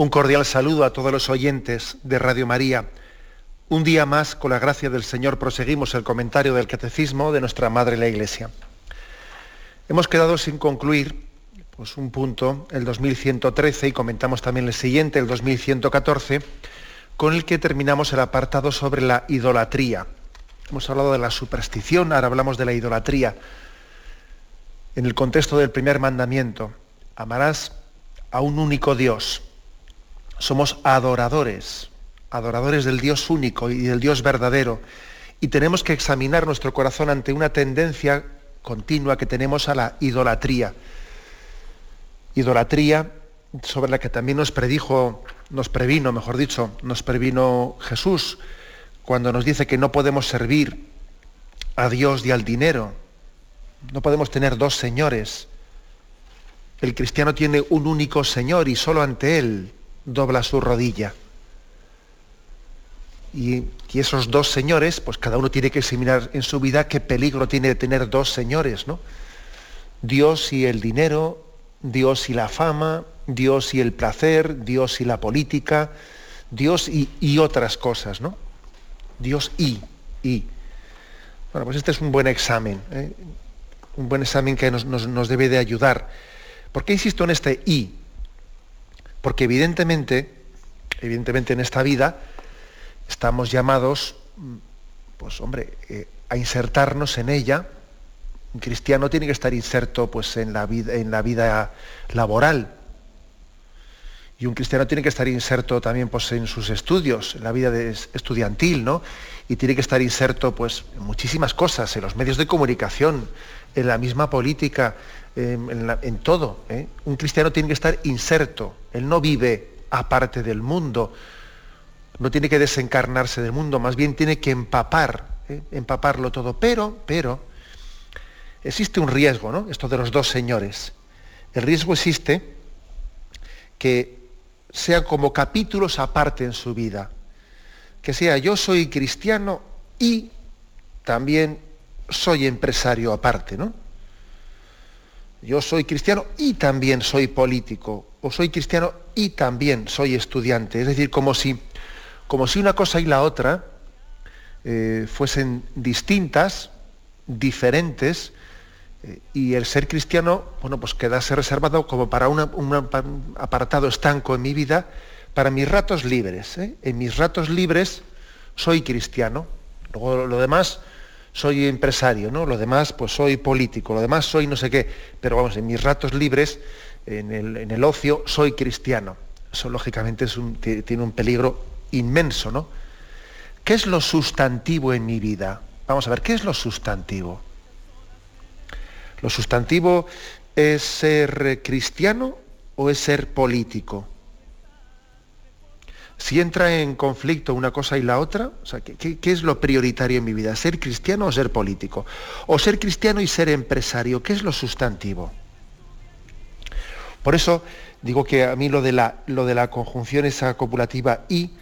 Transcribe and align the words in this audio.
Un 0.00 0.08
cordial 0.08 0.46
saludo 0.46 0.84
a 0.84 0.94
todos 0.94 1.12
los 1.12 1.28
oyentes 1.28 1.98
de 2.04 2.18
Radio 2.18 2.46
María. 2.46 2.86
Un 3.68 3.84
día 3.84 4.06
más, 4.06 4.34
con 4.34 4.50
la 4.50 4.58
gracia 4.58 4.88
del 4.88 5.02
Señor, 5.02 5.38
proseguimos 5.38 5.94
el 5.94 6.04
comentario 6.04 6.54
del 6.54 6.66
Catecismo 6.66 7.32
de 7.32 7.40
nuestra 7.40 7.68
Madre 7.68 7.98
la 7.98 8.08
Iglesia. 8.08 8.48
Hemos 9.90 10.08
quedado 10.08 10.38
sin 10.38 10.56
concluir 10.56 11.26
pues, 11.76 11.98
un 11.98 12.10
punto, 12.10 12.66
el 12.70 12.86
2113, 12.86 13.88
y 13.88 13.92
comentamos 13.92 14.40
también 14.40 14.68
el 14.68 14.72
siguiente, 14.72 15.18
el 15.18 15.26
2114, 15.26 16.40
con 17.18 17.34
el 17.34 17.44
que 17.44 17.58
terminamos 17.58 18.14
el 18.14 18.20
apartado 18.20 18.72
sobre 18.72 19.02
la 19.02 19.26
idolatría. 19.28 20.06
Hemos 20.70 20.88
hablado 20.88 21.12
de 21.12 21.18
la 21.18 21.30
superstición, 21.30 22.14
ahora 22.14 22.28
hablamos 22.28 22.56
de 22.56 22.64
la 22.64 22.72
idolatría. 22.72 23.36
En 24.96 25.04
el 25.04 25.14
contexto 25.14 25.58
del 25.58 25.68
primer 25.68 25.98
mandamiento, 25.98 26.72
amarás 27.16 27.72
a 28.30 28.40
un 28.40 28.58
único 28.58 28.94
Dios 28.94 29.42
somos 30.40 30.78
adoradores, 30.84 31.90
adoradores 32.30 32.84
del 32.84 32.98
Dios 32.98 33.30
único 33.30 33.70
y 33.70 33.82
del 33.82 34.00
Dios 34.00 34.22
verdadero. 34.22 34.80
Y 35.38 35.48
tenemos 35.48 35.84
que 35.84 35.92
examinar 35.92 36.46
nuestro 36.46 36.74
corazón 36.74 37.10
ante 37.10 37.32
una 37.32 37.52
tendencia 37.52 38.24
continua 38.62 39.16
que 39.16 39.26
tenemos 39.26 39.68
a 39.68 39.74
la 39.74 39.96
idolatría. 40.00 40.74
Idolatría 42.34 43.12
sobre 43.62 43.90
la 43.90 43.98
que 43.98 44.08
también 44.08 44.38
nos 44.38 44.50
predijo, 44.50 45.24
nos 45.50 45.68
previno, 45.68 46.10
mejor 46.10 46.36
dicho, 46.36 46.70
nos 46.82 47.02
previno 47.02 47.76
Jesús 47.80 48.38
cuando 49.02 49.32
nos 49.32 49.44
dice 49.44 49.66
que 49.66 49.76
no 49.76 49.92
podemos 49.92 50.26
servir 50.26 50.86
a 51.76 51.88
Dios 51.90 52.24
y 52.24 52.30
al 52.30 52.44
dinero. 52.44 52.94
No 53.92 54.00
podemos 54.00 54.30
tener 54.30 54.56
dos 54.56 54.74
señores. 54.76 55.48
El 56.80 56.94
cristiano 56.94 57.34
tiene 57.34 57.62
un 57.68 57.86
único 57.86 58.24
Señor 58.24 58.68
y 58.68 58.76
solo 58.76 59.02
ante 59.02 59.38
Él 59.38 59.72
dobla 60.04 60.42
su 60.42 60.60
rodilla. 60.60 61.14
Y, 63.32 63.64
esos 63.94 64.30
dos 64.30 64.50
señores, 64.50 65.00
pues 65.00 65.18
cada 65.18 65.36
uno 65.36 65.50
tiene 65.50 65.70
que 65.70 65.80
examinar 65.80 66.30
en 66.32 66.42
su 66.42 66.60
vida 66.60 66.88
qué 66.88 67.00
peligro 67.00 67.48
tiene 67.48 67.68
de 67.68 67.74
tener 67.74 68.08
dos 68.08 68.32
señores, 68.32 68.86
¿no? 68.86 68.98
Dios 70.02 70.52
y 70.52 70.66
el 70.66 70.80
dinero, 70.80 71.44
Dios 71.82 72.30
y 72.30 72.34
la 72.34 72.48
fama, 72.48 73.04
Dios 73.26 73.74
y 73.74 73.80
el 73.80 73.92
placer, 73.92 74.64
Dios 74.64 75.00
y 75.00 75.04
la 75.04 75.20
política, 75.20 75.90
Dios 76.50 76.88
y, 76.88 77.38
otras 77.38 77.76
cosas, 77.76 78.20
¿no? 78.20 78.36
Dios 79.18 79.52
y, 79.58 79.80
y. 80.22 80.44
Bueno, 81.52 81.66
pues 81.66 81.76
este 81.76 81.90
es 81.90 82.00
un 82.00 82.12
buen 82.12 82.26
examen, 82.26 82.80
¿eh? 82.92 83.12
un 83.96 84.08
buen 84.08 84.22
examen 84.22 84.56
que 84.56 84.70
nos, 84.70 84.84
nos 84.84 85.28
debe 85.28 85.48
de 85.48 85.58
ayudar. 85.58 86.08
¿Por 86.72 86.84
qué 86.84 86.92
insisto 86.92 87.24
en 87.24 87.30
este 87.30 87.60
y? 87.66 87.90
Porque 89.20 89.44
evidentemente, 89.44 90.32
evidentemente 91.00 91.52
en 91.52 91.60
esta 91.60 91.82
vida 91.82 92.20
estamos 93.08 93.50
llamados, 93.50 94.16
pues 95.16 95.40
hombre, 95.40 95.74
eh, 95.88 96.08
a 96.28 96.36
insertarnos 96.36 97.18
en 97.18 97.28
ella. 97.28 97.66
Un 98.54 98.60
cristiano 98.60 99.10
tiene 99.10 99.26
que 99.26 99.32
estar 99.32 99.52
inserto 99.52 100.10
pues, 100.10 100.36
en, 100.36 100.52
la 100.52 100.66
vida, 100.66 100.94
en 100.94 101.10
la 101.10 101.22
vida 101.22 101.72
laboral. 102.08 102.74
Y 104.38 104.46
un 104.46 104.54
cristiano 104.54 104.86
tiene 104.86 105.02
que 105.02 105.10
estar 105.10 105.28
inserto 105.28 105.82
también 105.82 106.08
pues, 106.08 106.32
en 106.32 106.46
sus 106.46 106.70
estudios, 106.70 107.34
en 107.34 107.44
la 107.44 107.52
vida 107.52 107.70
estudiantil, 107.78 108.84
¿no? 108.84 109.02
Y 109.48 109.56
tiene 109.56 109.74
que 109.74 109.82
estar 109.82 110.00
inserto 110.00 110.54
pues, 110.54 110.84
en 110.96 111.02
muchísimas 111.02 111.52
cosas, 111.52 111.94
en 111.96 112.02
los 112.02 112.16
medios 112.16 112.38
de 112.38 112.46
comunicación, 112.46 113.28
en 113.74 113.86
la 113.86 113.98
misma 113.98 114.30
política, 114.30 114.94
en, 115.36 116.18
todo. 116.18 116.64
¿eh? 116.68 116.86
Un 117.04 117.16
cristiano 117.16 117.52
tiene 117.52 117.68
que 117.68 117.74
estar 117.74 117.98
inserto, 118.04 118.74
él 118.92 119.08
no 119.08 119.20
vive 119.20 119.70
aparte 119.90 120.42
del 120.42 120.62
mundo, 120.62 121.12
no 122.18 122.30
tiene 122.30 122.48
que 122.48 122.58
desencarnarse 122.58 123.42
del 123.42 123.52
mundo, 123.52 123.78
más 123.78 123.96
bien 123.96 124.14
tiene 124.14 124.38
que 124.38 124.50
empapar, 124.50 125.24
¿eh? 125.48 125.62
empaparlo 125.72 126.30
todo. 126.30 126.58
Pero, 126.58 126.98
pero, 127.06 127.40
existe 128.62 129.00
un 129.00 129.08
riesgo, 129.08 129.50
¿no? 129.50 129.68
Esto 129.70 129.88
de 129.88 129.98
los 129.98 130.10
dos 130.10 130.28
señores. 130.28 130.92
El 131.54 131.62
riesgo 131.62 131.94
existe 131.94 132.56
que 133.78 134.18
sean 134.70 135.04
como 135.04 135.32
capítulos 135.32 135.98
aparte 135.98 136.44
en 136.44 136.52
su 136.52 136.74
vida. 136.74 137.10
Que 138.02 138.12
sea 138.12 138.38
yo 138.38 138.56
soy 138.56 138.88
cristiano 138.88 139.60
y 139.98 140.30
también 141.04 141.58
soy 142.08 142.46
empresario 142.46 143.12
aparte, 143.12 143.56
¿no? 143.56 143.72
Yo 145.42 145.62
soy 145.62 145.84
cristiano 145.84 146.26
y 146.36 146.54
también 146.54 147.02
soy 147.02 147.26
político, 147.26 148.06
o 148.20 148.30
soy 148.30 148.50
cristiano 148.50 148.92
y 149.14 149.30
también 149.30 149.88
soy 149.88 150.14
estudiante. 150.14 150.80
Es 150.80 150.86
decir, 150.86 151.10
como 151.10 151.34
si, 151.34 151.58
como 152.26 152.46
si 152.46 152.58
una 152.58 152.74
cosa 152.74 153.00
y 153.00 153.06
la 153.06 153.22
otra 153.22 153.64
eh, 154.64 155.06
fuesen 155.10 155.62
distintas, 155.74 156.70
diferentes, 157.26 158.32
eh, 159.02 159.20
y 159.32 159.54
el 159.54 159.64
ser 159.64 159.88
cristiano, 159.88 160.44
bueno, 160.60 160.78
pues 160.78 160.94
quedase 160.94 161.34
reservado 161.34 161.86
como 161.86 162.10
para 162.10 162.28
un 162.28 162.74
apartado 163.36 163.88
estanco 163.88 164.34
en 164.34 164.42
mi 164.42 164.52
vida, 164.52 164.90
para 165.32 165.50
mis 165.50 165.68
ratos 165.68 166.04
libres. 166.04 166.58
¿eh? 166.58 166.76
En 166.82 166.98
mis 166.98 167.16
ratos 167.16 167.48
libres 167.48 168.02
soy 168.56 168.82
cristiano. 168.82 169.46
Luego 169.92 170.26
lo 170.26 170.38
demás 170.38 170.80
soy 171.32 171.66
empresario, 171.66 172.30
¿no? 172.30 172.46
Lo 172.46 172.58
demás, 172.58 172.92
pues 172.92 173.12
soy 173.12 173.36
político, 173.36 173.94
lo 173.94 174.00
demás 174.00 174.26
soy 174.26 174.46
no 174.46 174.56
sé 174.56 174.70
qué. 174.70 174.88
Pero 175.20 175.36
vamos, 175.36 175.56
en 175.56 175.66
mis 175.66 175.82
ratos 175.82 176.12
libres, 176.14 176.58
en 177.06 177.70
el, 177.70 177.84
ocio, 177.84 178.22
soy 178.26 178.52
cristiano. 178.52 179.16
Eso 179.52 179.68
lógicamente 179.68 180.26
tiene 180.82 181.02
un 181.02 181.12
peligro 181.12 181.64
inmenso, 181.92 182.50
¿no? 182.50 182.68
¿Qué 183.64 183.74
es 183.74 183.86
lo 183.86 184.00
sustantivo 184.00 184.92
en 184.92 185.06
mi 185.06 185.20
vida? 185.20 185.60
Vamos 185.86 186.06
a 186.06 186.10
ver, 186.10 186.22
¿qué 186.22 186.34
es 186.34 186.44
lo 186.44 186.54
sustantivo? 186.54 187.40
¿Lo 189.22 189.30
sustantivo 189.30 190.06
es 190.56 190.82
ser 190.82 191.60
cristiano 191.62 192.38
o 192.76 192.90
es 192.90 192.98
ser 192.98 193.28
político? 193.28 194.08
Si 196.20 196.38
entra 196.38 196.80
en 196.80 196.96
conflicto 196.96 197.54
una 197.54 197.70
cosa 197.70 197.96
y 197.96 198.02
la 198.02 198.18
otra, 198.18 198.50
¿qué, 198.98 199.18
es 199.22 199.42
lo 199.42 199.58
prioritario 199.58 200.18
en 200.18 200.24
mi 200.24 200.34
vida? 200.34 200.54
¿Ser 200.54 200.78
cristiano 200.78 201.24
o 201.24 201.32
ser 201.32 201.50
político? 201.50 202.04
¿O 202.46 202.58
ser 202.58 202.78
cristiano 202.78 203.22
y 203.22 203.26
ser 203.26 203.48
empresario? 203.48 204.22
¿Qué 204.22 204.34
es 204.34 204.42
lo 204.42 204.52
sustantivo? 204.52 205.32
Por 207.22 207.34
eso 207.34 207.64
digo 208.02 208.22
que 208.22 208.44
a 208.44 208.54
mí 208.54 208.68
lo 208.68 208.82
de 208.82 208.92
la, 208.92 209.22
lo 209.26 209.46
de 209.46 209.54
la 209.54 209.70
conjunción 209.70 210.26
esa 210.26 210.58
copulativa 210.58 211.24
y, 211.30 211.52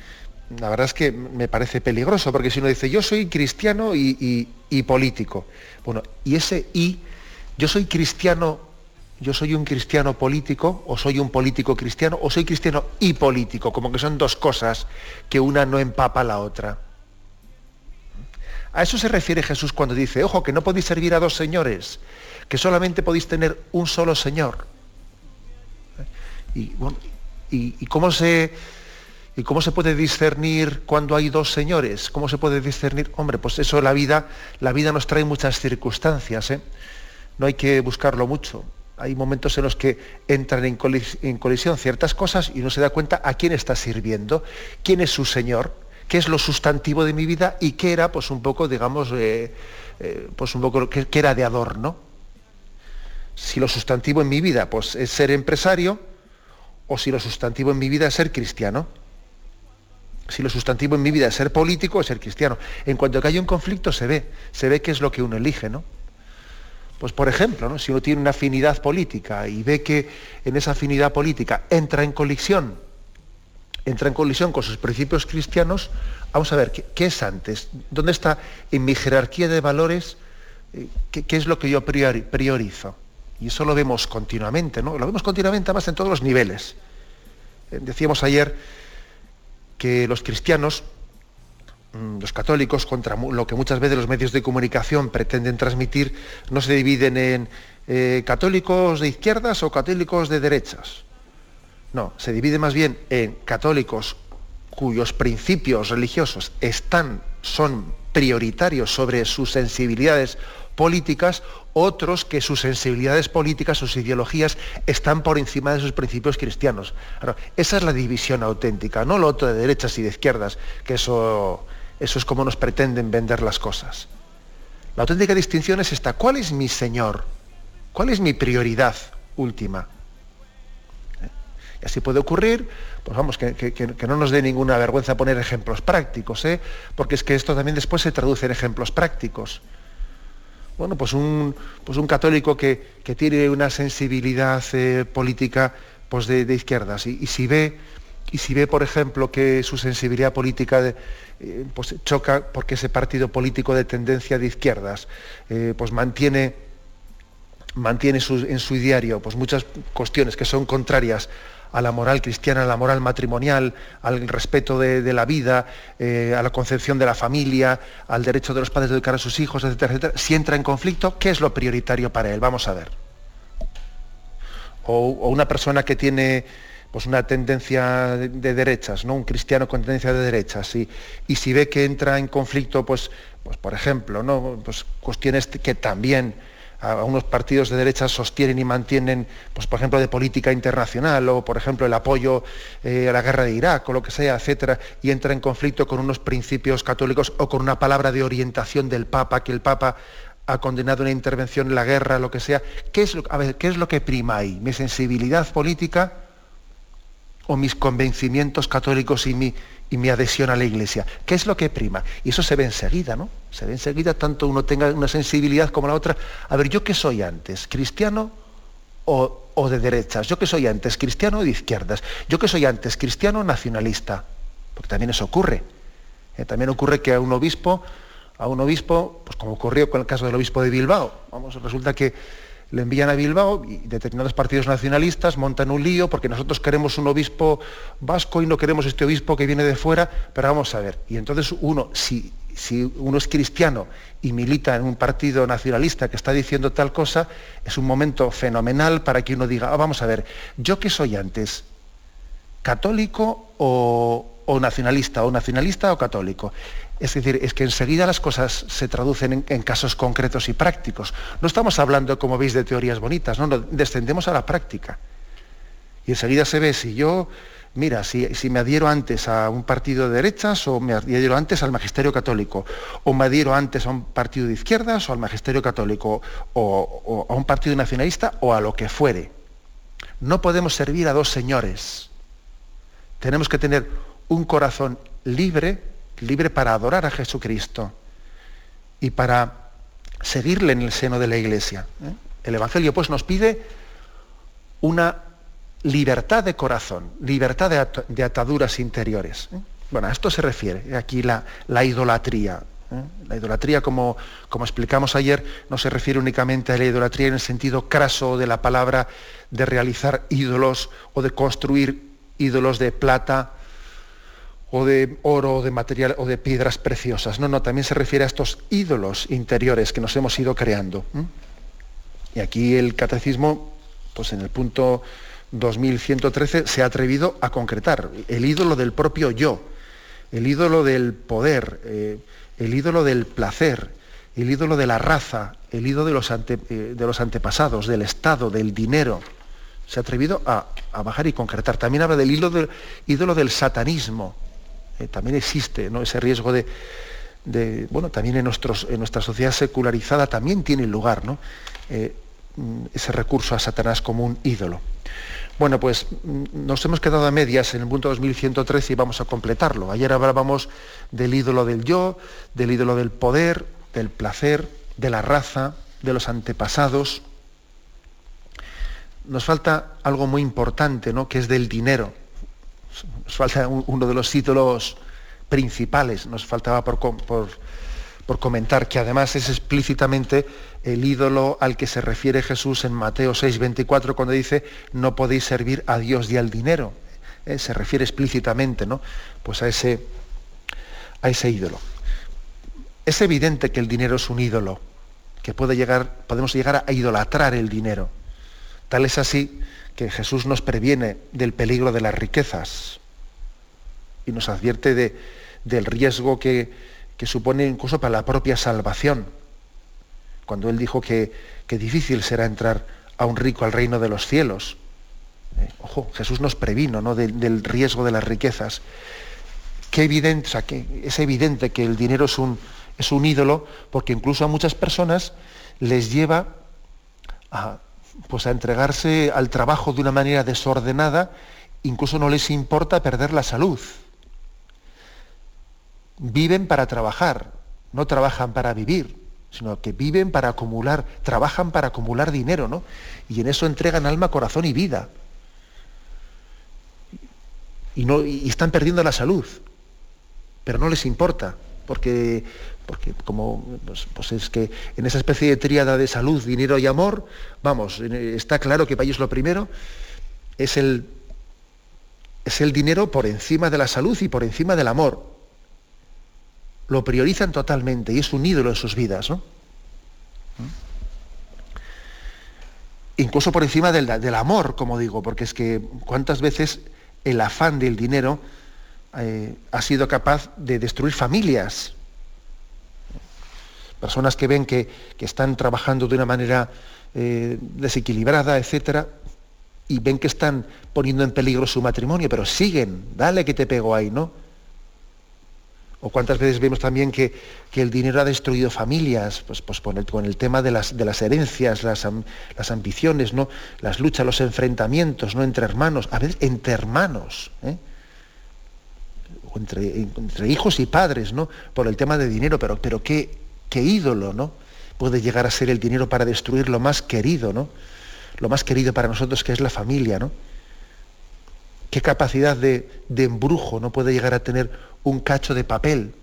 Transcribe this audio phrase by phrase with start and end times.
[0.59, 4.49] la verdad es que me parece peligroso, porque si uno dice yo soy cristiano y,
[4.69, 5.47] y político,
[5.85, 6.99] bueno, y ese y,
[7.57, 8.68] yo soy cristiano
[9.21, 13.73] yo soy un cristiano político, o soy un político cristiano, o soy cristiano y político,
[13.73, 14.87] como que son dos cosas
[15.29, 16.79] que una no empapa la otra.
[18.73, 21.99] A eso se refiere Jesús cuando dice, ojo, que no podéis servir a dos señores,
[22.49, 24.67] que solamente podéis tener un solo Señor.
[26.55, 28.53] Y, cómo se,
[29.37, 32.11] ¿Y cómo se puede discernir cuando hay dos señores?
[32.11, 33.11] ¿Cómo se puede discernir?
[33.17, 34.29] Hombre, pues eso la vida,
[34.61, 36.61] la vida nos trae muchas circunstancias, ¿eh?
[37.39, 38.65] No hay que buscarlo mucho
[38.99, 39.99] hay momentos en los que
[40.29, 44.43] entran en, colisión ciertas cosas y uno se da cuenta a quién está sirviendo,
[44.83, 45.75] quién es su Señor,
[46.09, 49.53] qué es lo sustantivo de mi vida y qué era, pues un poco, digamos, eh,
[50.01, 51.97] eh, pues un poco, qué, era de adorno.
[53.35, 56.01] Si lo sustantivo en mi vida, pues es ser empresario,
[56.87, 58.87] o si lo sustantivo en mi vida es ser cristiano.
[60.29, 62.59] Si lo sustantivo en mi vida es ser político o ser cristiano.
[62.85, 65.37] En cuanto que hay un conflicto se ve, se ve qué es lo que uno
[65.37, 65.85] elige, ¿no?
[66.99, 70.09] Pues por ejemplo, si uno tiene una afinidad política y ve que
[70.45, 72.75] en esa afinidad política entra en colisión,
[73.85, 75.91] entra en colisión con sus principios cristianos,
[76.33, 77.69] vamos a ver, ¿qué, es antes?
[77.91, 78.39] ¿Dónde está
[78.73, 80.17] en mi jerarquía de valores?
[80.73, 82.97] Eh, ¿Qué, es lo que yo priorizo?
[83.41, 84.99] Y eso lo vemos continuamente, ¿no?
[84.99, 86.75] Lo vemos continuamente además en todos los niveles.
[87.71, 88.57] Eh, decíamos ayer
[89.79, 90.83] que los cristianos
[91.93, 96.15] los católicos, contra lo que muchas veces los medios de comunicación pretenden transmitir,
[96.51, 97.49] no se dividen en
[97.87, 101.05] eh, católicos de izquierdas o católicos de derechas.
[101.93, 104.17] No, se divide más bien en católicos
[104.71, 110.39] cuyos principios religiosos están, son prioritarios sobre sus sensibilidades
[110.77, 111.43] políticas,
[111.73, 116.95] otros que sus sensibilidades políticas, sus ideologías están por encima de sus principios cristianos.
[117.57, 121.67] esa es la división auténtica, no lo otro de derechas y de izquierdas, que eso
[122.01, 124.09] eso es como nos pretenden vender las cosas.
[124.97, 126.13] La auténtica distinción es esta.
[126.15, 127.25] ¿Cuál es mi Señor?
[127.93, 128.97] ¿Cuál es mi prioridad
[129.37, 129.89] última?
[131.23, 131.29] ¿Eh?
[131.83, 132.69] Y así puede ocurrir,
[133.05, 136.61] pues vamos, que, no nos dé ninguna vergüenza poner ejemplos prácticos, ¿eh?
[136.95, 139.63] porque es que esto también después se traduce en ejemplos prácticos.
[140.77, 145.75] Bueno, pues un, pues un católico que, tiene una sensibilidad eh, política
[146.09, 147.79] pues de, izquierdas y, si ve,
[148.31, 150.95] y si ve, por ejemplo, que su sensibilidad política
[151.41, 155.09] eh, pues choca porque ese partido político de tendencia de izquierdas
[155.49, 156.55] eh, pues mantiene,
[157.75, 161.29] mantiene en su diario pues muchas cuestiones que son contrarias
[161.71, 165.67] a la moral cristiana, a la moral matrimonial, al respeto de, la vida,
[165.99, 167.79] eh, a la concepción de la familia,
[168.09, 170.13] al derecho de los padres de educar a sus hijos, etcétera, etcétera.
[170.17, 172.41] Si entra en conflicto, ¿qué es lo prioritario para él?
[172.41, 172.91] Vamos a ver.
[174.91, 176.47] o una persona que tiene
[176.91, 179.15] pues una tendencia de, derechas, ¿no?
[179.15, 180.89] un cristiano con tendencia de derechas, y,
[181.27, 183.11] y si ve que entra en conflicto, pues,
[183.43, 184.61] pues por ejemplo, ¿no?
[184.65, 186.35] pues cuestiones que también
[186.81, 191.45] a unos partidos de derechas sostienen y mantienen, pues por ejemplo, de política internacional, o
[191.45, 192.45] por ejemplo el apoyo
[192.85, 195.87] eh, a la guerra de Irak, o lo que sea, etcétera, y entra en conflicto
[195.87, 199.97] con unos principios católicos o con una palabra de orientación del Papa, que el Papa
[200.47, 202.63] ha condenado una intervención en la guerra, lo que sea.
[202.93, 204.59] ¿Qué es lo, ¿qué es lo que prima ahí?
[204.63, 206.28] ¿Mi sensibilidad política?
[207.49, 209.55] O mis convencimientos católicos y mi,
[209.91, 211.07] y mi adhesión a la iglesia.
[211.25, 212.05] ¿Qué es lo que prima?
[212.23, 213.29] Y eso se ve enseguida, ¿no?
[213.51, 216.17] Se ve enseguida, tanto uno tenga una sensibilidad como la otra.
[216.49, 217.67] A ver, ¿yo qué soy antes?
[217.67, 218.31] ¿Cristiano
[219.07, 220.29] o, de derechas?
[220.29, 220.99] ¿Yo qué soy antes?
[220.99, 222.03] ¿Cristiano o de izquierdas?
[222.29, 222.99] ¿Yo qué soy antes?
[222.99, 224.25] ¿Cristiano o nacionalista?
[224.75, 225.63] Porque también eso ocurre.
[226.37, 227.83] Eh, también ocurre que a un obispo,
[228.37, 231.95] a un obispo, pues como ocurrió con el caso del obispo de Bilbao, vamos, resulta
[231.95, 232.13] que
[232.71, 237.07] le envían a Bilbao y determinados partidos nacionalistas montan un lío porque nosotros queremos un
[237.07, 237.61] obispo
[238.01, 240.99] vasco y no queremos este obispo que viene de fuera, pero vamos a ver.
[241.09, 242.33] Y entonces uno, si,
[242.97, 243.87] uno es cristiano
[244.21, 247.29] y milita en un partido nacionalista que está diciendo tal cosa,
[247.65, 250.27] es un momento fenomenal para que uno diga, ah, vamos a ver,
[250.59, 251.65] ¿yo qué soy antes?
[252.61, 255.25] ¿Católico o, o nacionalista?
[255.25, 256.53] ¿O nacionalista o católico?
[257.01, 261.15] Es decir, es que enseguida las cosas se traducen en, casos concretos y prácticos.
[261.41, 264.99] No estamos hablando, como veis, de teorías bonitas, no, descendemos a la práctica.
[266.07, 267.29] Y enseguida se ve si yo,
[267.75, 271.71] mira, si, me adhiero antes a un partido de derechas o me adhiero antes al
[271.71, 272.65] magisterio católico,
[273.05, 276.21] o me adhiero antes a un partido de izquierdas o al magisterio católico,
[276.55, 279.31] o a un partido nacionalista o a lo que fuere.
[280.21, 282.11] No podemos servir a dos señores.
[283.21, 283.89] Tenemos que tener
[284.29, 285.83] un corazón libre
[286.21, 287.93] libre para adorar a Jesucristo
[289.01, 289.71] y para
[290.21, 291.87] seguirle en el seno de la iglesia.
[292.03, 292.13] ¿eh?
[292.45, 293.63] El Evangelio pues nos pide
[294.81, 295.17] una
[295.83, 297.71] libertad de corazón, libertad
[298.09, 299.49] de, ataduras interiores.
[299.53, 299.59] ¿eh?
[299.91, 301.45] Bueno, a esto se refiere aquí la,
[301.85, 302.63] idolatría.
[302.91, 303.03] ¿eh?
[303.29, 304.17] La idolatría, como,
[304.49, 308.47] como explicamos ayer, no se refiere únicamente a la idolatría en el sentido craso de
[308.47, 309.09] la palabra
[309.51, 312.09] de realizar ídolos o de construir
[312.39, 313.53] ídolos de plata,
[314.71, 317.41] o de oro o de material o de piedras preciosas.
[317.41, 321.05] No, no, también se refiere a estos ídolos interiores que nos hemos ido creando.
[322.35, 323.73] Y aquí el catecismo,
[324.15, 325.03] pues en el punto
[325.53, 329.61] 2113, se ha atrevido a concretar el ídolo del propio yo,
[330.33, 332.19] el ídolo del poder, eh,
[332.59, 333.91] el ídolo del placer,
[334.37, 338.51] el ídolo de la raza, el ídolo de los, eh, de los antepasados, del Estado,
[338.51, 339.21] del dinero.
[339.87, 340.67] Se ha atrevido a,
[341.03, 341.79] bajar y concretar.
[341.79, 342.69] También habla del ídolo del,
[343.07, 344.37] ídolo del satanismo,
[344.99, 346.03] eh, también existe ¿no?
[346.03, 346.67] ese riesgo de,
[347.91, 351.39] bueno, también en, en, nuestra sociedad secularizada también tiene lugar ¿no?
[351.89, 352.15] Eh,
[352.57, 354.81] mm, ese recurso a Satanás como un ídolo.
[355.59, 359.25] Bueno, pues mm, nos hemos quedado a medias en el punto 2113 y vamos a
[359.25, 359.91] completarlo.
[359.91, 360.69] Ayer hablábamos
[361.11, 362.19] del ídolo del yo,
[362.55, 367.23] del ídolo del poder, del placer, de la raza, de los antepasados.
[369.25, 371.29] Nos falta algo muy importante, ¿no?
[371.29, 372.13] que es del dinero.
[373.25, 374.97] Nos falta uno de los ídolos
[375.49, 380.47] principales, nos faltaba por, por comentar, que además es explícitamente
[380.83, 385.45] el ídolo al que se refiere Jesús en Mateo 6, 24, cuando dice, no podéis
[385.45, 386.93] servir a Dios y al dinero.
[387.47, 389.01] Eh, se refiere explícitamente ¿no?
[389.43, 390.01] pues a, ese,
[391.23, 391.81] a ese ídolo.
[393.07, 394.81] Es evidente que el dinero es un ídolo,
[395.43, 398.11] que puede llegar, podemos llegar a idolatrar el dinero.
[398.91, 399.61] Tal es así
[399.99, 403.01] que Jesús nos previene del peligro de las riquezas
[404.27, 405.19] y nos advierte de,
[405.65, 406.71] del riesgo que,
[407.17, 409.27] que supone incluso para la propia salvación
[410.47, 411.33] cuando él dijo que,
[411.69, 412.87] difícil será entrar
[413.17, 414.77] a un rico al reino de los cielos.
[415.59, 417.17] Eh, ojo, Jesús nos previno ¿no?
[417.17, 418.83] del riesgo de las riquezas.
[419.91, 422.57] Qué evidente, que es evidente que el dinero es un,
[422.99, 425.33] es un ídolo porque incluso a muchas personas
[425.81, 426.55] les lleva
[427.51, 427.81] a,
[428.27, 431.31] pues a entregarse al trabajo de una manera desordenada,
[431.83, 433.79] incluso no les importa perder la salud.
[436.19, 437.53] Viven para trabajar,
[437.93, 442.83] no trabajan para vivir sino que viven para acumular, trabajan para acumular dinero, ¿no?
[443.29, 445.09] Y en eso entregan alma, corazón y vida.
[447.95, 449.45] Y, no, y están perdiendo la salud,
[450.65, 451.57] pero no les importa,
[451.87, 452.45] porque,
[452.89, 456.87] porque como pues, pues es que en esa especie de tríada de salud, dinero y
[456.87, 457.27] amor,
[457.63, 459.69] vamos, está claro que para ellos lo primero
[460.57, 461.07] es el,
[462.47, 465.23] es el dinero por encima de la salud y por encima del amor
[466.89, 469.43] lo priorizan totalmente y es un ídolo en sus vidas, ¿no?
[473.19, 476.81] Incluso por encima del, amor, como digo, porque es que cuántas veces
[477.25, 478.39] el afán del dinero
[479.19, 481.98] eh, ha sido capaz de destruir familias.
[484.01, 484.89] Personas que ven que,
[485.19, 486.71] están trabajando de una manera
[487.15, 489.09] eh, desequilibrada, etcétera,
[489.89, 493.95] y ven que están poniendo en peligro su matrimonio, pero siguen, dale que te pego
[493.95, 494.31] ahí, ¿no?
[496.01, 497.35] O cuántas veces vemos también que,
[497.75, 501.83] el dinero ha destruido familias, pues, pues con, el, tema de las, de las herencias,
[501.83, 502.07] las,
[502.57, 503.49] las, ambiciones, ¿no?
[503.81, 505.43] las luchas, los enfrentamientos ¿no?
[505.43, 507.77] entre hermanos, a veces entre hermanos, ¿eh?
[509.57, 511.49] entre, entre, hijos y padres, ¿no?
[511.75, 514.53] por el tema de dinero, pero, pero qué, qué ídolo ¿no?
[514.97, 517.69] puede llegar a ser el dinero para destruir lo más querido, ¿no?
[518.39, 520.19] lo más querido para nosotros que es la familia.
[520.19, 520.31] ¿no?
[521.91, 524.71] qué capacidad de, embrujo no puede llegar a tener
[525.05, 526.15] un cacho de papel.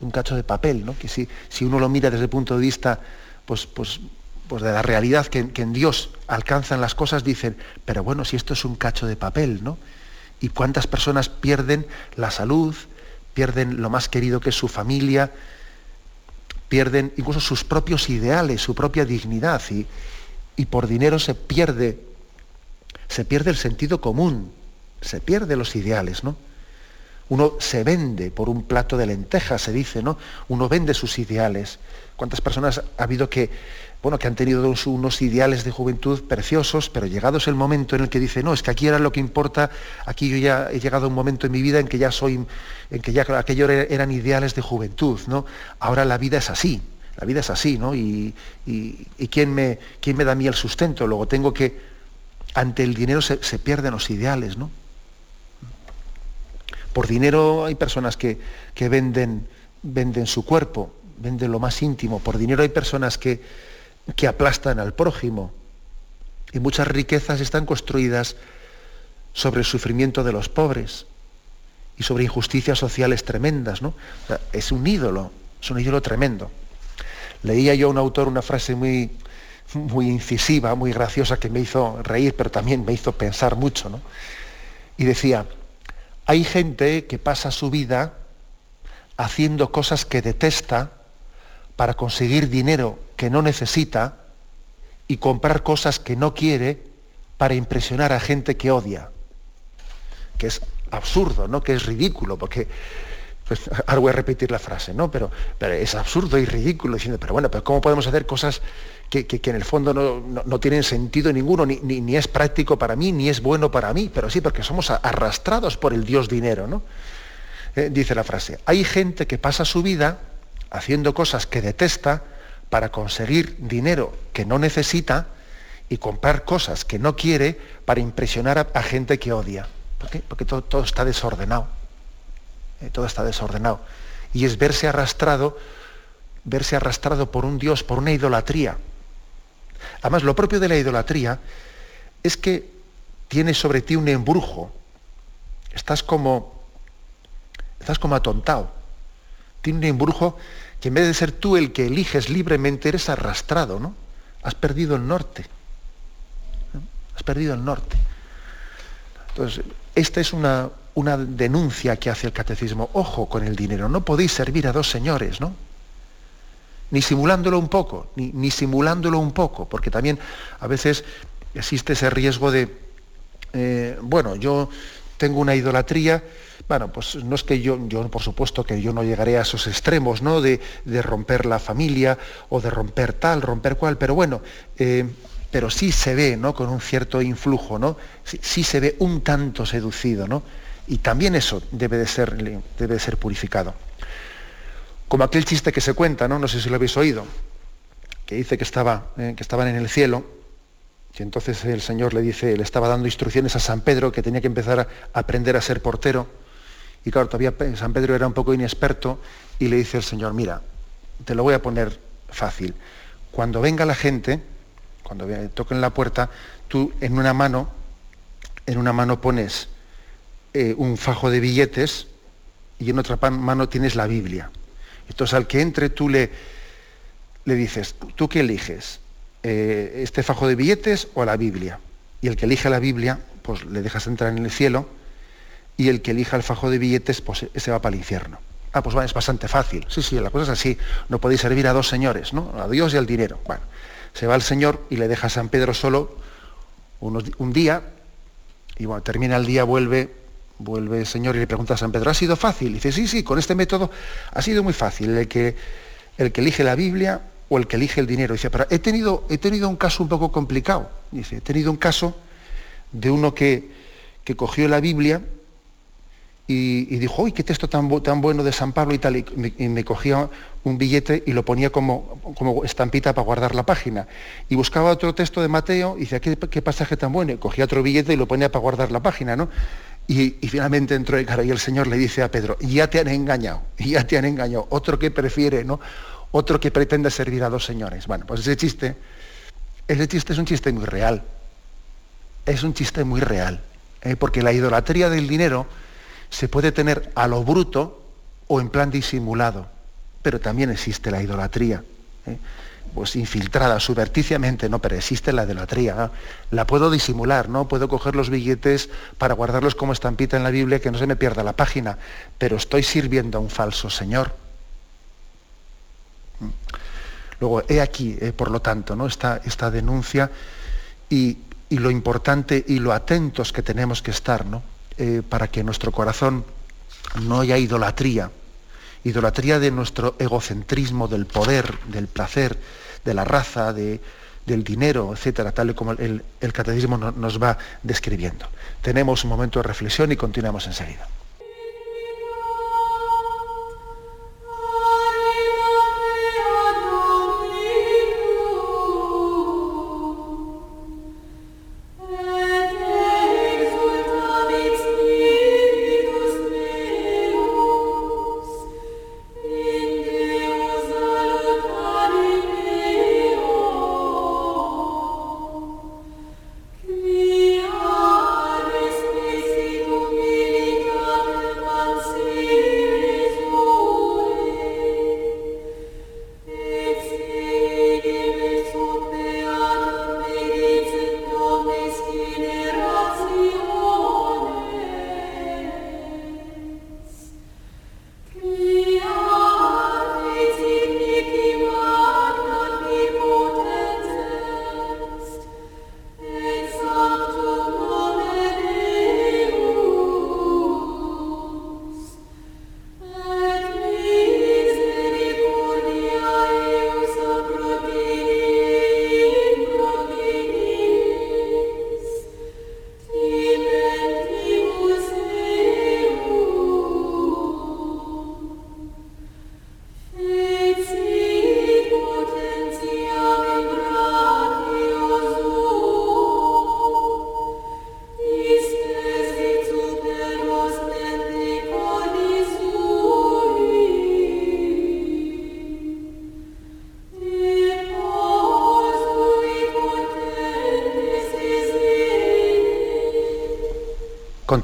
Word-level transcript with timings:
Un 0.00 0.10
cacho 0.10 0.36
de 0.36 0.42
papel, 0.42 0.84
¿no? 0.84 0.96
Que 0.98 1.08
si, 1.08 1.28
si 1.48 1.64
uno 1.64 1.78
lo 1.78 1.88
mira 1.88 2.10
desde 2.10 2.24
el 2.24 2.30
punto 2.30 2.54
de 2.54 2.60
vista 2.60 3.00
pues, 3.46 3.66
pues, 3.66 4.00
pues 4.48 4.62
de 4.62 4.72
la 4.72 4.82
realidad 4.82 5.26
que, 5.26 5.38
en 5.54 5.72
Dios 5.72 6.10
alcanzan 6.26 6.80
las 6.80 6.94
cosas, 6.94 7.24
dicen, 7.24 7.56
pero 7.84 8.02
bueno, 8.02 8.24
si 8.24 8.36
esto 8.36 8.52
es 8.52 8.64
un 8.64 8.76
cacho 8.76 9.06
de 9.06 9.16
papel, 9.16 9.62
¿no? 9.62 9.78
Y 10.40 10.50
cuántas 10.50 10.86
personas 10.86 11.28
pierden 11.28 11.86
la 12.16 12.30
salud, 12.30 12.74
pierden 13.32 13.80
lo 13.80 13.88
más 13.88 14.08
querido 14.08 14.40
que 14.40 14.50
es 14.50 14.56
su 14.56 14.68
familia, 14.68 15.32
pierden 16.68 17.12
incluso 17.16 17.40
sus 17.40 17.64
propios 17.64 18.10
ideales, 18.10 18.60
su 18.60 18.74
propia 18.74 19.04
dignidad, 19.04 19.62
y, 19.70 19.86
y 20.56 20.66
por 20.66 20.86
dinero 20.86 21.18
se 21.18 21.34
pierde 21.34 21.98
se 23.08 23.24
pierde 23.24 23.50
el 23.50 23.56
sentido 23.56 24.00
común, 24.00 24.52
se 25.00 25.20
pierde 25.20 25.56
los 25.56 25.76
ideales, 25.76 26.24
¿no? 26.24 26.36
Uno 27.28 27.54
se 27.58 27.82
vende 27.82 28.30
por 28.30 28.48
un 28.48 28.62
plato 28.62 28.96
de 28.96 29.06
lentejas, 29.06 29.62
se 29.62 29.72
dice, 29.72 30.02
¿no? 30.02 30.16
Uno 30.48 30.68
vende 30.68 30.94
sus 30.94 31.18
ideales. 31.18 31.78
¿Cuántas 32.16 32.40
personas 32.40 32.82
ha 32.98 33.02
habido 33.02 33.28
que, 33.28 33.50
bueno, 34.06 34.20
que 34.20 34.28
han 34.28 34.36
tenido 34.36 34.72
unos 34.84 35.20
ideales 35.20 35.64
de 35.64 35.72
juventud 35.72 36.22
preciosos, 36.28 36.90
pero 36.90 37.08
llegados 37.08 37.48
el 37.48 37.56
momento 37.56 37.96
en 37.96 38.02
el 38.02 38.08
que 38.08 38.20
dice, 38.20 38.40
no, 38.44 38.54
es 38.54 38.62
que 38.62 38.70
aquí 38.70 38.86
era 38.86 39.00
lo 39.00 39.10
que 39.10 39.18
importa, 39.18 39.68
aquí 40.04 40.28
yo 40.28 40.36
ya 40.36 40.70
he 40.70 40.78
llegado 40.78 41.06
a 41.06 41.08
un 41.08 41.14
momento 41.16 41.46
en 41.46 41.52
mi 41.52 41.60
vida 41.60 41.80
en 41.80 41.88
que 41.88 41.98
ya 41.98 42.12
soy, 42.12 42.46
en 42.92 43.02
que 43.02 43.12
ya 43.12 43.26
aquello 43.36 43.68
eran 43.68 44.12
ideales 44.12 44.54
de 44.54 44.62
juventud, 44.62 45.18
¿no? 45.26 45.44
Ahora 45.80 46.04
la 46.04 46.18
vida 46.18 46.38
es 46.38 46.50
así, 46.50 46.80
la 47.16 47.26
vida 47.26 47.40
es 47.40 47.50
así, 47.50 47.78
¿no? 47.78 47.96
Y, 47.96 48.32
¿quién, 49.28 49.52
me, 49.52 49.80
quién 50.00 50.16
me 50.16 50.24
da 50.24 50.30
a 50.30 50.34
mí 50.36 50.46
el 50.46 50.54
sustento? 50.54 51.04
Luego 51.08 51.26
tengo 51.26 51.52
que 51.52 51.76
ante 52.54 52.84
el 52.84 52.94
dinero 52.94 53.20
se, 53.20 53.58
pierden 53.58 53.90
los 53.90 54.08
ideales, 54.08 54.56
¿no? 54.56 54.70
Por 56.92 57.08
dinero 57.08 57.64
hay 57.64 57.74
personas 57.74 58.16
que, 58.16 58.38
venden, 58.88 59.48
venden, 59.82 60.28
su 60.28 60.44
cuerpo, 60.44 60.94
venden 61.18 61.50
lo 61.50 61.58
más 61.58 61.82
íntimo. 61.82 62.20
Por 62.20 62.38
dinero 62.38 62.62
hay 62.62 62.68
personas 62.68 63.18
que, 63.18 63.66
que 64.14 64.28
aplastan 64.28 64.78
al 64.78 64.94
prójimo. 64.94 65.52
Y 66.52 66.60
muchas 66.60 66.86
riquezas 66.86 67.40
están 67.40 67.66
construidas 67.66 68.36
sobre 69.32 69.60
el 69.60 69.64
sufrimiento 69.64 70.22
de 70.22 70.32
los 70.32 70.48
pobres 70.48 71.06
y 71.98 72.02
sobre 72.02 72.24
injusticias 72.24 72.78
sociales 72.78 73.24
tremendas. 73.24 73.82
¿no? 73.82 73.94
es 74.52 74.72
un 74.72 74.86
ídolo, 74.86 75.32
es 75.60 75.70
un 75.70 75.80
ídolo 75.80 76.00
tremendo. 76.00 76.50
Leía 77.42 77.74
yo 77.74 77.88
a 77.88 77.90
un 77.90 77.98
autor 77.98 78.28
una 78.28 78.42
frase 78.42 78.74
muy, 78.74 79.10
muy 79.74 80.08
incisiva, 80.08 80.74
muy 80.74 80.92
graciosa, 80.92 81.38
que 81.38 81.50
me 81.50 81.60
hizo 81.60 82.02
reír, 82.02 82.34
pero 82.36 82.50
también 82.50 82.84
me 82.84 82.92
hizo 82.92 83.12
pensar 83.12 83.56
mucho. 83.56 83.90
¿no? 83.90 84.00
Y 84.96 85.04
decía, 85.04 85.46
hay 86.24 86.44
gente 86.44 87.06
que 87.06 87.18
pasa 87.18 87.50
su 87.50 87.70
vida 87.70 88.14
haciendo 89.16 89.72
cosas 89.72 90.04
que 90.04 90.22
detesta 90.22 90.92
para 91.76 91.94
conseguir 91.94 92.48
dinero 92.48 92.98
que 93.16 93.30
no 93.30 93.42
necesita 93.42 94.18
y 95.08 95.16
comprar 95.18 95.62
cosas 95.62 95.98
que 95.98 96.16
no 96.16 96.34
quiere 96.34 96.82
para 97.38 97.54
impresionar 97.54 98.12
a 98.12 98.20
gente 98.20 98.56
que 98.56 98.70
odia. 98.70 99.10
Que 100.38 100.48
es 100.48 100.60
absurdo, 100.90 101.48
¿no? 101.48 101.62
Que 101.62 101.74
es 101.74 101.86
ridículo, 101.86 102.36
porque 102.38 102.68
pues, 103.46 103.60
ahora 103.86 104.00
voy 104.00 104.10
a 104.10 104.14
repetir 104.14 104.50
la 104.50 104.58
frase, 104.58 104.94
¿no? 104.94 105.10
Pero, 105.10 105.30
pero 105.58 105.74
es 105.74 105.94
absurdo 105.94 106.38
y 106.38 106.44
ridículo 106.44 106.94
diciendo, 106.94 107.18
pero 107.18 107.32
bueno, 107.32 107.50
pero 107.50 107.64
¿cómo 107.64 107.80
podemos 107.80 108.06
hacer 108.06 108.26
cosas 108.26 108.62
que, 109.08 109.26
en 109.44 109.54
el 109.54 109.64
fondo 109.64 109.94
no, 109.94 110.60
tienen 110.60 110.82
sentido 110.82 111.32
ninguno, 111.32 111.64
ni, 111.64 112.16
es 112.16 112.26
práctico 112.26 112.78
para 112.78 112.96
mí, 112.96 113.12
ni 113.12 113.28
es 113.28 113.40
bueno 113.40 113.70
para 113.70 113.94
mí, 113.94 114.10
pero 114.12 114.28
sí 114.28 114.40
porque 114.40 114.62
somos 114.62 114.90
arrastrados 114.90 115.76
por 115.76 115.94
el 115.94 116.04
Dios 116.04 116.28
dinero. 116.28 116.66
¿no? 116.66 116.82
Eh, 117.76 117.88
dice 117.92 118.14
la 118.14 118.24
frase, 118.24 118.58
hay 118.66 118.84
gente 118.84 119.26
que 119.26 119.38
pasa 119.38 119.64
su 119.64 119.82
vida 119.82 120.18
haciendo 120.70 121.14
cosas 121.14 121.46
que 121.46 121.62
detesta 121.62 122.24
para 122.70 122.90
conseguir 122.90 123.56
dinero 123.58 124.16
que 124.32 124.44
no 124.44 124.58
necesita 124.58 125.28
y 125.88 125.98
comprar 125.98 126.44
cosas 126.44 126.84
que 126.84 126.98
no 126.98 127.16
quiere 127.16 127.58
para 127.84 128.00
impresionar 128.00 128.58
a, 128.72 128.82
gente 128.82 129.18
que 129.18 129.32
odia. 129.32 129.68
¿Por 129.98 130.10
qué? 130.10 130.20
Porque 130.20 130.44
todo, 130.44 130.82
está 130.82 131.04
desordenado. 131.04 131.68
Eh, 132.80 132.90
todo 132.92 133.06
está 133.06 133.24
desordenado. 133.24 133.80
Y 134.32 134.44
es 134.44 134.58
verse 134.58 134.88
arrastrado, 134.88 135.56
verse 136.44 136.76
arrastrado 136.76 137.30
por 137.30 137.44
un 137.44 137.58
Dios, 137.58 137.84
por 137.84 137.98
una 137.98 138.12
idolatría. 138.12 138.76
Además, 140.02 140.24
lo 140.24 140.34
propio 140.34 140.58
de 140.58 140.68
la 140.68 140.76
idolatría 140.76 141.38
es 142.22 142.36
que 142.36 142.70
tiene 143.28 143.54
sobre 143.54 143.80
ti 143.80 143.96
un 143.96 144.08
embrujo. 144.08 144.72
Estás 145.72 146.02
como, 146.02 146.64
estás 147.78 147.98
como 147.98 148.16
atontado. 148.16 148.70
Tiene 149.62 149.78
un 149.78 149.84
embrujo 149.84 150.36
en 150.86 150.94
vez 150.94 151.06
de 151.06 151.14
ser 151.14 151.32
tú 151.32 151.56
el 151.56 151.72
que 151.72 151.86
eliges 151.86 152.28
libremente, 152.28 152.88
eres 152.88 153.08
arrastrado, 153.08 153.80
¿no? 153.80 153.94
Has 154.42 154.54
perdido 154.54 154.96
el 154.96 155.06
norte. 155.06 155.46
Has 157.14 157.22
perdido 157.22 157.54
el 157.54 157.64
norte. 157.64 157.96
Entonces, 159.28 159.64
esta 159.94 160.20
es 160.20 160.32
una, 160.32 160.68
una 160.94 161.16
denuncia 161.16 161.96
que 161.96 162.10
hace 162.10 162.26
el 162.26 162.32
catecismo. 162.32 162.90
Ojo 162.92 163.28
con 163.28 163.44
el 163.44 163.56
dinero, 163.56 163.88
no 163.88 164.04
podéis 164.04 164.32
servir 164.32 164.66
a 164.66 164.72
dos 164.72 164.90
señores, 164.90 165.40
¿no? 165.40 165.54
Ni 166.90 167.02
simulándolo 167.02 167.58
un 167.58 167.68
poco, 167.68 168.10
ni, 168.16 168.30
ni 168.32 168.50
simulándolo 168.50 169.18
un 169.18 169.32
poco, 169.32 169.68
porque 169.68 169.90
también 169.90 170.18
a 170.60 170.66
veces 170.66 171.04
existe 171.54 171.94
ese 171.94 172.10
riesgo 172.10 172.50
de, 172.50 172.78
eh, 173.52 173.98
bueno, 174.02 174.36
yo 174.36 174.68
tengo 175.16 175.40
una 175.40 175.54
idolatría, 175.54 176.22
bueno, 176.68 176.92
pues 176.92 177.16
no 177.16 177.34
es 177.34 177.44
que 177.44 177.60
yo, 177.60 177.78
yo 177.88 178.08
por 178.08 178.22
supuesto 178.22 178.64
que 178.64 178.80
yo 178.80 178.92
no 178.92 179.04
llegaré 179.04 179.38
a 179.38 179.42
esos 179.42 179.66
extremos, 179.66 180.22
¿no? 180.22 180.40
De, 180.40 180.60
romper 181.02 181.46
la 181.46 181.58
familia 181.58 182.18
o 182.48 182.60
de 182.60 182.70
romper 182.70 183.12
tal, 183.12 183.42
romper 183.42 183.76
cual, 183.76 183.98
pero 183.98 184.14
bueno, 184.14 184.42
eh, 184.78 185.08
pero 185.50 185.70
sí 185.70 185.92
se 185.92 186.14
ve, 186.14 186.36
¿no? 186.36 186.54
Con 186.54 186.68
un 186.68 186.80
cierto 186.80 187.22
influjo, 187.22 187.78
¿no? 187.78 187.96
Sí, 188.24 188.64
se 188.64 188.80
ve 188.80 188.96
un 188.98 189.20
tanto 189.22 189.64
seducido, 189.64 190.26
¿no? 190.26 190.42
Y 190.88 190.98
también 190.98 191.34
eso 191.34 191.62
debe 191.70 191.98
de 191.98 192.06
ser, 192.06 192.36
debe 192.36 192.94
de 192.94 193.00
ser 193.00 193.16
purificado. 193.16 193.74
Como 195.08 195.24
aquel 195.24 195.44
chiste 195.44 195.72
que 195.72 195.80
se 195.80 195.94
cuenta, 195.94 196.26
¿no? 196.26 196.38
No 196.38 196.48
sé 196.48 196.60
si 196.60 196.68
lo 196.68 196.76
habéis 196.76 196.96
oído, 196.96 197.24
que 198.24 198.34
dice 198.34 198.58
que, 198.58 198.64
estaba, 198.64 199.06
eh, 199.18 199.34
que 199.36 199.42
estaban 199.42 199.68
en 199.68 199.76
el 199.76 199.88
cielo 199.88 200.35
y 201.18 201.22
entonces 201.22 201.64
el 201.64 201.80
Señor 201.80 202.12
le 202.12 202.20
dice, 202.20 202.56
le 202.56 202.62
estaba 202.62 202.88
dando 202.88 203.06
instrucciones 203.06 203.56
a 203.56 203.60
San 203.60 203.80
Pedro 203.80 204.12
que 204.12 204.22
tenía 204.22 204.40
que 204.40 204.48
empezar 204.48 204.80
a 204.80 204.88
aprender 205.18 205.56
a 205.56 205.62
ser 205.62 205.80
portero. 205.80 206.26
Y 207.04 207.10
claro, 207.10 207.28
todavía 207.28 207.54
San 207.76 207.92
Pedro 207.92 208.14
era 208.14 208.26
un 208.26 208.34
poco 208.34 208.52
inexperto 208.52 209.20
y 209.58 209.68
le 209.68 209.76
dice 209.76 209.96
el 209.96 210.02
Señor, 210.02 210.34
mira, 210.34 210.60
te 211.24 211.34
lo 211.34 211.42
voy 211.42 211.54
a 211.54 211.62
poner 211.62 211.98
fácil. 212.28 212.74
Cuando 213.30 213.60
venga 213.60 213.86
la 213.86 213.94
gente, 213.94 214.42
cuando 215.02 215.26
toquen 215.50 215.80
la 215.80 215.90
puerta, 215.90 216.28
tú 216.68 216.92
en 217.00 217.18
una 217.18 217.32
mano, 217.32 217.70
en 218.66 218.76
una 218.76 218.92
mano 218.92 219.20
pones 219.20 219.68
eh, 220.52 220.74
un 220.76 220.98
fajo 220.98 221.30
de 221.30 221.40
billetes 221.40 222.08
y 222.78 222.90
en 222.90 222.98
otra 222.98 223.16
mano 223.30 223.68
tienes 223.68 223.94
la 223.94 224.06
Biblia. 224.06 224.50
Entonces 225.08 225.32
al 225.32 225.46
que 225.46 225.62
entre 225.62 225.88
tú 225.88 226.10
le, 226.10 226.30
le 227.44 227.54
dices, 227.54 227.94
¿tú 228.16 228.28
qué 228.28 228.40
eliges? 228.40 229.00
Eh, 229.42 230.00
este 230.02 230.22
fajo 230.22 230.48
de 230.48 230.54
billetes 230.54 231.08
o 231.14 231.24
la 231.24 231.36
Biblia. 231.36 231.78
Y 232.20 232.28
el 232.28 232.36
que 232.36 232.46
elija 232.46 232.70
la 232.70 232.78
Biblia, 232.78 233.20
pues 233.42 233.64
le 233.64 233.82
dejas 233.82 234.06
entrar 234.06 234.36
en 234.36 234.44
el 234.44 234.50
cielo, 234.50 234.88
y 235.76 235.88
el 235.88 236.02
que 236.02 236.12
elija 236.12 236.36
el 236.36 236.42
fajo 236.42 236.70
de 236.70 236.78
billetes, 236.78 237.20
pues 237.20 237.46
ese 237.54 237.70
va 237.70 237.80
para 237.80 237.94
el 237.94 238.00
infierno. 238.00 238.38
Ah, 238.72 238.82
pues 238.82 238.96
es 239.04 239.14
bastante 239.14 239.48
fácil. 239.48 239.86
Sí, 239.88 240.02
sí, 240.02 240.18
la 240.20 240.30
cosa 240.30 240.52
es 240.52 240.58
así. 240.58 240.76
No 241.08 241.20
podéis 241.20 241.40
servir 241.40 241.66
a 241.66 241.72
dos 241.72 241.88
señores, 241.88 242.32
¿no? 242.32 242.52
A 242.58 242.68
Dios 242.68 242.92
y 242.94 242.96
al 242.96 243.06
dinero. 243.06 243.38
Bueno, 243.46 243.62
se 244.12 244.26
va 244.26 244.34
el 244.34 244.42
Señor 244.42 244.84
y 244.90 244.96
le 244.96 245.08
deja 245.08 245.28
a 245.28 245.30
San 245.30 245.48
Pedro 245.48 245.74
solo 245.74 246.16
un 247.00 247.52
día, 247.52 247.82
y 248.78 248.86
bueno, 248.86 249.02
termina 249.02 249.36
el 249.36 249.46
día, 249.46 249.64
vuelve, 249.64 250.12
vuelve 250.58 251.00
el 251.00 251.06
Señor 251.06 251.36
y 251.36 251.38
le 251.38 251.46
pregunta 251.46 251.74
a 251.74 251.76
San 251.76 251.92
Pedro, 251.92 252.10
¿ha 252.10 252.14
sido 252.14 252.36
fácil? 252.36 252.70
Y 252.70 252.74
dice, 252.74 252.92
sí, 252.92 253.06
sí, 253.06 253.22
con 253.22 253.38
este 253.38 253.54
método 253.54 253.90
ha 254.32 254.42
sido 254.42 254.62
muy 254.62 254.72
fácil. 254.72 255.16
El 255.16 255.28
que, 255.28 255.56
el 256.18 256.32
que 256.32 256.40
elige 256.40 256.64
la 256.64 256.74
Biblia 256.74 257.20
o 257.48 257.58
el 257.58 257.66
que 257.66 257.76
elige 257.76 258.00
el 258.00 258.06
dinero. 258.06 258.34
Dice, 258.34 258.50
pero 258.50 258.66
he 258.70 258.78
tenido, 258.78 259.24
he 259.28 259.38
tenido 259.38 259.68
un 259.68 259.76
caso 259.76 260.02
un 260.02 260.08
poco 260.08 260.32
complicado. 260.32 260.90
Dice, 261.10 261.36
he 261.36 261.40
tenido 261.40 261.70
un 261.70 261.76
caso 261.76 262.16
de 262.92 263.10
uno 263.10 263.34
que, 263.34 263.70
que 264.24 264.36
cogió 264.36 264.68
la 264.68 264.80
Biblia 264.80 265.22
y, 266.48 266.84
dijo, 266.98 267.22
uy, 267.22 267.32
qué 267.32 267.42
texto 267.42 267.68
tan, 267.68 267.88
tan, 268.02 268.20
bueno 268.20 268.44
de 268.44 268.52
San 268.52 268.72
Pablo 268.72 268.94
y 268.94 268.98
tal, 268.98 269.16
y 269.16 269.24
me, 269.68 269.84
cogía 269.84 270.28
un 270.62 270.78
billete 270.78 271.24
y 271.26 271.32
lo 271.32 271.44
ponía 271.44 271.70
como, 271.70 272.20
como, 272.38 272.64
estampita 272.64 273.12
para 273.12 273.24
guardar 273.24 273.56
la 273.56 273.66
página. 273.66 274.06
Y 274.48 274.54
buscaba 274.54 274.90
otro 274.90 275.12
texto 275.12 275.42
de 275.42 275.48
Mateo 275.48 275.96
y 275.96 276.02
decía, 276.02 276.20
qué, 276.20 276.36
qué 276.36 276.62
pasaje 276.62 276.96
tan 276.96 277.12
bueno, 277.12 277.32
y 277.32 277.36
cogía 277.38 277.64
otro 277.64 277.82
billete 277.82 278.12
y 278.12 278.16
lo 278.16 278.28
ponía 278.28 278.52
para 278.52 278.60
guardar 278.60 278.92
la 278.92 279.00
página, 279.00 279.34
¿no? 279.34 279.48
Y, 280.06 280.30
finalmente 280.48 280.94
entró 280.94 281.18
el 281.18 281.26
cara 281.26 281.42
y 281.42 281.50
el 281.50 281.58
Señor 281.58 281.88
le 281.88 281.96
dice 281.96 282.22
a 282.22 282.30
Pedro, 282.30 282.56
ya 282.60 282.88
te 282.88 283.00
han 283.00 283.08
engañado, 283.08 283.62
ya 283.78 284.06
te 284.06 284.16
han 284.16 284.24
engañado, 284.24 284.68
otro 284.70 285.00
que 285.00 285.10
prefiere, 285.10 285.64
¿no? 285.64 285.80
Otro 286.32 286.60
que 286.60 286.70
pretende 286.70 287.10
servir 287.10 287.42
a 287.44 287.48
dos 287.48 287.64
señores. 287.64 288.06
Bueno, 288.06 288.26
pues 288.26 288.40
ese 288.40 288.56
chiste, 288.56 288.96
ese 289.88 290.08
chiste 290.08 290.32
es 290.32 290.38
un 290.38 290.46
chiste 290.46 290.72
muy 290.72 290.84
real. 290.84 291.22
Es 292.44 292.62
un 292.62 292.74
chiste 292.74 293.04
muy 293.04 293.20
real. 293.20 293.60
¿eh? 294.02 294.16
Porque 294.16 294.42
la 294.42 294.52
idolatría 294.52 295.10
del 295.10 295.28
dinero 295.28 295.66
se 296.30 296.48
puede 296.48 296.72
tener 296.72 297.10
a 297.14 297.26
lo 297.28 297.42
bruto 297.42 298.02
o 298.48 298.60
en 298.60 298.68
plan 298.68 298.90
disimulado. 298.90 299.66
Pero 300.22 300.40
también 300.40 300.70
existe 300.70 301.10
la 301.10 301.22
idolatría. 301.22 301.82
¿eh? 302.26 302.38
Pues 302.94 303.16
infiltrada, 303.16 303.78
subverticiamente, 303.80 304.68
no, 304.68 304.78
pero 304.80 304.96
existe 304.96 305.32
la 305.32 305.44
idolatría. 305.44 306.10
La 306.50 306.66
puedo 306.66 306.90
disimular, 306.90 307.48
¿no? 307.48 307.68
Puedo 307.68 307.88
coger 307.88 308.16
los 308.16 308.30
billetes 308.30 308.88
para 309.18 309.34
guardarlos 309.34 309.74
como 309.74 309.92
estampita 309.92 310.36
en 310.36 310.44
la 310.44 310.50
Biblia, 310.50 310.80
que 310.80 310.90
no 310.90 310.98
se 310.98 311.06
me 311.06 311.16
pierda 311.16 311.42
la 311.42 311.54
página, 311.54 311.98
pero 312.38 312.56
estoy 312.56 312.82
sirviendo 312.82 313.38
a 313.38 313.40
un 313.40 313.50
falso 313.50 313.90
Señor. 313.90 314.45
Luego, 317.40 317.62
he 317.68 317.80
aquí, 317.80 318.16
eh, 318.20 318.32
por 318.32 318.50
lo 318.50 318.60
tanto, 318.60 318.96
¿no? 318.96 319.06
esta, 319.06 319.40
esta 319.44 319.70
denuncia 319.70 320.30
y, 321.08 321.38
lo 321.70 321.90
importante 321.90 322.64
y 322.66 322.78
lo 322.78 322.92
atentos 322.92 323.52
que 323.52 323.60
tenemos 323.60 324.00
que 324.00 324.12
estar 324.12 324.46
¿no? 324.46 324.62
Eh, 324.98 325.22
para 325.28 325.48
que 325.48 325.60
en 325.60 325.66
nuestro 325.66 325.90
corazón 325.90 326.44
no 327.22 327.40
haya 327.40 327.58
idolatría, 327.58 328.30
idolatría 329.04 329.58
de 329.58 329.70
nuestro 329.72 330.14
egocentrismo, 330.18 331.08
del 331.08 331.26
poder, 331.26 331.78
del 331.88 332.06
placer, 332.06 332.56
de 333.04 333.14
la 333.14 333.24
raza, 333.24 333.72
de, 333.72 334.00
del 334.46 334.64
dinero, 334.64 335.12
etcétera, 335.12 335.52
tal 335.52 335.70
y 335.70 335.74
como 335.74 335.92
el, 335.92 336.24
el 336.40 336.52
catecismo 336.52 336.96
nos 336.96 337.42
va 337.42 337.58
describiendo. 337.82 338.46
Tenemos 338.80 339.24
un 339.24 339.30
momento 339.30 339.58
de 339.58 339.64
reflexión 339.64 340.12
y 340.12 340.16
continuamos 340.16 340.66
enseguida. 340.66 341.06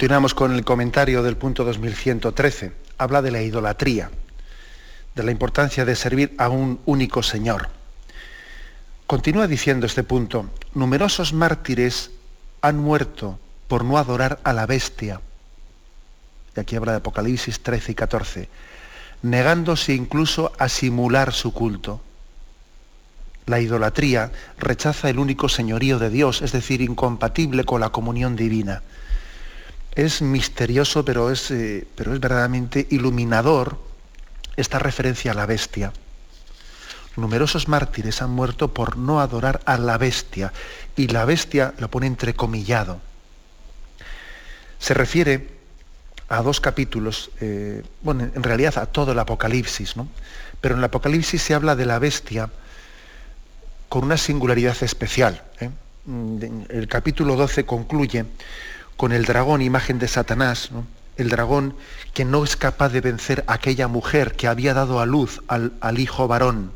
Continuamos 0.03 0.35
con 0.35 0.53
el 0.53 0.65
comentario 0.65 1.23
del 1.23 1.37
punto 1.37 1.63
2113. 1.63 2.73
Habla 2.99 3.23
de 3.23 3.31
la 3.31 3.41
idolatría, 3.41 4.11
de 5.15 5.23
la 5.23 5.31
importancia 5.31 5.85
de 5.85 5.95
servir 5.95 6.35
a 6.39 6.49
un 6.49 6.81
único 6.87 7.23
Señor. 7.23 7.69
Continúa 9.07 9.47
diciendo 9.47 9.87
este 9.87 10.03
punto, 10.03 10.51
numerosos 10.75 11.33
mártires 11.33 12.11
han 12.63 12.81
muerto 12.81 13.39
por 13.69 13.85
no 13.85 13.97
adorar 13.97 14.41
a 14.43 14.53
la 14.53 14.67
bestia. 14.67 15.21
Y 16.57 16.59
aquí 16.59 16.75
habla 16.75 16.91
de 16.91 16.99
Apocalipsis 16.99 17.61
13 17.61 17.93
y 17.93 17.95
14, 17.95 18.49
negándose 19.23 19.95
incluso 19.95 20.51
a 20.59 20.69
simular 20.69 21.33
su 21.33 21.53
culto. 21.53 22.01
La 23.47 23.61
idolatría 23.61 24.33
rechaza 24.59 25.09
el 25.11 25.21
único 25.21 25.49
señorío 25.49 26.01
de 26.01 26.11
Dios, 26.11 26.43
es 26.43 26.51
decir, 26.51 26.81
incompatible 26.81 27.63
con 27.63 27.81
la 27.81 27.91
comunión 27.91 28.35
divina. 28.35 28.83
Es 29.95 30.23
misterioso, 30.23 31.05
pero 31.05 31.31
es, 31.31 31.51
eh, 31.51 31.87
pero 31.95 32.15
es 32.15 32.21
verdaderamente 32.21 32.87
iluminador 32.91 33.79
esta 34.57 34.79
referencia 34.79 35.33
a 35.33 35.35
la 35.35 35.47
bestia. 35.47 35.93
Numerosos 37.17 37.69
mártires 37.69 38.23
han 38.23 38.31
muerto 38.31 38.73
por 38.73 38.97
no 38.97 39.21
adorar 39.21 39.61
a 39.67 39.77
la 39.77 39.99
bestia, 39.99 40.53
y 40.97 41.09
la 41.09 41.27
bestia 41.27 41.75
lo 41.79 41.91
pone 41.91 42.07
entrecomillado. 42.07 43.01
Se 44.79 44.95
refiere 44.95 45.49
a 46.29 46.41
dos 46.41 46.61
capítulos, 46.61 47.31
eh, 47.41 47.83
bueno, 48.01 48.31
en 48.35 48.43
realidad 48.43 48.79
a 48.79 48.87
todo 48.87 49.13
el 49.13 49.19
Apocalipsis, 49.19 49.97
¿no? 49.97 50.09
Pero 50.63 50.75
en 50.75 50.79
el 50.79 50.85
Apocalipsis 50.85 51.43
se 51.43 51.55
habla 51.55 51.77
de 51.77 51.85
la 51.85 51.99
bestia 51.99 52.49
con 53.91 54.05
una 54.05 54.17
singularidad 54.17 54.77
especial. 54.83 55.43
¿eh? 55.61 55.69
El 56.71 56.89
capítulo 56.89 57.37
12 57.37 57.67
concluye 57.67 58.25
con 59.03 59.11
el 59.11 59.25
dragón, 59.25 59.63
imagen 59.63 59.99
de 59.99 60.07
Satanás, 60.07 60.71
el 61.17 61.29
dragón 61.29 61.75
que 62.15 62.25
no 62.25 62.45
es 62.45 62.57
capaz 62.57 62.91
de 62.91 63.01
vencer 63.01 63.43
a 63.49 63.55
aquella 63.55 63.89
mujer 63.89 64.37
que 64.37 64.47
había 64.47 64.75
dado 64.75 65.01
a 65.01 65.07
luz 65.07 65.41
al, 65.49 65.99
hijo 65.99 66.29
varón, 66.29 66.71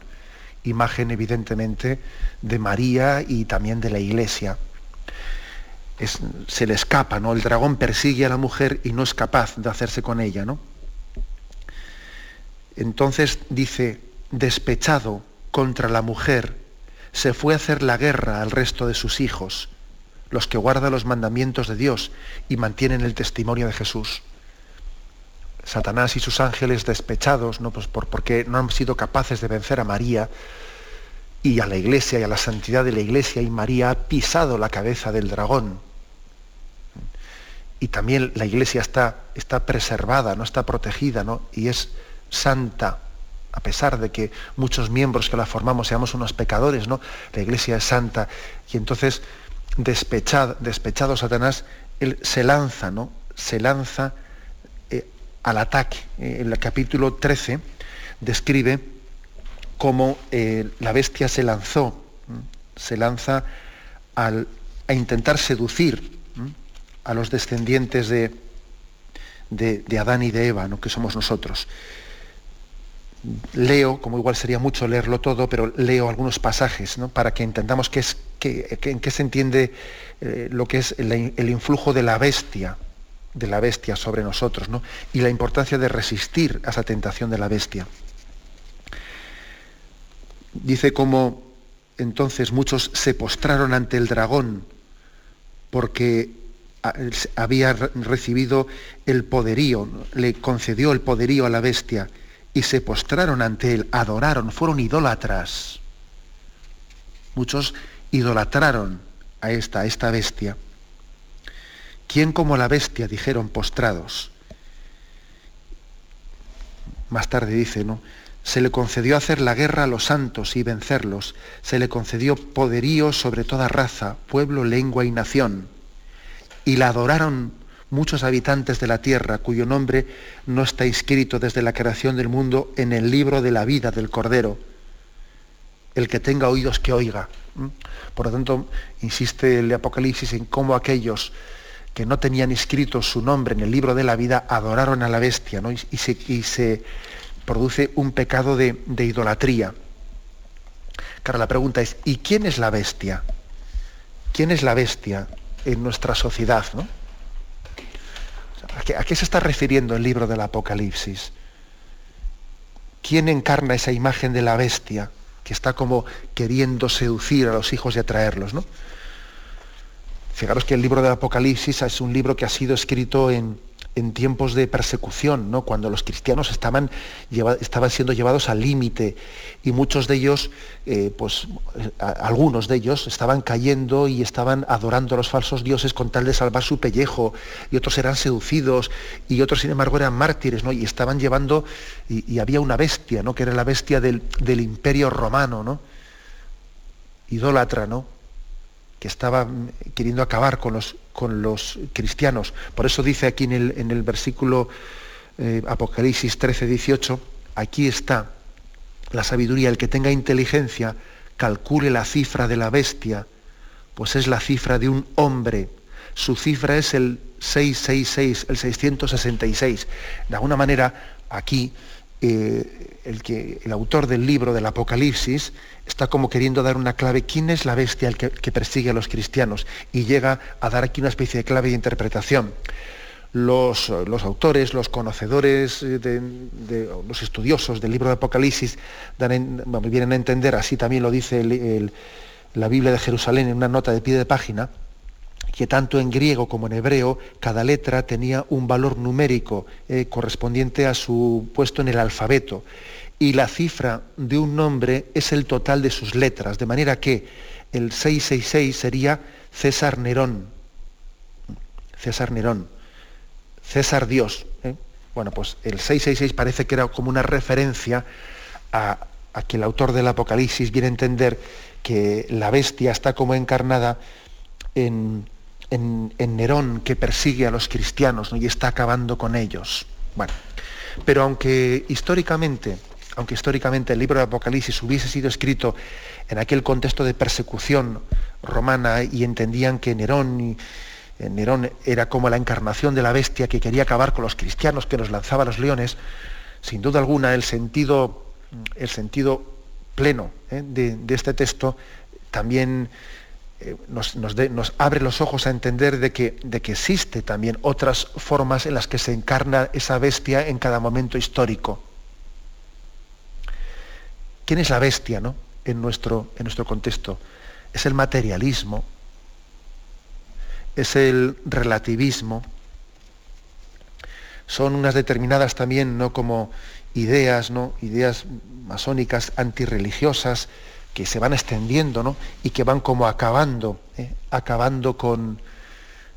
imagen 0.64 1.12
evidentemente 1.12 2.00
de 2.42 2.58
María 2.58 3.22
y 3.24 3.44
también 3.44 3.80
de 3.80 3.90
la 3.90 4.00
iglesia. 4.00 4.58
se 6.48 6.66
le 6.66 6.74
escapa, 6.74 7.20
¿no? 7.20 7.32
El 7.32 7.42
dragón 7.42 7.76
persigue 7.76 8.26
a 8.26 8.30
la 8.30 8.38
mujer 8.38 8.80
y 8.82 8.90
no 8.90 9.04
es 9.04 9.14
capaz 9.14 9.54
de 9.56 9.70
hacerse 9.70 10.02
con 10.02 10.20
ella, 10.20 10.44
¿no? 10.44 10.58
Entonces 12.74 13.38
dice, 13.50 14.00
despechado 14.32 15.22
contra 15.52 15.88
la 15.88 16.02
mujer, 16.02 16.56
se 17.12 17.34
fue 17.34 17.52
a 17.52 17.58
hacer 17.58 17.84
la 17.84 17.96
guerra 17.96 18.42
al 18.42 18.50
resto 18.50 18.88
de 18.88 18.94
sus 18.94 19.20
hijos, 19.20 19.68
los 20.30 20.46
que 20.46 20.58
guardan 20.58 20.92
los 20.92 21.04
mandamientos 21.04 21.68
de 21.68 21.76
Dios 21.76 22.10
y 22.48 22.56
mantienen 22.56 23.02
el 23.02 23.14
testimonio 23.14 23.66
de 23.66 23.72
Jesús. 23.72 24.22
Satanás 25.64 26.16
y 26.16 26.20
sus 26.20 26.40
ángeles 26.40 26.84
despechados, 26.84 27.60
¿no? 27.60 27.70
Pues 27.70 27.88
por, 27.88 28.06
porque 28.06 28.44
no 28.46 28.58
han 28.58 28.70
sido 28.70 28.96
capaces 28.96 29.40
de 29.40 29.48
vencer 29.48 29.80
a 29.80 29.84
María 29.84 30.28
y 31.42 31.60
a 31.60 31.66
la 31.66 31.76
iglesia 31.76 32.18
y 32.18 32.22
a 32.22 32.28
la 32.28 32.36
santidad 32.36 32.84
de 32.84 32.92
la 32.92 33.00
iglesia, 33.00 33.42
y 33.42 33.50
María 33.50 33.90
ha 33.90 33.94
pisado 33.94 34.58
la 34.58 34.68
cabeza 34.68 35.12
del 35.12 35.28
dragón. 35.28 35.78
Y 37.78 37.88
también 37.88 38.32
la 38.34 38.46
iglesia 38.46 38.80
está, 38.80 39.20
está 39.34 39.66
preservada, 39.66 40.34
no 40.34 40.44
está 40.44 40.64
protegida, 40.64 41.24
¿no? 41.24 41.42
y 41.52 41.68
es 41.68 41.90
santa 42.30 42.98
a 43.56 43.60
pesar 43.60 43.98
de 43.98 44.10
que 44.10 44.30
muchos 44.56 44.90
miembros 44.90 45.30
que 45.30 45.36
la 45.38 45.46
formamos 45.46 45.88
seamos 45.88 46.12
unos 46.12 46.34
pecadores, 46.34 46.88
¿no? 46.88 47.00
La 47.32 47.40
iglesia 47.40 47.78
es 47.78 47.84
santa. 47.84 48.28
Y 48.70 48.76
entonces, 48.76 49.22
despechado, 49.76 50.56
despechado 50.60 51.16
Satanás, 51.16 51.64
él 52.00 52.18
se 52.22 52.44
lanza, 52.44 52.90
¿no? 52.90 53.10
Se 53.34 53.60
lanza 53.60 54.14
eh, 54.90 55.06
al 55.42 55.58
ataque. 55.58 55.98
Eh, 56.18 56.38
en 56.40 56.52
el 56.52 56.58
capítulo 56.58 57.14
13 57.14 57.60
describe 58.20 58.80
cómo 59.78 60.18
eh, 60.30 60.70
la 60.80 60.92
bestia 60.92 61.28
se 61.28 61.42
lanzó, 61.42 62.02
se 62.74 62.96
lanza 62.96 63.44
a 64.14 64.32
intentar 64.92 65.38
seducir 65.38 66.18
a 67.04 67.14
los 67.14 67.30
descendientes 67.30 68.08
de, 68.08 68.34
de, 69.50 69.98
Adán 69.98 70.22
y 70.22 70.30
de 70.30 70.48
Eva, 70.48 70.68
¿no? 70.68 70.80
que 70.80 70.88
somos 70.88 71.14
nosotros 71.14 71.68
leo, 73.55 74.00
como 74.00 74.18
igual 74.18 74.37
sería 74.37 74.59
mucho 74.59 74.87
leerlo 74.87 75.20
todo, 75.20 75.48
pero 75.48 75.72
leo 75.76 76.09
algunos 76.09 76.38
pasajes 76.38 76.96
para 77.12 77.35
que 77.35 77.42
entendamos 77.42 77.90
qué 77.90 78.00
es, 78.00 78.16
en 78.40 79.00
qué 79.00 79.11
se 79.11 79.22
entiende 79.22 79.72
eh, 80.20 80.48
lo 80.50 80.66
que 80.66 80.79
es 80.79 80.94
el, 80.98 81.48
influjo 81.48 81.92
de 81.92 82.02
la 82.02 82.18
bestia, 82.18 82.76
de 83.35 83.46
la 83.46 83.61
bestia 83.61 83.96
sobre 83.96 84.22
nosotros, 84.22 84.68
y 85.12 85.20
la 85.20 85.31
importancia 85.31 85.79
de 85.79 85.88
resistir 85.88 86.61
a 86.64 86.70
esa 86.70 86.83
tentación 86.83 87.31
de 87.31 87.38
la 87.38 87.48
bestia. 87.48 87.87
Dice 90.52 90.92
cómo 90.92 91.42
entonces 91.98 92.52
muchos 92.52 92.90
se 92.94 93.14
postraron 93.14 93.74
ante 93.74 93.96
el 93.96 94.07
dragón 94.07 94.64
porque 95.70 96.31
había 97.35 97.72
recibido 97.72 98.68
el 99.07 99.24
poderío, 99.24 99.88
le 100.14 100.35
concedió 100.35 100.92
el 100.92 101.00
poderío 101.00 101.46
a 101.46 101.50
la 101.50 101.61
bestia 101.61 102.09
y 102.57 102.62
se 102.62 102.81
postraron 102.81 103.42
ante 103.42 103.75
él, 103.75 103.87
adoraron, 103.92 104.51
fueron 104.51 104.81
idólatras. 104.81 105.79
Muchos 107.35 107.75
idolatraron 108.12 108.99
a 109.42 109.51
esta, 109.51 109.83
a 109.83 110.11
bestia. 110.11 110.57
¿Quién 112.07 112.33
como 112.33 112.57
la 112.57 112.66
bestia? 112.66 113.09
dijeron 113.09 113.51
postrados. 113.51 114.31
Más 117.11 117.29
tarde 117.29 117.53
dice, 117.53 117.85
¿no? 117.85 118.01
Se 118.42 118.62
le 118.62 118.71
concedió 118.71 119.19
hacer 119.19 119.42
la 119.42 119.55
guerra 119.55 119.85
a 119.85 119.87
los 119.87 120.05
santos 120.05 120.57
y 120.57 120.62
vencerlos. 120.62 121.35
Se 121.61 121.79
le 121.79 121.90
concedió 121.90 122.37
poderío 122.37 123.12
sobre 123.12 123.45
toda 123.45 123.69
raza, 123.69 124.16
pueblo, 124.29 124.64
lengua 124.64 125.05
y 125.05 125.11
nación. 125.11 125.69
Y 126.64 126.77
la 126.77 126.88
adoraron 126.88 127.53
muchos 127.90 128.25
habitantes 128.25 128.81
de 128.81 128.87
la 128.87 128.99
tierra 128.99 129.38
cuyo 129.38 129.66
nombre 129.66 130.07
no 130.46 130.62
está 130.62 130.87
inscrito 130.87 131.38
desde 131.38 131.62
la 131.62 131.72
creación 131.72 132.16
del 132.16 132.29
mundo 132.29 132.72
en 132.77 132.92
el 132.92 133.11
libro 133.11 133.42
de 133.42 133.51
la 133.51 133.64
vida 133.64 133.90
del 133.90 134.11
Cordero. 134.11 134.59
El 135.94 136.09
que 136.09 136.20
tenga 136.20 136.49
oídos 136.49 136.79
que 136.79 136.92
oiga. 136.92 137.29
Por 138.14 138.27
lo 138.27 138.33
tanto, 138.33 138.68
insiste 139.03 139.61
el 139.61 139.72
Apocalipsis 139.72 140.33
en 140.35 140.44
cómo 140.44 140.75
aquellos 140.75 141.33
que 141.94 142.05
no 142.05 142.18
tenían 142.18 142.51
inscrito 142.51 143.01
su 143.01 143.22
nombre 143.22 143.55
en 143.55 143.61
el 143.61 143.70
libro 143.70 143.94
de 143.94 144.05
la 144.05 144.16
vida 144.16 144.44
adoraron 144.49 145.03
a 145.03 145.09
la 145.09 145.18
bestia 145.18 145.62
y, 145.90 145.96
se, 146.42 146.83
produce 147.46 147.90
un 147.94 148.12
pecado 148.12 148.57
de, 148.57 148.77
de 148.85 149.05
idolatría. 149.07 149.72
Claro, 151.22 151.38
la 151.38 151.49
pregunta 151.49 151.81
es, 151.81 151.96
¿y 152.05 152.18
quién 152.18 152.44
es 152.44 152.59
la 152.59 152.68
bestia? 152.68 153.22
¿Quién 154.33 154.51
es 154.51 154.62
la 154.62 154.75
bestia 154.75 155.29
en 155.64 155.83
nuestra 155.83 156.14
sociedad? 156.14 156.66
¿no? 156.75 156.87
¿A 158.76 159.04
qué, 159.04 159.16
se 159.16 159.24
está 159.24 159.40
refiriendo 159.40 159.96
el 159.96 160.02
libro 160.02 160.26
del 160.26 160.40
Apocalipsis? 160.40 161.32
¿Quién 163.02 163.28
encarna 163.28 163.74
esa 163.74 163.92
imagen 163.92 164.32
de 164.32 164.42
la 164.42 164.56
bestia 164.56 165.10
que 165.44 165.52
está 165.52 165.72
como 165.72 166.04
queriendo 166.34 166.88
seducir 166.88 167.48
a 167.48 167.52
los 167.52 167.72
hijos 167.72 167.96
y 167.96 168.00
atraerlos? 168.00 168.52
¿no? 168.52 168.64
Fijaros 170.34 170.64
que 170.64 170.74
el 170.74 170.82
libro 170.82 171.00
del 171.00 171.12
Apocalipsis 171.12 171.80
es 171.82 172.00
un 172.00 172.12
libro 172.12 172.36
que 172.36 172.44
ha 172.44 172.50
sido 172.50 172.74
escrito 172.74 173.30
en, 173.30 173.58
en 173.96 174.12
tiempos 174.12 174.54
de 174.54 174.68
persecución, 174.68 175.50
¿no? 175.50 175.62
cuando 175.62 175.88
los 175.88 176.02
cristianos 176.02 176.50
estaban, 176.50 176.90
estaban 177.61 177.90
siendo 177.90 178.12
llevados 178.12 178.50
al 178.50 178.61
límite 178.61 179.16
y 179.64 179.72
muchos 179.72 180.06
de 180.06 180.16
ellos, 180.16 180.50
eh, 180.85 181.11
pues 181.16 181.48
algunos 181.98 182.68
de 182.68 182.76
ellos 182.76 183.06
estaban 183.06 183.40
cayendo 183.40 184.06
y 184.06 184.20
estaban 184.20 184.66
adorando 184.68 185.14
a 185.14 185.16
los 185.16 185.30
falsos 185.30 185.64
dioses 185.64 185.94
con 185.94 186.11
tal 186.11 186.26
de 186.26 186.35
salvar 186.35 186.62
su 186.62 186.78
pellejo 186.78 187.32
y 187.70 187.76
otros 187.76 187.96
eran 187.96 188.16
seducidos 188.16 188.90
y 189.28 189.40
otros 189.40 189.62
sin 189.62 189.70
embargo 189.70 189.96
eran 189.96 190.12
mártires 190.12 190.62
¿no? 190.62 190.72
y 190.72 190.85
estaban 190.85 191.18
llevando, 191.18 191.64
y, 192.09 192.38
había 192.38 192.61
una 192.61 192.76
bestia, 192.76 193.22
¿no? 193.22 193.35
que 193.35 193.44
era 193.44 193.54
la 193.54 193.64
bestia 193.64 194.00
del, 194.00 194.22
del 194.40 194.61
imperio 194.61 195.09
romano, 195.09 195.64
¿no? 195.64 195.80
idólatra, 197.28 197.87
¿no? 197.87 198.15
Que 198.98 199.09
estaba 199.09 199.46
queriendo 199.94 200.22
acabar 200.22 200.59
con 200.59 200.74
los, 200.74 200.96
con 201.12 201.42
los 201.42 201.78
cristianos. 201.92 202.54
Por 202.74 202.87
eso 202.87 203.02
dice 203.02 203.26
aquí 203.26 203.44
en 203.44 203.52
el, 203.52 203.74
en 203.76 203.90
el 203.90 204.02
versículo 204.02 204.68
eh, 205.38 205.62
Apocalipsis 205.66 206.38
13, 206.38 206.66
18, 206.66 207.20
aquí 207.54 207.87
está 207.87 208.30
la 209.12 209.22
sabiduría, 209.22 209.68
el 209.68 209.78
que 209.78 209.88
tenga 209.88 210.11
inteligencia, 210.11 210.96
calcule 211.37 211.90
la 211.90 212.04
cifra 212.04 212.48
de 212.48 212.56
la 212.56 212.70
bestia, 212.70 213.26
pues 213.94 214.16
es 214.16 214.26
la 214.26 214.40
cifra 214.40 214.78
de 214.78 214.88
un 214.88 215.06
hombre. 215.14 215.68
Su 216.14 216.37
cifra 216.37 216.76
es 216.76 216.94
el 216.94 217.18
666, 217.40 218.46
el 218.48 218.56
666. 218.56 219.87
De 220.28 220.35
alguna 220.35 220.56
manera, 220.56 221.18
aquí 221.28 221.72
eh, 222.22 222.98
el, 223.05 223.22
que, 223.22 223.61
el 223.64 223.72
autor 223.72 224.07
del 224.07 224.26
libro 224.26 224.55
del 224.55 224.66
Apocalipsis 224.66 225.52
está 225.87 226.07
como 226.07 226.31
queriendo 226.31 226.62
dar 226.62 226.76
una 226.76 226.94
clave, 226.94 227.22
¿quién 227.22 227.50
es 227.50 227.64
la 227.64 227.74
bestia 227.74 228.12
que, 228.12 228.52
persigue 228.52 228.90
a 228.90 228.92
los 228.92 229.09
cristianos? 229.09 229.66
Y 229.92 230.05
llega 230.05 230.40
a 230.61 230.70
dar 230.70 230.85
aquí 230.85 231.00
una 231.00 231.11
especie 231.11 231.38
de 231.38 231.44
clave 231.44 231.68
de 231.68 231.74
interpretación. 231.74 232.52
los, 233.33 233.90
autores, 233.90 234.72
los 234.72 234.88
conocedores, 234.88 235.83
eh, 235.83 235.98
de, 235.98 236.88
los 237.07 237.22
estudiosos 237.22 237.81
del 237.81 237.92
libro 237.92 238.09
de 238.09 238.14
Apocalipsis 238.14 238.79
vienen 239.18 240.12
a 240.12 240.16
entender, 240.16 240.55
así 240.55 240.76
también 240.76 241.02
lo 241.02 241.11
dice 241.11 241.90
la 242.55 242.68
Biblia 242.68 242.92
de 242.92 242.98
Jerusalén 242.98 243.48
en 243.48 243.57
una 243.57 243.68
nota 243.68 243.92
de 243.92 244.00
pie 244.00 244.16
de 244.16 244.24
página, 244.24 244.70
que 245.57 245.66
tanto 245.66 245.99
en 245.99 246.11
griego 246.11 246.49
como 246.49 246.66
en 246.66 246.75
hebreo 246.75 247.19
cada 247.40 247.64
letra 247.64 248.07
tenía 248.07 248.45
un 248.51 248.69
valor 248.69 248.99
numérico 248.99 249.64
eh, 249.88 250.05
correspondiente 250.07 250.87
a 250.87 250.92
su 250.92 251.49
puesto 251.55 251.81
en 251.81 251.88
el 251.88 251.99
alfabeto. 251.99 252.62
Y 253.19 253.33
la 253.33 253.49
cifra 253.49 254.03
de 254.19 254.37
un 254.37 254.55
nombre 254.55 255.07
es 255.14 255.33
el 255.33 255.47
total 255.47 255.81
de 255.81 255.90
sus 255.90 256.14
letras, 256.14 256.59
de 256.59 256.66
manera 256.66 257.01
que 257.01 257.27
el 257.73 257.90
666 257.90 258.77
sería 258.77 259.21
César 259.51 259.97
Nerón. 259.97 260.47
César 261.97 262.33
Nerón. 262.33 262.69
César 263.62 264.07
Dios. 264.07 264.45
¿eh? 264.62 264.75
Bueno, 265.14 265.31
pues 265.31 265.57
el 265.64 265.81
666 265.81 266.35
parece 266.35 266.66
que 266.66 266.75
era 266.75 266.87
como 266.88 267.09
una 267.09 267.23
referencia 267.23 268.05
a, 268.73 269.07
a 269.33 269.42
que 269.42 269.57
el 269.57 269.62
autor 269.62 269.92
del 269.92 270.07
Apocalipsis 270.07 270.71
viene 270.71 270.88
a 270.88 270.90
entender 270.90 271.40
que 271.83 272.27
la 272.29 272.51
bestia 272.51 272.92
está 272.92 273.14
como 273.14 273.35
encarnada 273.35 273.99
en, 274.75 275.25
en, 275.70 276.12
Nerón 276.18 276.81
que 276.81 276.96
persigue 276.96 277.46
a 277.46 277.50
los 277.50 277.68
cristianos 277.68 278.31
y 278.33 278.46
está 278.46 278.68
acabando 278.68 279.18
con 279.18 279.37
ellos. 279.37 279.87
Bueno, 280.14 280.33
pero 281.05 281.22
aunque 281.22 281.85
históricamente, 281.88 282.79
aunque 283.16 283.35
históricamente 283.35 283.92
el 283.92 283.98
libro 283.98 284.18
de 284.18 284.24
Apocalipsis 284.24 284.83
hubiese 284.83 285.09
sido 285.09 285.29
escrito 285.29 285.74
en 286.29 286.38
aquel 286.38 286.62
contexto 286.62 287.05
de 287.05 287.14
persecución 287.14 288.00
romana 288.42 289.02
y 289.02 289.24
entendían 289.24 289.79
que 289.79 289.94
Nerón, 289.94 290.57
eh, 291.18 291.29
Nerón 291.31 291.70
era 291.85 292.09
como 292.09 292.31
la 292.31 292.37
encarnación 292.37 292.94
de 292.94 293.02
la 293.02 293.12
bestia 293.12 293.48
que 293.48 293.61
quería 293.61 293.83
acabar 293.83 294.12
con 294.12 294.22
los 294.22 294.37
cristianos, 294.37 294.87
que 294.87 294.96
nos 294.96 295.11
lanzaba 295.11 295.42
a 295.42 295.46
los 295.46 295.59
leones, 295.59 295.96
sin 296.61 296.83
duda 296.83 297.00
alguna 297.00 297.35
el 297.35 297.42
sentido, 297.42 298.24
el 298.76 298.88
sentido 298.88 299.57
pleno 299.94 300.31
eh, 300.50 300.62
de, 300.64 301.14
este 301.14 301.35
texto 301.35 301.76
también 302.31 302.88
eh, 303.66 303.76
nos, 303.88 304.72
abre 304.79 305.00
los 305.00 305.20
ojos 305.20 305.48
a 305.48 305.50
entender 305.50 305.98
de 305.98 306.12
que, 306.12 306.38
de 306.44 306.62
que 306.62 306.72
existe 306.72 307.20
también 307.20 307.59
otras 307.62 308.07
formas 308.16 308.64
en 308.66 308.74
las 308.74 308.87
que 308.87 308.98
se 308.98 309.12
encarna 309.12 309.70
esa 309.72 309.98
bestia 309.98 310.46
en 310.46 310.59
cada 310.59 310.79
momento 310.79 311.18
histórico. 311.18 311.83
¿Quién 314.44 314.61
es 314.61 314.70
la 314.70 314.79
bestia 314.79 315.20
¿no? 315.20 315.35
en, 315.64 315.83
nuestro, 315.83 316.31
en 316.37 316.44
nuestro 316.44 316.64
contexto? 316.64 317.18
Es 317.72 317.87
el 317.87 317.94
materialismo, 317.94 318.85
es 320.76 320.94
el 320.94 321.37
relativismo, 321.44 322.44
son 324.46 324.76
unas 324.76 324.94
determinadas 324.94 325.57
también, 325.57 325.98
¿no? 325.98 326.12
como 326.12 326.52
ideas, 326.94 327.50
¿no? 327.50 327.74
ideas 327.83 328.26
masónicas 328.68 329.33
antirreligiosas, 329.35 330.48
que 330.96 331.04
se 331.04 331.18
van 331.18 331.35
extendiendo 331.35 332.02
¿no? 332.02 332.16
y 332.42 332.48
que 332.48 332.64
van 332.64 332.80
como 332.80 333.06
acabando, 333.06 333.78
¿eh? 333.98 334.14
acabando 334.30 334.96
con, 334.96 335.42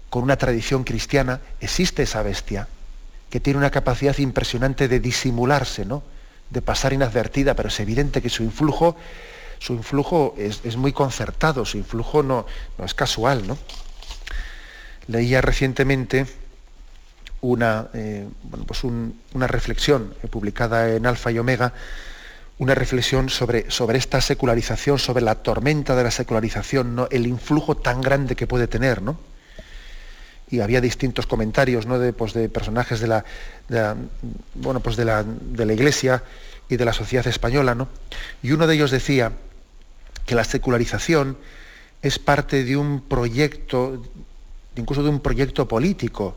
con 0.10 0.24
una 0.24 0.38
tradición 0.38 0.86
cristiana, 0.86 1.42
existe 1.60 2.04
esa 2.04 2.24
bestia 2.24 2.66
que 3.30 3.42
tiene 3.42 3.60
una 3.60 3.72
capacidad 3.72 4.18
impresionante 4.20 4.88
de 4.88 5.02
disimularse, 5.02 5.84
¿no? 5.84 6.02
de 6.50 6.62
pasar 6.62 6.94
inadvertida, 6.94 7.56
pero 7.56 7.68
es 7.68 7.78
evidente 7.82 8.22
que 8.22 8.30
su 8.30 8.42
influjo, 8.42 8.96
su 9.60 9.74
influjo 9.74 10.34
es, 10.38 10.78
muy 10.78 10.94
concertado, 10.94 11.66
su 11.66 11.76
influjo 11.78 12.24
no, 12.24 12.46
no 12.78 12.86
es 12.86 12.94
casual. 12.94 13.46
¿no? 13.46 13.58
Leía 15.08 15.42
recientemente 15.42 16.26
una, 17.42 17.90
eh, 17.94 18.26
bueno, 18.44 18.66
pues 18.66 18.86
una 18.86 19.48
reflexión 19.48 20.14
eh, 20.24 20.28
publicada 20.28 20.96
en 20.96 21.06
Alfa 21.06 21.34
y 21.34 21.40
Omega 21.40 21.74
una 22.60 22.76
reflexión 22.76 23.30
sobre, 23.30 23.72
sobre 23.72 23.98
esta 23.98 24.20
secularización, 24.20 25.00
sobre 25.00 25.24
la 25.24 25.36
tormenta 25.36 25.96
de 25.96 26.04
la 26.04 26.12
secularización, 26.12 26.94
¿no? 26.94 27.08
el 27.10 27.26
influjo 27.26 27.76
tan 27.76 28.02
grande 28.02 28.36
que 28.36 28.48
puede 28.48 28.68
tener. 28.68 29.02
¿no? 29.02 29.18
Y 30.52 30.60
había 30.60 30.82
distintos 30.82 31.26
comentarios 31.26 31.86
¿no? 31.86 32.00
de, 32.00 32.12
pues, 32.12 32.34
de 32.34 32.50
personajes 32.50 33.00
de 33.00 33.08
la, 33.08 33.26
bueno, 34.56 34.82
pues 34.82 34.98
de, 34.98 35.06
la, 35.06 35.24
de 35.24 35.66
la 35.66 35.74
Iglesia 35.74 36.22
y 36.68 36.76
de 36.76 36.84
la 36.84 36.92
sociedad 36.92 37.26
española. 37.28 37.76
¿no? 37.76 37.88
Y 38.44 38.52
uno 38.52 38.68
de 38.68 38.76
ellos 38.76 38.92
decía 38.92 39.32
que 40.26 40.36
la 40.36 40.44
secularización 40.44 41.38
es 42.02 42.20
parte 42.20 42.66
de 42.66 42.76
un 42.76 43.02
proyecto, 43.02 44.04
incluso 44.76 45.02
de 45.02 45.10
un 45.10 45.22
proyecto 45.22 45.66
político, 45.66 46.36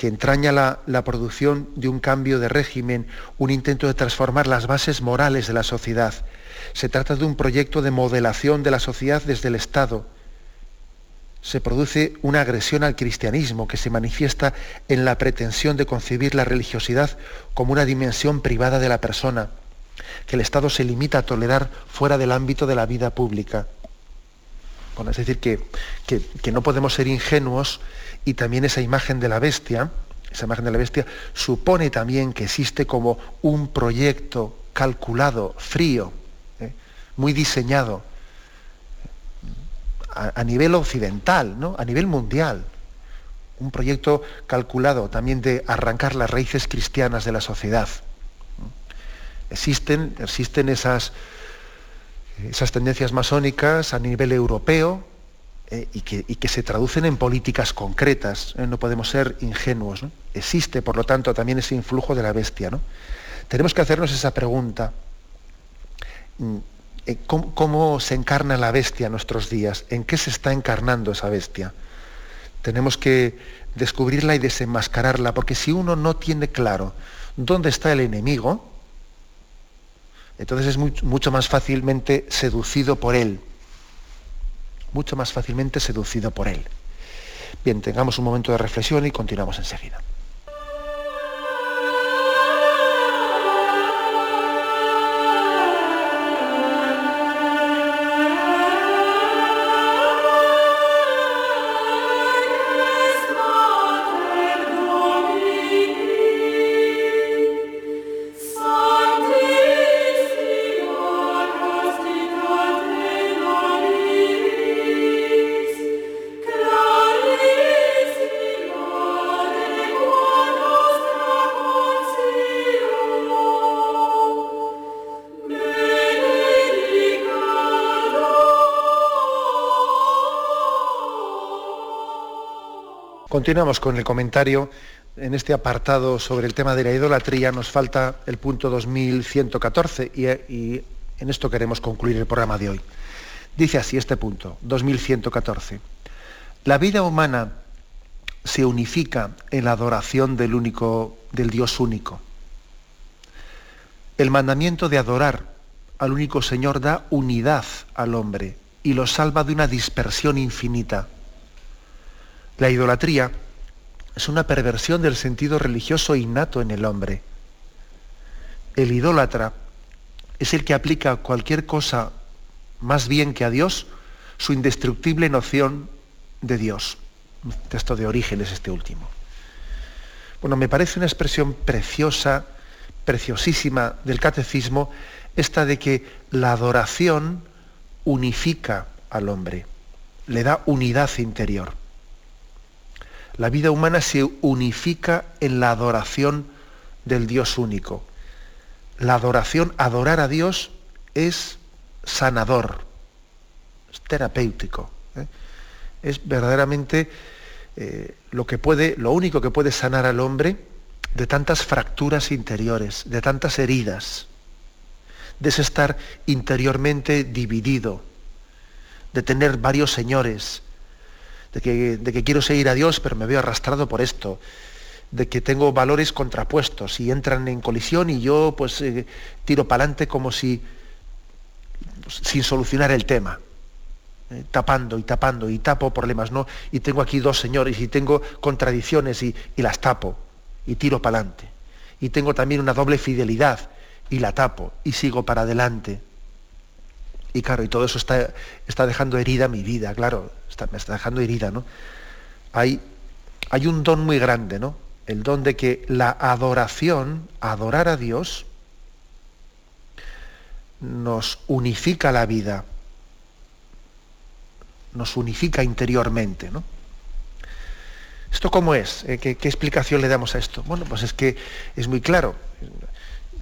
que 0.00 0.08
entraña 0.08 0.50
la, 0.50 1.04
producción 1.04 1.68
de 1.76 1.86
un 1.86 2.00
cambio 2.00 2.38
de 2.38 2.48
régimen, 2.48 3.06
un 3.36 3.50
intento 3.50 3.86
de 3.86 3.92
transformar 3.92 4.46
las 4.46 4.66
bases 4.66 5.02
morales 5.02 5.46
de 5.46 5.52
la 5.52 5.62
sociedad. 5.62 6.14
Se 6.72 6.88
trata 6.88 7.16
de 7.16 7.26
un 7.26 7.36
proyecto 7.36 7.82
de 7.82 7.90
modelación 7.90 8.62
de 8.62 8.70
la 8.70 8.80
sociedad 8.80 9.20
desde 9.22 9.48
el 9.48 9.56
Estado. 9.56 10.06
Se 11.42 11.60
produce 11.60 12.14
una 12.22 12.40
agresión 12.40 12.82
al 12.82 12.96
cristianismo 12.96 13.68
que 13.68 13.76
se 13.76 13.90
manifiesta 13.90 14.54
en 14.88 15.04
la 15.04 15.18
pretensión 15.18 15.76
de 15.76 15.84
concebir 15.84 16.34
la 16.34 16.46
religiosidad 16.46 17.18
como 17.52 17.72
una 17.72 17.84
dimensión 17.84 18.40
privada 18.40 18.78
de 18.78 18.88
la 18.88 19.02
persona, 19.02 19.50
que 20.26 20.36
el 20.36 20.40
Estado 20.40 20.70
se 20.70 20.82
limita 20.82 21.18
a 21.18 21.26
tolerar 21.26 21.68
fuera 21.88 22.16
del 22.16 22.32
ámbito 22.32 22.66
de 22.66 22.74
la 22.74 22.86
vida 22.86 23.10
pública. 23.10 23.66
Bueno, 24.96 25.10
es 25.10 25.18
decir, 25.18 25.40
que, 25.40 25.60
que 26.06 26.52
no 26.52 26.62
podemos 26.62 26.94
ser 26.94 27.06
ingenuos 27.06 27.82
y 28.24 28.34
también 28.34 28.64
esa 28.64 28.80
imagen 28.80 29.20
de 29.20 29.28
la 29.28 29.38
bestia, 29.38 29.90
esa 30.30 30.44
imagen 30.44 30.64
de 30.64 30.70
la 30.70 30.78
bestia 30.78 31.06
supone 31.32 31.90
también 31.90 32.32
que 32.32 32.44
existe 32.44 32.86
como 32.86 33.18
un 33.42 33.68
proyecto 33.68 34.56
calculado, 34.72 35.54
frío, 35.58 36.12
¿eh? 36.60 36.72
muy 37.16 37.32
diseñado 37.32 38.02
a, 40.12 40.44
nivel 40.44 40.74
occidental, 40.74 41.58
¿no? 41.58 41.76
a 41.78 41.84
nivel 41.84 42.06
mundial. 42.06 42.64
Un 43.58 43.70
proyecto 43.70 44.22
calculado 44.46 45.08
también 45.10 45.40
de 45.40 45.64
arrancar 45.66 46.14
las 46.14 46.30
raíces 46.30 46.66
cristianas 46.66 47.24
de 47.24 47.32
la 47.32 47.40
sociedad. 47.40 47.88
Existen, 49.50 50.14
existen 50.18 50.68
esas, 50.68 51.12
esas 52.48 52.72
tendencias 52.72 53.12
masónicas 53.12 53.92
a 53.92 53.98
nivel 53.98 54.32
europeo, 54.32 55.04
eh, 55.72 55.86
y, 55.92 56.00
que, 56.00 56.48
se 56.48 56.64
traducen 56.64 57.04
en 57.04 57.16
políticas 57.16 57.72
concretas. 57.72 58.54
¿eh? 58.58 58.66
No 58.66 58.78
podemos 58.78 59.08
ser 59.08 59.36
ingenuos. 59.40 60.04
Existe, 60.34 60.82
por 60.82 60.96
lo 60.96 61.04
tanto, 61.04 61.32
también 61.32 61.60
ese 61.60 61.76
influjo 61.76 62.16
de 62.16 62.24
la 62.24 62.32
bestia. 62.32 62.70
¿no? 62.70 62.80
Tenemos 63.46 63.72
que 63.72 63.80
hacernos 63.80 64.10
esa 64.10 64.34
pregunta. 64.34 64.92
Mm, 66.38 66.56
eh, 67.06 67.18
¿Cómo, 67.24 68.00
se 68.00 68.16
encarna 68.16 68.56
la 68.56 68.72
bestia 68.72 69.06
en 69.06 69.12
nuestros 69.12 69.48
días? 69.48 69.84
¿En 69.90 70.02
qué 70.02 70.16
se 70.16 70.30
está 70.30 70.52
encarnando 70.52 71.12
esa 71.12 71.28
bestia? 71.28 71.72
Tenemos 72.62 72.98
que 72.98 73.38
descubrirla 73.76 74.34
y 74.34 74.40
desenmascararla, 74.40 75.34
porque 75.34 75.54
si 75.54 75.70
uno 75.70 75.94
no 75.94 76.16
tiene 76.16 76.48
claro 76.48 76.94
dónde 77.36 77.68
está 77.68 77.92
el 77.92 78.00
enemigo, 78.00 78.68
entonces 80.36 80.66
es 80.66 80.76
mucho 81.04 81.30
más 81.30 81.46
fácilmente 81.46 82.26
seducido 82.28 82.96
por 82.96 83.14
él 83.14 83.40
mucho 84.92 85.16
más 85.16 85.32
fácilmente 85.32 85.80
seducido 85.80 86.30
por 86.30 86.48
él. 86.48 86.62
Bien, 87.64 87.80
tengamos 87.80 88.18
un 88.18 88.24
momento 88.24 88.52
de 88.52 88.58
reflexión 88.58 89.06
y 89.06 89.10
continuamos 89.10 89.58
enseguida. 89.58 90.00
Continuamos 133.40 133.80
con 133.80 133.96
el 133.96 134.04
comentario. 134.04 134.68
En 135.16 135.32
este 135.32 135.54
apartado 135.54 136.18
sobre 136.18 136.46
el 136.46 136.52
tema 136.52 136.76
de 136.76 136.84
la 136.84 136.92
idolatría 136.92 137.50
nos 137.50 137.70
falta 137.70 138.16
el 138.26 138.36
punto 138.36 138.68
2114 138.68 140.12
y, 140.14 140.26
y 140.52 140.84
en 141.18 141.30
esto 141.30 141.48
queremos 141.48 141.80
concluir 141.80 142.18
el 142.18 142.26
programa 142.26 142.58
de 142.58 142.68
hoy. 142.68 142.80
Dice 143.56 143.78
así 143.78 143.96
este 143.96 144.18
punto, 144.18 144.58
2114. 144.60 145.80
La 146.66 146.76
vida 146.76 147.00
humana 147.00 147.52
se 148.44 148.66
unifica 148.66 149.30
en 149.50 149.64
la 149.64 149.72
adoración 149.72 150.36
del 150.36 150.54
único, 150.54 151.16
del 151.32 151.48
Dios 151.48 151.80
único. 151.80 152.20
El 154.18 154.30
mandamiento 154.30 154.90
de 154.90 154.98
adorar 154.98 155.44
al 155.96 156.12
único 156.12 156.42
Señor 156.42 156.78
da 156.78 157.06
unidad 157.08 157.64
al 157.94 158.14
hombre 158.16 158.58
y 158.82 158.92
lo 158.92 159.06
salva 159.06 159.44
de 159.44 159.54
una 159.54 159.66
dispersión 159.66 160.36
infinita. 160.36 161.08
La 162.60 162.68
idolatría 162.68 163.30
es 164.14 164.28
una 164.28 164.46
perversión 164.46 165.00
del 165.00 165.16
sentido 165.16 165.58
religioso 165.58 166.14
innato 166.14 166.60
en 166.60 166.70
el 166.70 166.84
hombre. 166.84 167.22
El 168.76 168.92
idólatra 168.92 169.54
es 170.38 170.52
el 170.52 170.62
que 170.62 170.74
aplica 170.74 171.16
cualquier 171.16 171.64
cosa 171.64 172.12
más 172.80 173.08
bien 173.08 173.32
que 173.32 173.46
a 173.46 173.50
Dios 173.50 173.86
su 174.36 174.52
indestructible 174.52 175.30
noción 175.30 175.88
de 176.42 176.58
Dios. 176.58 176.98
Un 177.44 177.52
texto 177.70 177.96
de 177.96 178.06
origen 178.06 178.42
es 178.42 178.52
este 178.52 178.70
último. 178.70 179.08
Bueno, 180.42 180.56
me 180.56 180.68
parece 180.68 180.98
una 180.98 181.06
expresión 181.06 181.54
preciosa, 181.54 182.44
preciosísima 183.06 183.94
del 184.04 184.20
catecismo, 184.20 184.90
esta 185.34 185.64
de 185.64 185.78
que 185.78 186.06
la 186.30 186.52
adoración 186.52 187.42
unifica 188.04 188.88
al 189.08 189.30
hombre, 189.30 189.64
le 190.26 190.42
da 190.42 190.60
unidad 190.66 191.08
interior. 191.16 191.79
La 193.40 193.48
vida 193.48 193.70
humana 193.70 194.02
se 194.02 194.22
unifica 194.42 195.24
en 195.40 195.60
la 195.60 195.70
adoración 195.70 196.44
del 197.06 197.26
Dios 197.26 197.56
único. 197.56 198.04
La 198.98 199.14
adoración, 199.14 199.72
adorar 199.78 200.20
a 200.20 200.28
Dios, 200.28 200.72
es 201.14 201.56
sanador, 202.04 202.84
es 203.90 204.02
terapéutico. 204.02 204.90
¿eh? 205.16 205.26
Es 206.02 206.20
verdaderamente 206.28 207.10
eh, 207.76 208.14
lo 208.30 208.46
que 208.46 208.58
puede, 208.58 208.94
lo 208.98 209.12
único 209.12 209.40
que 209.40 209.48
puede 209.48 209.72
sanar 209.72 210.04
al 210.04 210.20
hombre 210.20 210.58
de 211.14 211.26
tantas 211.26 211.64
fracturas 211.64 212.32
interiores, 212.32 213.04
de 213.06 213.22
tantas 213.22 213.58
heridas, 213.58 214.26
de 215.38 215.48
ese 215.48 215.62
estar 215.62 215.96
interiormente 216.26 217.24
dividido, 217.24 218.02
de 219.14 219.22
tener 219.22 219.56
varios 219.56 219.92
señores, 219.92 220.62
de 221.52 221.60
que, 221.60 221.96
de 221.96 222.12
que 222.12 222.24
quiero 222.24 222.42
seguir 222.42 222.68
a 222.68 222.74
Dios 222.74 223.00
pero 223.00 223.16
me 223.16 223.26
veo 223.26 223.38
arrastrado 223.38 223.88
por 223.88 224.00
esto, 224.00 224.38
de 225.10 225.28
que 225.28 225.40
tengo 225.40 225.72
valores 225.72 226.12
contrapuestos 226.12 227.00
y 227.00 227.10
entran 227.10 227.48
en 227.48 227.60
colisión 227.60 228.10
y 228.10 228.20
yo 228.20 228.54
pues 228.56 228.80
eh, 228.80 229.06
tiro 229.44 229.66
para 229.66 229.84
adelante 229.84 230.06
como 230.06 230.30
si 230.30 230.62
sin 232.08 232.42
solucionar 232.42 232.90
el 232.90 233.04
tema. 233.04 233.40
Eh, 234.30 234.44
tapando 234.48 234.96
y 234.96 235.02
tapando 235.02 235.50
y 235.50 235.58
tapo 235.58 235.92
problemas, 235.92 236.30
¿no? 236.30 236.46
Y 236.70 236.80
tengo 236.80 237.02
aquí 237.02 237.18
dos 237.18 237.40
señores 237.40 237.80
y 237.80 237.88
tengo 237.88 238.22
contradicciones 238.40 239.24
y, 239.24 239.34
las 239.56 239.80
tapo 239.80 240.16
y 240.66 240.76
tiro 240.76 241.02
para 241.02 241.18
adelante. 241.18 241.48
Y 242.00 242.10
tengo 242.10 242.32
también 242.32 242.60
una 242.60 242.72
doble 242.72 242.96
fidelidad 242.96 243.70
y 244.08 244.20
la 244.20 244.32
tapo 244.32 244.72
y 244.84 244.92
sigo 244.92 245.24
para 245.24 245.42
adelante. 245.42 246.00
Y 247.32 247.42
claro, 247.42 247.64
y 247.64 247.68
todo 247.68 247.84
eso 247.84 247.98
está, 247.98 248.32
está 248.68 248.86
dejando 248.86 249.18
herida 249.18 249.48
mi 249.48 249.64
vida, 249.64 249.94
claro, 249.94 250.30
me 250.70 250.78
está 250.78 250.94
dejando 250.94 251.20
herida, 251.20 251.50
¿no? 251.50 251.64
Hay, 252.52 252.80
hay 253.50 253.66
un 253.66 253.82
don 253.82 254.04
muy 254.04 254.18
grande, 254.18 254.58
¿no? 254.58 254.76
El 255.06 255.22
don 255.22 255.42
de 255.42 255.56
que 255.56 255.84
la 255.88 256.10
adoración, 256.10 257.28
adorar 257.40 257.88
a 257.88 257.96
Dios, 257.96 258.46
nos 260.80 261.40
unifica 261.46 262.12
la 262.12 262.26
vida 262.26 262.64
nos 264.92 265.16
unifica 265.16 265.62
interiormente. 265.62 266.50
¿no? 266.50 266.62
¿Esto 268.32 268.50
cómo 268.50 268.74
es? 268.74 269.04
Eh, 269.06 269.18
¿Qué, 269.18 269.30
explicación 269.30 270.00
le 270.00 270.08
damos 270.08 270.34
a 270.34 270.38
esto? 270.38 270.62
Bueno, 270.64 270.84
pues 270.84 271.02
es 271.02 271.12
que 271.12 271.36
es 271.76 271.88
muy 271.88 272.00
claro. 272.00 272.34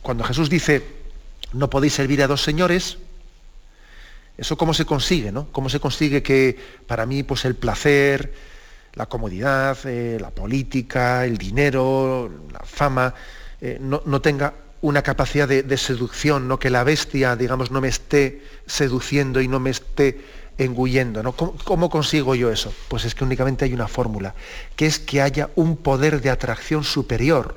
Cuando 0.03 0.25
Jesús 0.25 0.51
dice, 0.51 0.85
no 1.53 1.71
podéis 1.71 1.95
servir 1.95 2.23
a 2.23 2.27
dos 2.27 2.43
señores, 2.43 2.99
¿eso 4.39 4.57
cómo 4.57 4.73
se 4.73 4.87
consigue? 4.87 5.33
¿no? 5.33 5.49
¿Cómo 5.53 5.69
se 5.69 5.81
consigue 5.81 6.23
que 6.23 6.57
para 6.87 7.05
mí 7.05 7.25
pues, 7.25 7.45
el 7.45 7.57
placer, 7.57 8.33
la 8.95 9.07
comodidad, 9.07 9.77
eh, 9.85 10.17
la 10.21 10.31
política, 10.31 11.27
el 11.27 11.37
dinero, 11.37 12.31
la 12.53 12.61
fama, 12.61 13.15
eh, 13.61 13.79
no, 13.81 14.21
tenga 14.23 14.55
una 14.81 15.03
capacidad 15.03 15.49
de, 15.49 15.77
seducción, 15.77 16.47
¿no? 16.47 16.59
que 16.59 16.71
la 16.71 16.85
bestia, 16.85 17.35
digamos, 17.35 17.73
no 17.73 17.81
me 17.81 17.89
esté 17.89 18.43
seduciendo 18.67 19.41
y 19.41 19.49
no 19.49 19.59
me 19.59 19.71
esté 19.71 20.21
engullendo. 20.57 21.23
¿no? 21.25 21.33
¿Cómo, 21.33 21.91
consigo 21.91 22.37
yo 22.37 22.51
eso? 22.51 22.73
Pues 22.87 23.05
es 23.05 23.17
que 23.17 23.25
únicamente 23.25 23.65
hay 23.65 23.75
una 23.75 23.89
fórmula, 23.89 24.35
que 24.77 24.87
es 24.87 25.01
que 25.01 25.21
haya 25.21 25.51
un 25.57 25.77
poder 25.77 26.21
de 26.21 26.31
atracción 26.31 26.85
superior. 26.85 27.57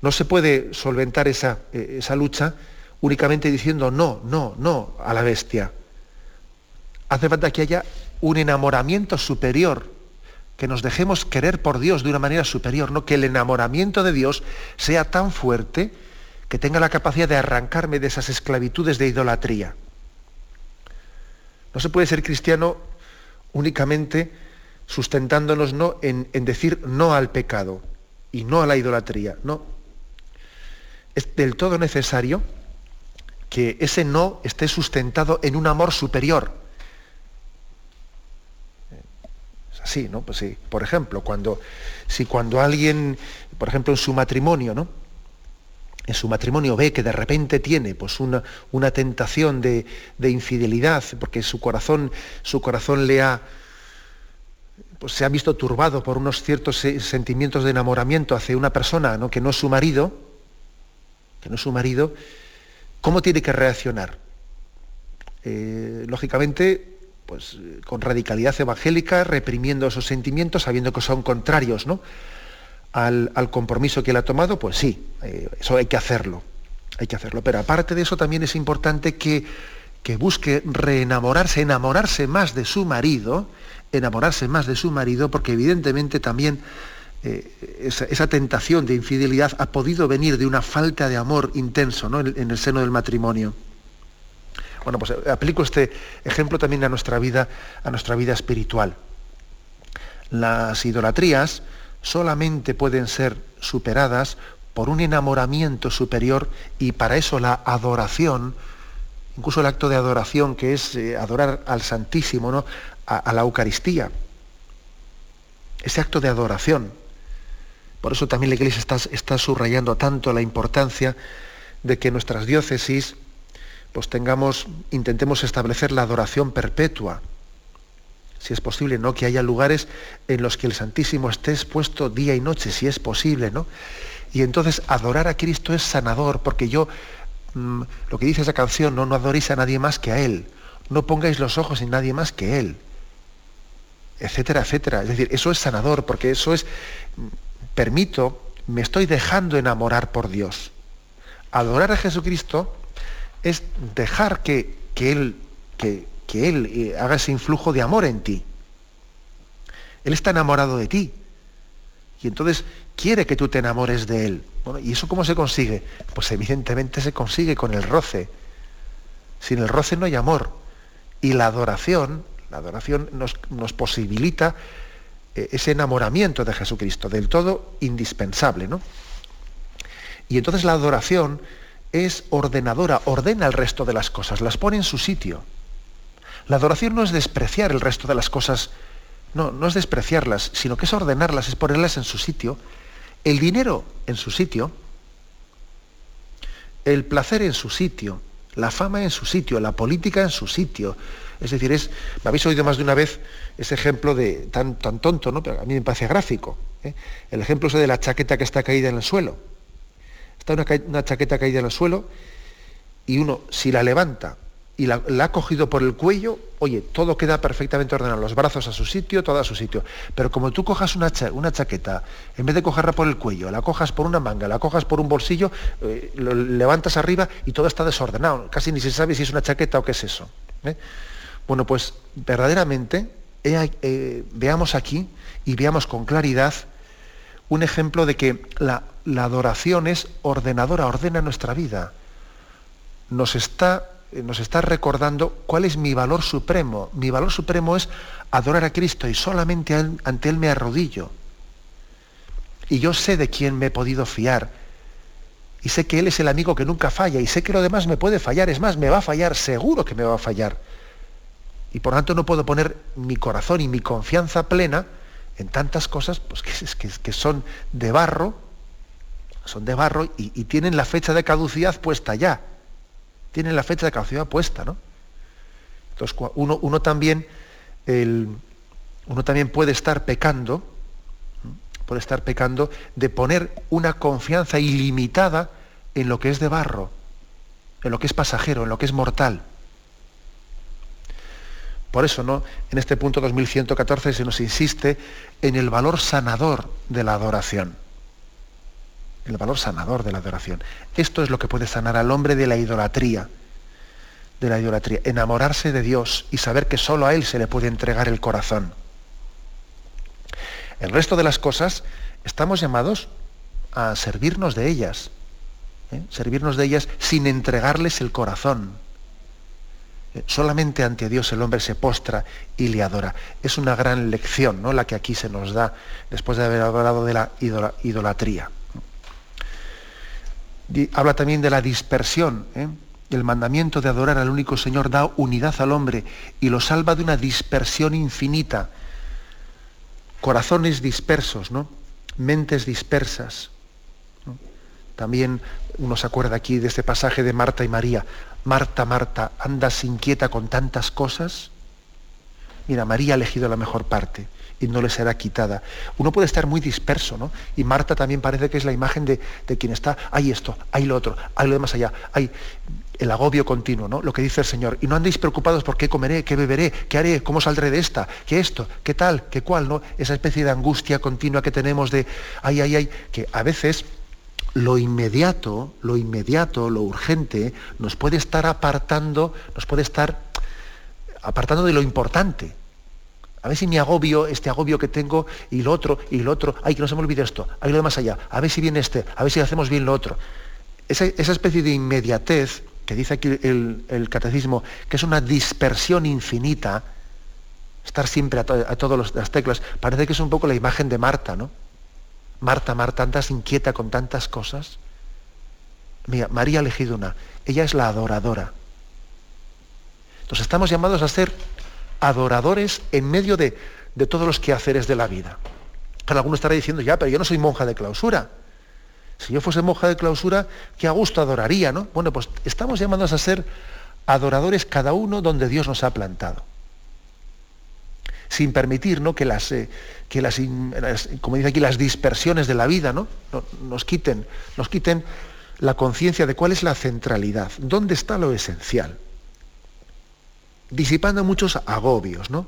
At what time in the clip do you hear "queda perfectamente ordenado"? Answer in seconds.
217.18-218.20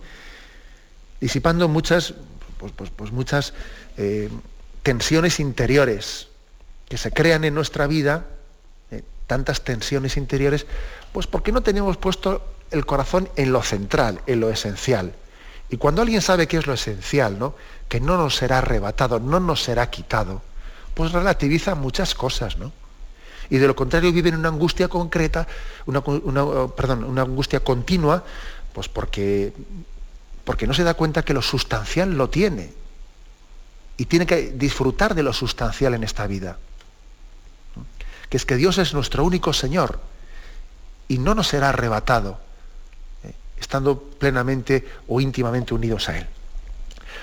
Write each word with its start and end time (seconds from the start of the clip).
disipando 1.20 1.68
muchas, 1.68 2.14
pues, 2.58 2.72
pues, 2.74 2.90
pues 2.90 3.12
muchas 3.12 3.52
eh, 3.96 4.30
tensiones 4.82 5.38
interiores 5.38 6.28
que 6.88 6.96
se 6.96 7.12
crean 7.12 7.44
en 7.44 7.54
nuestra 7.54 7.86
vida, 7.86 8.26
eh, 8.90 9.02
tantas 9.26 9.62
tensiones 9.62 10.16
interiores, 10.16 10.66
pues 11.12 11.26
porque 11.26 11.52
no 11.52 11.62
tenemos 11.62 11.96
puesto 11.96 12.42
el 12.70 12.86
corazón 12.86 13.28
en 13.36 13.52
lo 13.52 13.62
central, 13.62 14.20
en 14.26 14.40
lo 14.40 14.50
esencial. 14.50 15.12
Y 15.68 15.76
cuando 15.76 16.02
alguien 16.02 16.20
sabe 16.20 16.48
qué 16.48 16.56
es 16.56 16.66
lo 16.66 16.74
esencial, 16.74 17.38
¿no? 17.38 17.54
que 17.88 18.00
no 18.00 18.16
nos 18.16 18.36
será 18.36 18.58
arrebatado, 18.58 19.20
no 19.20 19.38
nos 19.38 19.62
será 19.62 19.88
quitado, 19.90 20.42
pues 20.94 21.12
relativiza 21.12 21.74
muchas 21.74 22.14
cosas, 22.14 22.56
¿no? 22.58 22.72
Y 23.50 23.58
de 23.58 23.66
lo 23.66 23.76
contrario 23.76 24.12
vive 24.12 24.28
en 24.28 24.36
una 24.36 24.48
angustia 24.48 24.88
concreta, 24.88 25.46
una, 25.86 26.02
perdón, 26.02 27.04
una 27.04 27.22
angustia 27.22 27.60
continua, 27.60 28.24
pues 28.72 28.88
porque, 28.88 29.52
porque 30.44 30.66
no 30.66 30.74
se 30.74 30.84
da 30.84 30.94
cuenta 30.94 31.24
que 31.24 31.34
lo 31.34 31.42
sustancial 31.42 32.16
lo 32.16 32.30
tiene. 32.30 32.72
Y 33.96 34.06
tiene 34.06 34.24
que 34.24 34.52
disfrutar 34.52 35.14
de 35.14 35.22
lo 35.22 35.32
sustancial 35.32 35.94
en 35.94 36.04
esta 36.04 36.26
vida. 36.26 36.58
Que 38.28 38.36
es 38.36 38.46
que 38.46 38.56
Dios 38.56 38.78
es 38.78 38.94
nuestro 38.94 39.24
único 39.24 39.52
Señor 39.52 40.00
y 41.08 41.18
no 41.18 41.34
nos 41.34 41.48
será 41.48 41.70
arrebatado 41.70 42.38
estando 43.60 44.00
plenamente 44.00 44.84
o 45.06 45.20
íntimamente 45.20 45.74
unidos 45.74 46.08
a 46.08 46.18
Él. 46.18 46.26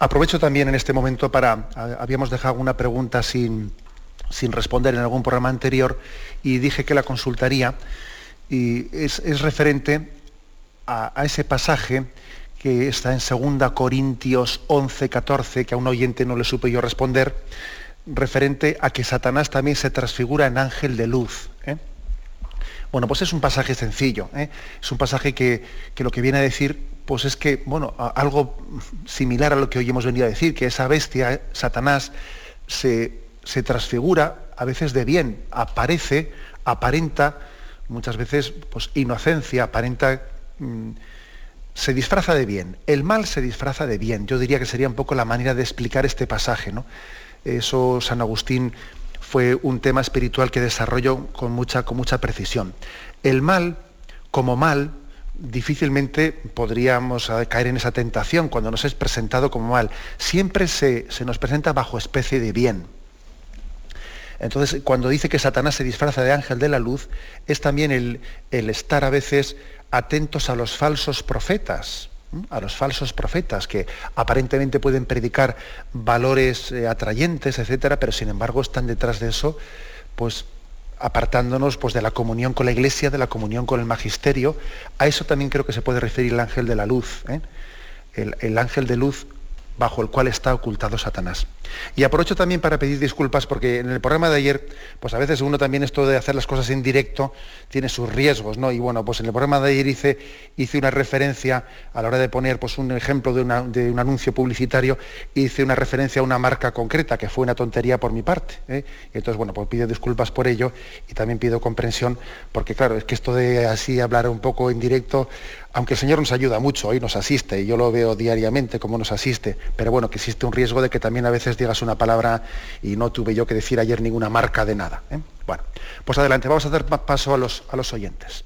Aprovecho 0.00 0.40
también 0.40 0.66
en 0.66 0.74
este 0.74 0.94
momento 0.94 1.30
para, 1.30 1.68
habíamos 1.74 2.30
dejado 2.30 2.54
una 2.54 2.74
pregunta 2.74 3.22
sin, 3.22 3.70
responder 4.48 4.94
en 4.94 5.00
algún 5.00 5.22
programa 5.22 5.50
anterior 5.50 6.00
y 6.42 6.56
dije 6.56 6.86
que 6.86 6.94
la 6.94 7.02
consultaría 7.02 7.74
y 8.48 8.88
es, 8.96 9.20
referente 9.42 10.10
a, 10.86 11.12
ese 11.22 11.44
pasaje 11.44 12.06
que 12.58 12.88
está 12.88 13.12
en 13.12 13.18
2 13.58 13.72
Corintios 13.72 14.62
11, 14.68 15.10
14, 15.10 15.66
que 15.66 15.74
a 15.74 15.76
un 15.76 15.86
oyente 15.86 16.24
no 16.24 16.34
le 16.34 16.44
supe 16.44 16.70
yo 16.70 16.80
responder, 16.80 17.36
referente 18.06 18.78
a 18.80 18.88
que 18.88 19.04
Satanás 19.04 19.50
también 19.50 19.76
se 19.76 19.90
transfigura 19.90 20.46
en 20.46 20.56
ángel 20.56 20.96
de 20.96 21.08
luz. 21.08 21.49
Bueno, 22.92 23.06
pues 23.06 23.22
es 23.22 23.32
un 23.32 23.40
pasaje 23.40 23.74
sencillo, 23.74 24.28
¿eh? 24.34 24.48
es 24.80 24.92
un 24.92 24.98
pasaje 24.98 25.32
que, 25.32 25.64
que, 25.94 26.02
lo 26.02 26.10
que 26.10 26.20
viene 26.20 26.38
a 26.38 26.42
decir 26.42 26.90
pues 27.10 27.24
es 27.24 27.36
que, 27.36 27.60
bueno, 27.66 27.92
algo 28.14 28.56
similar 29.04 29.52
a 29.52 29.56
lo 29.56 29.68
que 29.68 29.80
hoy 29.80 29.90
hemos 29.90 30.06
venido 30.06 30.26
a 30.26 30.28
decir, 30.28 30.54
que 30.54 30.66
esa 30.66 30.86
bestia, 30.86 31.32
eh, 31.32 31.40
Satanás, 31.50 32.12
se, 32.68 33.18
transfigura 33.64 34.52
a 34.56 34.64
veces 34.64 34.92
de 34.92 35.04
bien, 35.04 35.42
aparece, 35.50 36.32
aparenta, 36.64 37.38
muchas 37.88 38.16
veces, 38.16 38.52
pues 38.70 38.90
inocencia, 38.94 39.64
aparenta, 39.64 40.22
mm, 40.60 40.90
se 41.74 41.94
disfraza 41.94 42.32
de 42.32 42.46
bien. 42.46 42.76
El 42.86 43.02
mal 43.02 43.26
se 43.26 43.40
disfraza 43.40 43.88
de 43.88 43.98
bien. 43.98 44.28
Yo 44.28 44.38
diría 44.38 44.60
que 44.60 44.66
sería 44.66 44.86
un 44.86 44.94
poco 44.94 45.16
la 45.16 45.24
manera 45.24 45.54
de 45.54 45.62
explicar 45.62 46.06
este 46.06 46.28
pasaje, 46.28 46.70
¿no? 46.70 46.84
Eso 47.44 48.00
San 48.00 48.20
Agustín 48.20 48.72
fue 49.30 49.56
un 49.62 49.78
tema 49.78 50.00
espiritual 50.00 50.50
que 50.50 50.60
desarrolló 50.60 51.28
con 51.28 51.52
mucha, 51.52 51.84
con 51.84 51.96
mucha 51.96 52.18
precisión. 52.18 52.74
El 53.22 53.42
mal, 53.42 53.76
como 54.32 54.56
mal, 54.56 54.90
difícilmente 55.34 56.32
podríamos 56.32 57.30
eh, 57.30 57.46
caer 57.46 57.68
en 57.68 57.76
esa 57.76 57.92
tentación 57.92 58.48
cuando 58.48 58.72
nos 58.72 58.84
es 58.84 58.94
presentado 58.94 59.48
como 59.48 59.70
mal. 59.70 59.88
Siempre 60.18 60.66
se, 60.66 61.06
nos 61.24 61.38
presenta 61.38 61.72
bajo 61.72 61.96
especie 61.96 62.40
de 62.40 62.50
bien. 62.50 62.86
Entonces, 64.40 64.82
cuando 64.82 65.08
dice 65.08 65.28
que 65.28 65.38
Satanás 65.38 65.76
se 65.76 65.84
disfraza 65.84 66.24
de 66.24 66.32
ángel 66.32 66.58
de 66.58 66.68
la 66.68 66.80
luz, 66.80 67.08
es 67.46 67.60
también 67.60 67.92
el, 67.92 68.20
estar 68.50 69.04
a 69.04 69.10
veces 69.10 69.54
atentos 69.92 70.50
a 70.50 70.56
los 70.56 70.76
falsos 70.76 71.22
profetas, 71.22 72.09
a 72.48 72.60
los 72.60 72.76
falsos 72.76 73.12
profetas 73.12 73.66
que 73.66 73.86
aparentemente 74.14 74.80
pueden 74.80 75.04
predicar 75.04 75.56
valores 75.92 76.70
eh, 76.72 76.86
atrayentes, 76.86 77.58
etcétera, 77.58 77.98
pero 77.98 78.12
sin 78.12 78.28
embargo 78.28 78.60
están 78.60 78.86
detrás 78.86 79.20
de 79.20 79.30
eso, 79.30 79.58
pues 80.14 80.44
apartándonos 80.98 81.76
pues, 81.76 81.94
de 81.94 82.02
la 82.02 82.10
comunión 82.10 82.52
con 82.52 82.66
la 82.66 82.72
iglesia, 82.72 83.10
de 83.10 83.18
la 83.18 83.26
comunión 83.26 83.66
con 83.66 83.80
el 83.80 83.86
magisterio. 83.86 84.56
A 84.98 85.06
eso 85.06 85.24
también 85.24 85.50
creo 85.50 85.66
que 85.66 85.72
se 85.72 85.82
puede 85.82 85.98
referir 85.98 86.32
el 86.32 86.40
ángel 86.40 86.66
de 86.66 86.76
la 86.76 86.86
luz. 86.86 87.24
¿eh? 87.28 87.40
el, 88.14 88.58
ángel 88.58 88.86
de 88.86 88.96
luz 88.96 89.26
bajo 89.78 90.02
el 90.02 90.08
cual 90.08 90.28
está 90.28 90.54
ocultado 90.54 90.98
Satanás. 90.98 91.46
Y 91.96 92.04
aprovecho 92.04 92.34
también 92.34 92.60
para 92.60 92.78
pedir 92.78 92.98
disculpas 92.98 93.46
porque 93.46 93.78
en 93.78 93.90
el 93.90 94.00
programa 94.00 94.30
de 94.30 94.36
ayer, 94.36 94.68
pues 95.00 95.14
a 95.14 95.18
veces 95.18 95.40
uno 95.40 95.58
también 95.58 95.82
esto 95.82 96.06
de 96.06 96.16
hacer 96.16 96.34
las 96.34 96.46
cosas 96.46 96.70
en 96.70 96.82
directo 96.82 97.32
tiene 97.68 97.88
sus 97.88 98.12
riesgos, 98.12 98.58
¿no? 98.58 98.72
Y 98.72 98.78
bueno, 98.78 99.04
pues 99.04 99.20
en 99.20 99.26
el 99.26 99.32
programa 99.32 99.60
de 99.60 99.72
ayer 99.72 99.86
hice, 99.86 100.78
una 100.78 100.90
referencia 100.90 101.64
a 101.92 102.02
la 102.02 102.08
hora 102.08 102.18
de 102.18 102.28
poner 102.28 102.58
pues 102.58 102.78
un 102.78 102.90
ejemplo 102.92 103.34
de, 103.34 103.42
un 103.42 103.98
anuncio 103.98 104.32
publicitario, 104.32 104.98
hice 105.34 105.62
una 105.62 105.74
referencia 105.74 106.20
a 106.20 106.22
una 106.22 106.38
marca 106.38 106.72
concreta, 106.72 107.18
que 107.18 107.28
fue 107.28 107.42
una 107.42 107.54
tontería 107.54 107.98
por 107.98 108.12
mi 108.12 108.22
parte. 108.22 108.54
¿eh? 108.68 108.84
entonces, 109.12 109.36
bueno, 109.36 109.52
pues 109.52 109.68
pido 109.68 109.86
disculpas 109.86 110.30
por 110.30 110.46
ello 110.46 110.72
y 111.08 111.14
también 111.14 111.38
pido 111.38 111.60
comprensión, 111.60 112.18
porque 112.52 112.74
claro, 112.74 112.96
es 112.96 113.04
que 113.04 113.14
esto 113.14 113.34
de 113.34 113.66
así 113.66 114.00
hablar 114.00 114.28
un 114.28 114.40
poco 114.40 114.70
en 114.70 114.80
directo, 114.80 115.28
aunque 115.72 115.94
el 115.94 115.98
Señor 115.98 116.18
nos 116.18 116.32
ayuda 116.32 116.58
mucho 116.58 116.92
y 116.94 117.00
nos 117.00 117.16
asiste, 117.16 117.60
y 117.60 117.66
yo 117.66 117.76
lo 117.76 117.92
veo 117.92 118.16
diariamente 118.16 118.78
como 118.78 118.98
nos 118.98 119.12
asiste, 119.12 119.56
pero 119.76 119.90
bueno, 119.90 120.10
que 120.10 120.16
existe 120.16 120.46
un 120.46 120.52
riesgo 120.52 120.82
de 120.82 120.90
que 120.90 120.98
también 120.98 121.26
a 121.26 121.30
veces 121.30 121.56
digas 121.64 121.82
una 121.82 121.96
palabra 121.96 122.42
y 122.82 122.96
no 122.96 123.10
tuve 123.10 123.34
yo 123.34 123.46
que 123.46 123.54
decir 123.54 123.80
ayer 123.80 124.00
ninguna 124.00 124.28
marca 124.28 124.64
de 124.64 124.74
nada. 124.74 125.02
¿eh? 125.10 125.18
Bueno, 125.46 125.62
pues 126.04 126.18
adelante, 126.18 126.48
vamos 126.48 126.66
a 126.66 126.70
dar 126.70 126.84
paso 126.84 127.34
a 127.34 127.38
los, 127.38 127.64
a 127.70 127.76
los 127.76 127.92
oyentes. 127.92 128.44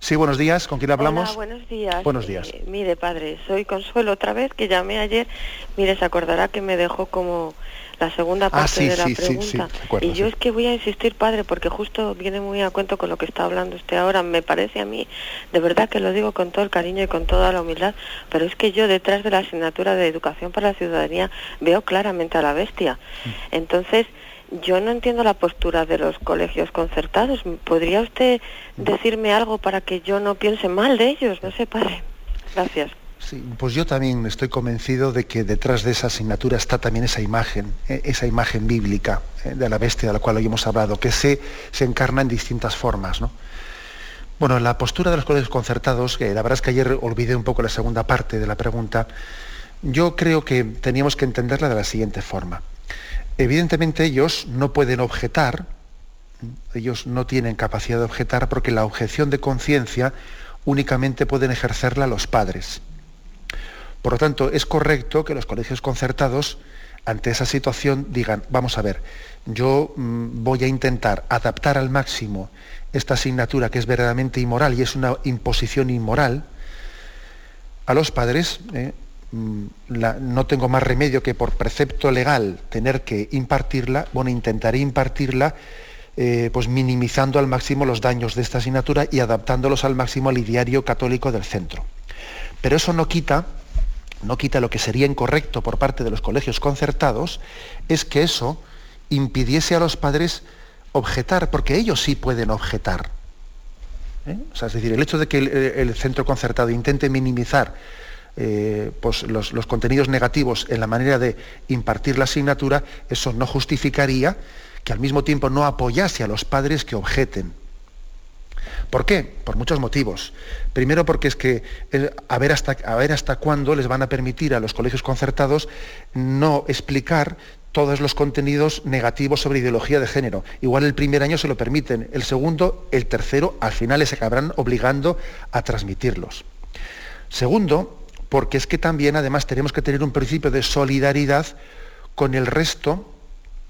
Sí, 0.00 0.16
buenos 0.16 0.38
días, 0.38 0.66
¿con 0.66 0.78
quién 0.78 0.90
hablamos? 0.90 1.28
Hola, 1.28 1.36
buenos 1.36 1.68
días. 1.68 2.02
Buenos 2.02 2.26
días. 2.26 2.48
Eh, 2.48 2.64
mire, 2.66 2.96
padre, 2.96 3.38
soy 3.46 3.66
Consuelo 3.66 4.12
otra 4.12 4.32
vez, 4.32 4.50
que 4.54 4.66
llamé 4.66 4.98
ayer. 4.98 5.28
Mire, 5.76 5.94
se 5.94 6.04
acordará 6.06 6.48
que 6.48 6.62
me 6.62 6.78
dejó 6.78 7.04
como 7.04 7.52
la 8.00 8.10
segunda 8.10 8.46
ah, 8.46 8.50
parte 8.50 8.88
de 8.88 8.96
la 8.96 9.04
pregunta. 9.04 9.68
y 10.00 10.12
yo 10.12 10.26
es 10.26 10.34
que 10.34 10.50
voy 10.50 10.66
a 10.66 10.72
insistir, 10.72 11.14
padre, 11.14 11.44
porque 11.44 11.68
justo 11.68 12.14
viene 12.14 12.40
muy 12.40 12.62
a 12.62 12.70
cuento 12.70 12.96
con 12.96 13.10
lo 13.10 13.18
que 13.18 13.26
está 13.26 13.44
hablando 13.44 13.76
usted 13.76 13.98
ahora. 13.98 14.22
Me 14.22 14.42
parece 14.42 14.80
a 14.80 14.86
mí, 14.86 15.06
de 15.52 15.60
verdad 15.60 15.88
que 15.88 16.00
lo 16.00 16.12
digo 16.12 16.32
con 16.32 16.50
todo 16.50 16.64
el 16.64 16.70
cariño 16.70 17.02
y 17.04 17.06
con 17.08 17.26
toda 17.26 17.52
la 17.52 17.60
humildad, 17.60 17.94
pero 18.30 18.46
es 18.46 18.56
que 18.56 18.72
yo 18.72 18.88
detrás 18.88 19.22
de 19.22 19.30
la 19.30 19.38
asignatura 19.38 19.94
de 19.94 20.08
educación 20.08 20.50
para 20.50 20.68
la 20.68 20.74
ciudadanía 20.74 21.30
veo 21.60 21.82
claramente 21.82 22.38
a 22.38 22.42
la 22.42 22.54
bestia. 22.54 22.98
Mm. 23.24 23.28
Entonces, 23.52 24.06
yo 24.62 24.80
no 24.80 24.90
entiendo 24.90 25.22
la 25.22 25.34
postura 25.34 25.84
de 25.84 25.98
los 25.98 26.18
colegios 26.18 26.70
concertados. 26.72 27.42
¿Podría 27.64 28.00
usted 28.00 28.40
decirme 28.76 29.32
algo 29.32 29.58
para 29.58 29.80
que 29.80 30.00
yo 30.00 30.20
no 30.20 30.34
piense 30.34 30.68
mal 30.68 30.98
de 30.98 31.10
ellos? 31.10 31.42
No 31.42 31.52
sé, 31.52 31.66
padre. 31.66 32.02
Gracias. 32.54 32.90
Pues 33.58 33.74
yo 33.74 33.86
también 33.86 34.26
estoy 34.26 34.48
convencido 34.48 35.12
de 35.12 35.26
que 35.26 35.44
detrás 35.44 35.82
de 35.82 35.92
esa 35.92 36.08
asignatura 36.08 36.56
está 36.56 36.78
también 36.78 37.04
esa 37.04 37.20
imagen, 37.20 37.72
eh, 37.88 38.00
esa 38.04 38.26
imagen 38.26 38.66
bíblica 38.66 39.22
eh, 39.44 39.54
de 39.54 39.68
la 39.68 39.78
bestia 39.78 40.08
de 40.08 40.14
la 40.14 40.18
cual 40.18 40.38
hoy 40.38 40.46
hemos 40.46 40.66
hablado, 40.66 40.98
que 40.98 41.12
se, 41.12 41.40
se 41.70 41.84
encarna 41.84 42.22
en 42.22 42.28
distintas 42.28 42.76
formas. 42.76 43.20
¿no? 43.20 43.30
Bueno, 44.38 44.58
la 44.58 44.78
postura 44.78 45.10
de 45.10 45.18
los 45.18 45.26
colegios 45.26 45.50
concertados, 45.50 46.16
que 46.16 46.32
la 46.34 46.42
verdad 46.42 46.54
es 46.54 46.62
que 46.62 46.70
ayer 46.70 46.98
olvidé 47.02 47.36
un 47.36 47.44
poco 47.44 47.62
la 47.62 47.68
segunda 47.68 48.06
parte 48.06 48.38
de 48.38 48.46
la 48.46 48.56
pregunta, 48.56 49.06
yo 49.82 50.16
creo 50.16 50.44
que 50.44 50.64
teníamos 50.64 51.16
que 51.16 51.24
entenderla 51.24 51.68
de 51.68 51.74
la 51.74 51.84
siguiente 51.84 52.22
forma. 52.22 52.62
Evidentemente 53.38 54.04
ellos 54.04 54.46
no 54.48 54.72
pueden 54.72 55.00
objetar, 55.00 55.66
ellos 56.74 57.06
no 57.06 57.26
tienen 57.26 57.54
capacidad 57.54 57.98
de 57.98 58.04
objetar 58.04 58.48
porque 58.48 58.70
la 58.70 58.84
objeción 58.84 59.30
de 59.30 59.40
conciencia 59.40 60.12
únicamente 60.64 61.26
pueden 61.26 61.50
ejercerla 61.50 62.06
los 62.06 62.26
padres. 62.26 62.80
Por 64.02 64.12
lo 64.12 64.18
tanto, 64.18 64.50
es 64.50 64.66
correcto 64.66 65.24
que 65.24 65.34
los 65.34 65.46
colegios 65.46 65.80
concertados, 65.80 66.58
ante 67.04 67.30
esa 67.30 67.46
situación, 67.46 68.06
digan, 68.10 68.42
vamos 68.50 68.78
a 68.78 68.82
ver, 68.82 69.02
yo 69.46 69.92
mm, 69.96 70.42
voy 70.44 70.64
a 70.64 70.66
intentar 70.66 71.24
adaptar 71.28 71.78
al 71.78 71.90
máximo 71.90 72.50
esta 72.92 73.14
asignatura 73.14 73.70
que 73.70 73.78
es 73.78 73.86
verdaderamente 73.86 74.40
inmoral 74.40 74.74
y 74.78 74.82
es 74.82 74.96
una 74.96 75.16
imposición 75.24 75.90
inmoral 75.90 76.44
a 77.86 77.94
los 77.94 78.10
padres. 78.10 78.60
¿eh? 78.74 78.92
Mm, 79.32 79.66
no 79.88 80.46
tengo 80.46 80.68
más 80.68 80.82
remedio 80.82 81.22
que 81.22 81.34
por 81.34 81.52
precepto 81.52 82.10
legal 82.10 82.58
tener 82.68 83.02
que 83.02 83.28
impartirla, 83.32 84.06
bueno, 84.12 84.30
intentaré 84.30 84.78
impartirla 84.78 85.54
eh, 86.16 86.50
pues 86.52 86.68
minimizando 86.68 87.38
al 87.38 87.46
máximo 87.46 87.84
los 87.84 88.00
daños 88.00 88.34
de 88.34 88.42
esta 88.42 88.58
asignatura 88.58 89.06
y 89.10 89.20
adaptándolos 89.20 89.84
al 89.84 89.94
máximo 89.94 90.28
al 90.28 90.38
ideario 90.38 90.84
católico 90.84 91.30
del 91.32 91.44
centro. 91.44 91.84
Pero 92.60 92.76
eso 92.76 92.92
no 92.92 93.08
quita, 93.08 93.46
no 94.22 94.36
quita 94.36 94.60
lo 94.60 94.70
que 94.70 94.78
sería 94.78 95.06
incorrecto 95.06 95.62
por 95.62 95.78
parte 95.78 96.04
de 96.04 96.10
los 96.10 96.20
colegios 96.20 96.60
concertados, 96.60 97.40
es 97.88 98.04
que 98.04 98.22
eso 98.22 98.60
impidiese 99.08 99.74
a 99.74 99.80
los 99.80 99.96
padres 99.96 100.42
objetar, 100.92 101.50
porque 101.50 101.76
ellos 101.76 102.02
sí 102.02 102.16
pueden 102.16 102.50
objetar. 102.50 103.10
¿eh? 104.26 104.38
es 104.54 104.72
decir, 104.72 104.92
el 104.92 105.02
hecho 105.02 105.18
de 105.18 105.28
que 105.28 105.38
el, 105.38 105.94
centro 105.94 106.24
concertado 106.24 106.70
intente 106.70 107.08
minimizar 107.08 107.74
eh, 108.36 108.92
pues 109.00 109.24
los, 109.24 109.52
contenidos 109.66 110.08
negativos 110.08 110.66
en 110.68 110.80
la 110.80 110.86
manera 110.86 111.18
de 111.18 111.36
impartir 111.68 112.18
la 112.18 112.24
asignatura, 112.24 112.84
eso 113.08 113.32
no 113.32 113.46
justificaría 113.46 114.36
que 114.84 114.92
al 114.92 115.00
mismo 115.00 115.24
tiempo 115.24 115.50
no 115.50 115.64
apoyase 115.64 116.22
a 116.24 116.28
los 116.28 116.44
padres 116.44 116.84
que 116.84 116.96
objeten. 116.96 117.52
¿Por 118.90 119.06
qué? 119.06 119.24
Por 119.44 119.56
muchos 119.56 119.80
motivos. 119.80 120.32
Primero 120.72 121.04
porque 121.04 121.28
es 121.28 121.36
que 121.36 121.62
a, 122.28 122.38
ver 122.38 122.52
hasta, 122.52 122.76
a 122.84 122.96
ver 122.96 123.12
hasta 123.12 123.36
cuándo 123.36 123.74
les 123.74 123.86
van 123.86 124.02
a 124.02 124.08
permitir 124.08 124.54
a 124.54 124.60
los 124.60 124.74
colegios 124.74 125.02
concertados 125.02 125.68
no 126.14 126.64
explicar 126.68 127.36
todos 127.72 128.00
los 128.00 128.14
contenidos 128.14 128.82
negativos 128.84 129.40
sobre 129.40 129.60
ideología 129.60 130.00
de 130.00 130.06
género. 130.06 130.44
Igual 130.60 130.84
el 130.84 130.94
primer 130.94 131.22
año 131.22 131.38
se 131.38 131.48
lo 131.48 131.56
permiten, 131.56 132.08
el 132.12 132.22
segundo, 132.22 132.88
el 132.90 133.06
tercero, 133.06 133.56
al 133.60 133.72
final 133.72 134.00
les 134.00 134.12
acabarán 134.12 134.52
obligando 134.56 135.18
a 135.52 135.62
transmitirlos. 135.62 136.44
Segundo, 137.28 138.00
porque 138.28 138.56
es 138.56 138.66
que 138.66 138.78
también 138.78 139.16
además 139.16 139.46
tenemos 139.46 139.72
que 139.72 139.82
tener 139.82 140.02
un 140.02 140.10
principio 140.10 140.50
de 140.50 140.62
solidaridad 140.62 141.46
con 142.14 142.34
el 142.34 142.46
resto 142.46 143.09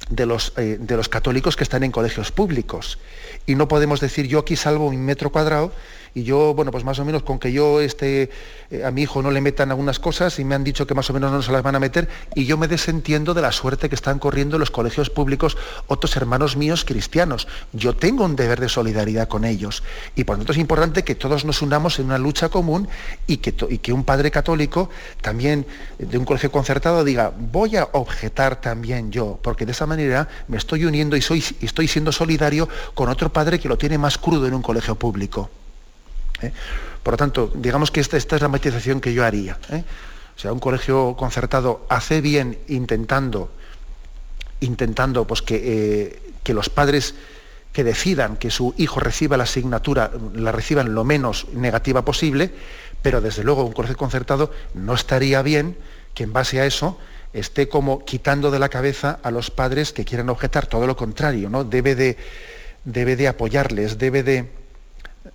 de 0.09 0.26
los, 0.26 0.53
eh, 0.57 0.78
de 0.80 0.96
los 0.96 1.09
católicos 1.09 1.57
que 1.57 1.64
están 1.64 1.82
en 1.82 1.92
colegios 1.92 2.32
públicos. 2.32 2.98
Y 3.46 3.55
no 3.55 3.68
podemos 3.68 4.01
decir 4.01 4.26
yo 4.26 4.40
aquí 4.40 4.57
salvo 4.57 4.86
un 4.86 5.05
metro 5.05 5.30
cuadrado 5.30 5.72
y 6.14 6.24
yo, 6.24 6.54
bueno, 6.54 6.70
pues 6.70 6.84
más 6.84 6.98
o 6.98 7.04
menos 7.04 7.22
con 7.22 7.38
que 7.38 7.52
yo 7.52 7.80
este, 7.80 8.30
eh, 8.70 8.84
a 8.84 8.90
mi 8.90 9.02
hijo 9.02 9.22
no 9.22 9.30
le 9.30 9.40
metan 9.40 9.70
algunas 9.70 9.98
cosas 9.98 10.38
y 10.38 10.44
me 10.44 10.54
han 10.54 10.64
dicho 10.64 10.86
que 10.86 10.94
más 10.94 11.08
o 11.11 11.12
menos 11.12 11.30
no 11.30 11.42
se 11.42 11.52
las 11.52 11.62
van 11.62 11.76
a 11.76 11.80
meter 11.80 12.08
y 12.34 12.46
yo 12.46 12.56
me 12.56 12.68
desentiendo 12.68 13.34
de 13.34 13.42
la 13.42 13.52
suerte 13.52 13.88
que 13.88 13.94
están 13.94 14.18
corriendo 14.18 14.56
en 14.56 14.61
los 14.61 14.70
colegios 14.70 15.11
públicos 15.11 15.56
otros 15.86 16.16
hermanos 16.16 16.56
míos 16.56 16.84
cristianos. 16.84 17.46
Yo 17.72 17.94
tengo 17.94 18.24
un 18.24 18.36
deber 18.36 18.61
de 18.61 18.68
solidaridad 18.68 19.28
con 19.28 19.44
ellos 19.44 19.82
y 20.16 20.24
por 20.24 20.36
lo 20.36 20.40
tanto 20.40 20.52
es 20.52 20.58
importante 20.58 21.04
que 21.04 21.14
todos 21.14 21.44
nos 21.44 21.62
unamos 21.62 21.98
en 21.98 22.06
una 22.06 22.18
lucha 22.18 22.48
común 22.48 22.88
y 23.26 23.38
que, 23.38 23.54
y 23.68 23.78
que 23.78 23.92
un 23.92 24.04
padre 24.04 24.30
católico 24.30 24.90
también 25.20 25.66
de 25.98 26.18
un 26.18 26.24
colegio 26.24 26.50
concertado 26.50 27.04
diga, 27.04 27.32
voy 27.36 27.76
a 27.76 27.88
objetar 27.92 28.61
también 28.61 29.12
yo, 29.12 29.38
porque 29.42 29.66
de 29.66 29.72
esa 29.72 29.86
manera 29.86 30.28
me 30.48 30.56
estoy 30.56 30.84
uniendo 30.84 31.16
y, 31.16 31.22
soy, 31.22 31.44
y 31.61 31.66
estoy 31.66 31.88
siendo 31.88 32.12
solidario 32.12 32.68
con 32.94 33.08
otro 33.08 33.32
padre 33.32 33.58
que 33.58 33.68
lo 33.68 33.78
tiene 33.78 33.98
más 33.98 34.18
crudo 34.18 34.46
en 34.46 34.54
un 34.54 34.62
colegio 34.62 34.94
público. 34.94 35.50
¿Eh? 36.43 36.53
Por 37.03 37.14
lo 37.14 37.18
tanto, 37.18 37.51
digamos 37.55 37.91
que 37.91 38.01
esta, 38.01 38.16
es 38.16 38.43
la 38.43 38.49
matización 38.49 39.01
que 39.01 39.12
yo 39.12 39.24
haría. 39.24 39.59
¿eh? 39.70 39.84
O 40.36 40.38
sea, 40.38 40.53
un 40.53 40.61
colegio 40.61 41.16
concertado 41.16 41.86
hace 41.88 42.20
bien 42.20 42.59
intentando, 42.68 43.51
intentando 44.61 45.26
pues, 45.26 45.43
que, 45.43 45.61
eh, 45.62 46.22
que 46.43 46.55
los 46.55 46.68
padres 46.68 47.14
que 47.72 47.84
decidan 47.84 48.36
que 48.36 48.51
su 48.51 48.74
hijo 48.78 49.01
reciba 49.01 49.36
la 49.36 49.45
asignatura, 49.45 50.11
la 50.34 50.53
reciban 50.53 50.95
lo 50.95 51.05
menos 51.05 51.47
negativa 51.53 52.05
posible, 52.05 52.51
pero 53.03 53.20
desde 53.20 53.45
luego 53.45 53.64
un 53.64 53.72
colegio 53.72 53.97
concertado 53.97 54.51
no 54.74 54.95
estaría 54.95 55.41
bien 55.43 55.76
que 56.14 56.24
en 56.24 56.32
base 56.32 56.61
a 56.61 56.66
eso 56.66 56.99
esté 57.32 57.68
como 57.68 58.05
quitando 58.05 58.51
de 58.51 58.59
la 58.59 58.68
cabeza 58.68 59.20
a 59.22 59.30
los 59.30 59.51
padres 59.51 59.93
que 59.93 60.05
quieran 60.05 60.30
objetar, 60.30 60.66
todo 60.66 60.86
lo 60.86 60.97
contrario, 60.97 61.49
¿no? 61.49 61.62
Debe 61.62 61.95
de, 61.95 62.16
debe 62.84 63.14
de 63.14 63.28
apoyarles, 63.28 63.99
debe 63.99 64.22
de, 64.24 64.51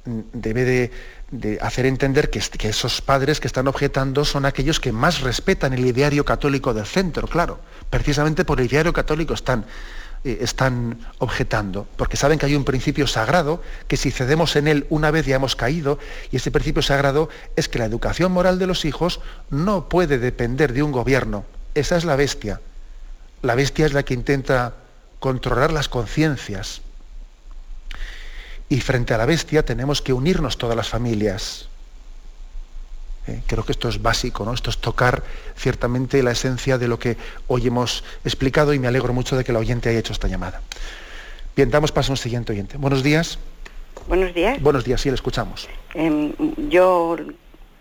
debe 0.05 0.91
de, 1.31 1.59
hacer 1.61 1.85
entender 1.85 2.29
que, 2.29 2.39
esos 2.39 3.01
padres 3.01 3.39
que 3.39 3.47
están 3.47 3.67
objetando 3.67 4.23
son 4.25 4.45
aquellos 4.45 4.79
que 4.79 4.91
más 4.91 5.21
respetan 5.21 5.73
el 5.73 5.85
ideario 5.85 6.23
católico 6.25 6.73
del 6.73 6.85
centro, 6.85 7.27
claro. 7.27 7.59
Precisamente 7.89 8.45
por 8.45 8.59
el 8.59 8.67
ideario 8.67 8.93
católico 8.93 9.33
están, 9.33 9.65
eh, 10.23 10.37
están 10.41 10.99
objetando, 11.19 11.87
porque 11.97 12.17
saben 12.17 12.37
que 12.37 12.45
hay 12.45 12.55
un 12.55 12.63
principio 12.63 13.07
sagrado, 13.07 13.61
que 13.87 13.97
si 13.97 14.11
cedemos 14.11 14.55
en 14.55 14.67
él 14.67 14.85
una 14.89 15.11
vez 15.11 15.25
ya 15.25 15.35
hemos 15.35 15.55
caído, 15.55 15.99
y 16.31 16.37
ese 16.37 16.51
principio 16.51 16.81
sagrado 16.81 17.29
es 17.55 17.67
que 17.67 17.79
la 17.79 17.85
educación 17.85 18.31
moral 18.31 18.59
de 18.59 18.67
los 18.67 18.85
hijos 18.85 19.19
no 19.49 19.89
puede 19.89 20.19
depender 20.19 20.73
de 20.73 20.83
un 20.83 20.91
gobierno. 20.91 21.45
Esa 21.73 21.97
es 21.97 22.05
la 22.05 22.15
bestia. 22.15 22.61
La 23.41 23.55
bestia 23.55 23.85
es 23.85 23.93
la 23.93 24.03
que 24.03 24.13
intenta 24.13 24.75
controlar 25.19 25.73
las 25.73 25.89
conciencias 25.89 26.81
y 28.69 28.79
frente 28.81 29.13
a 29.13 29.17
la 29.17 29.25
bestia 29.25 29.63
tenemos 29.63 30.01
que 30.01 30.13
unirnos 30.13 30.57
todas 30.57 30.75
las 30.75 30.89
familias. 30.89 31.69
Eh, 33.27 33.41
creo 33.47 33.65
que 33.65 33.71
esto 33.71 33.89
es 33.89 34.01
básico, 34.01 34.45
¿no? 34.45 34.53
Esto 34.53 34.69
es 34.69 34.77
tocar 34.77 35.23
ciertamente 35.55 36.21
la 36.21 36.31
esencia 36.31 36.77
de 36.77 36.87
lo 36.87 36.99
que 36.99 37.17
hoy 37.47 37.67
hemos 37.67 38.03
explicado 38.23 38.73
y 38.73 38.79
me 38.79 38.87
alegro 38.87 39.13
mucho 39.13 39.35
de 39.35 39.43
que 39.43 39.51
la 39.51 39.59
oyente 39.59 39.89
haya 39.89 39.99
hecho 39.99 40.13
esta 40.13 40.27
llamada. 40.27 40.61
Bien, 41.55 41.71
damos 41.71 41.91
paso 41.91 42.11
a 42.11 42.13
un 42.13 42.17
siguiente 42.17 42.53
oyente. 42.53 42.77
Buenos 42.77 43.01
días. 43.01 43.39
Buenos 44.07 44.33
días. 44.33 44.61
Buenos 44.61 44.83
días, 44.83 45.01
sí, 45.01 45.09
le 45.09 45.15
escuchamos. 45.15 45.67
Em, 45.93 46.33
yo 46.69 47.17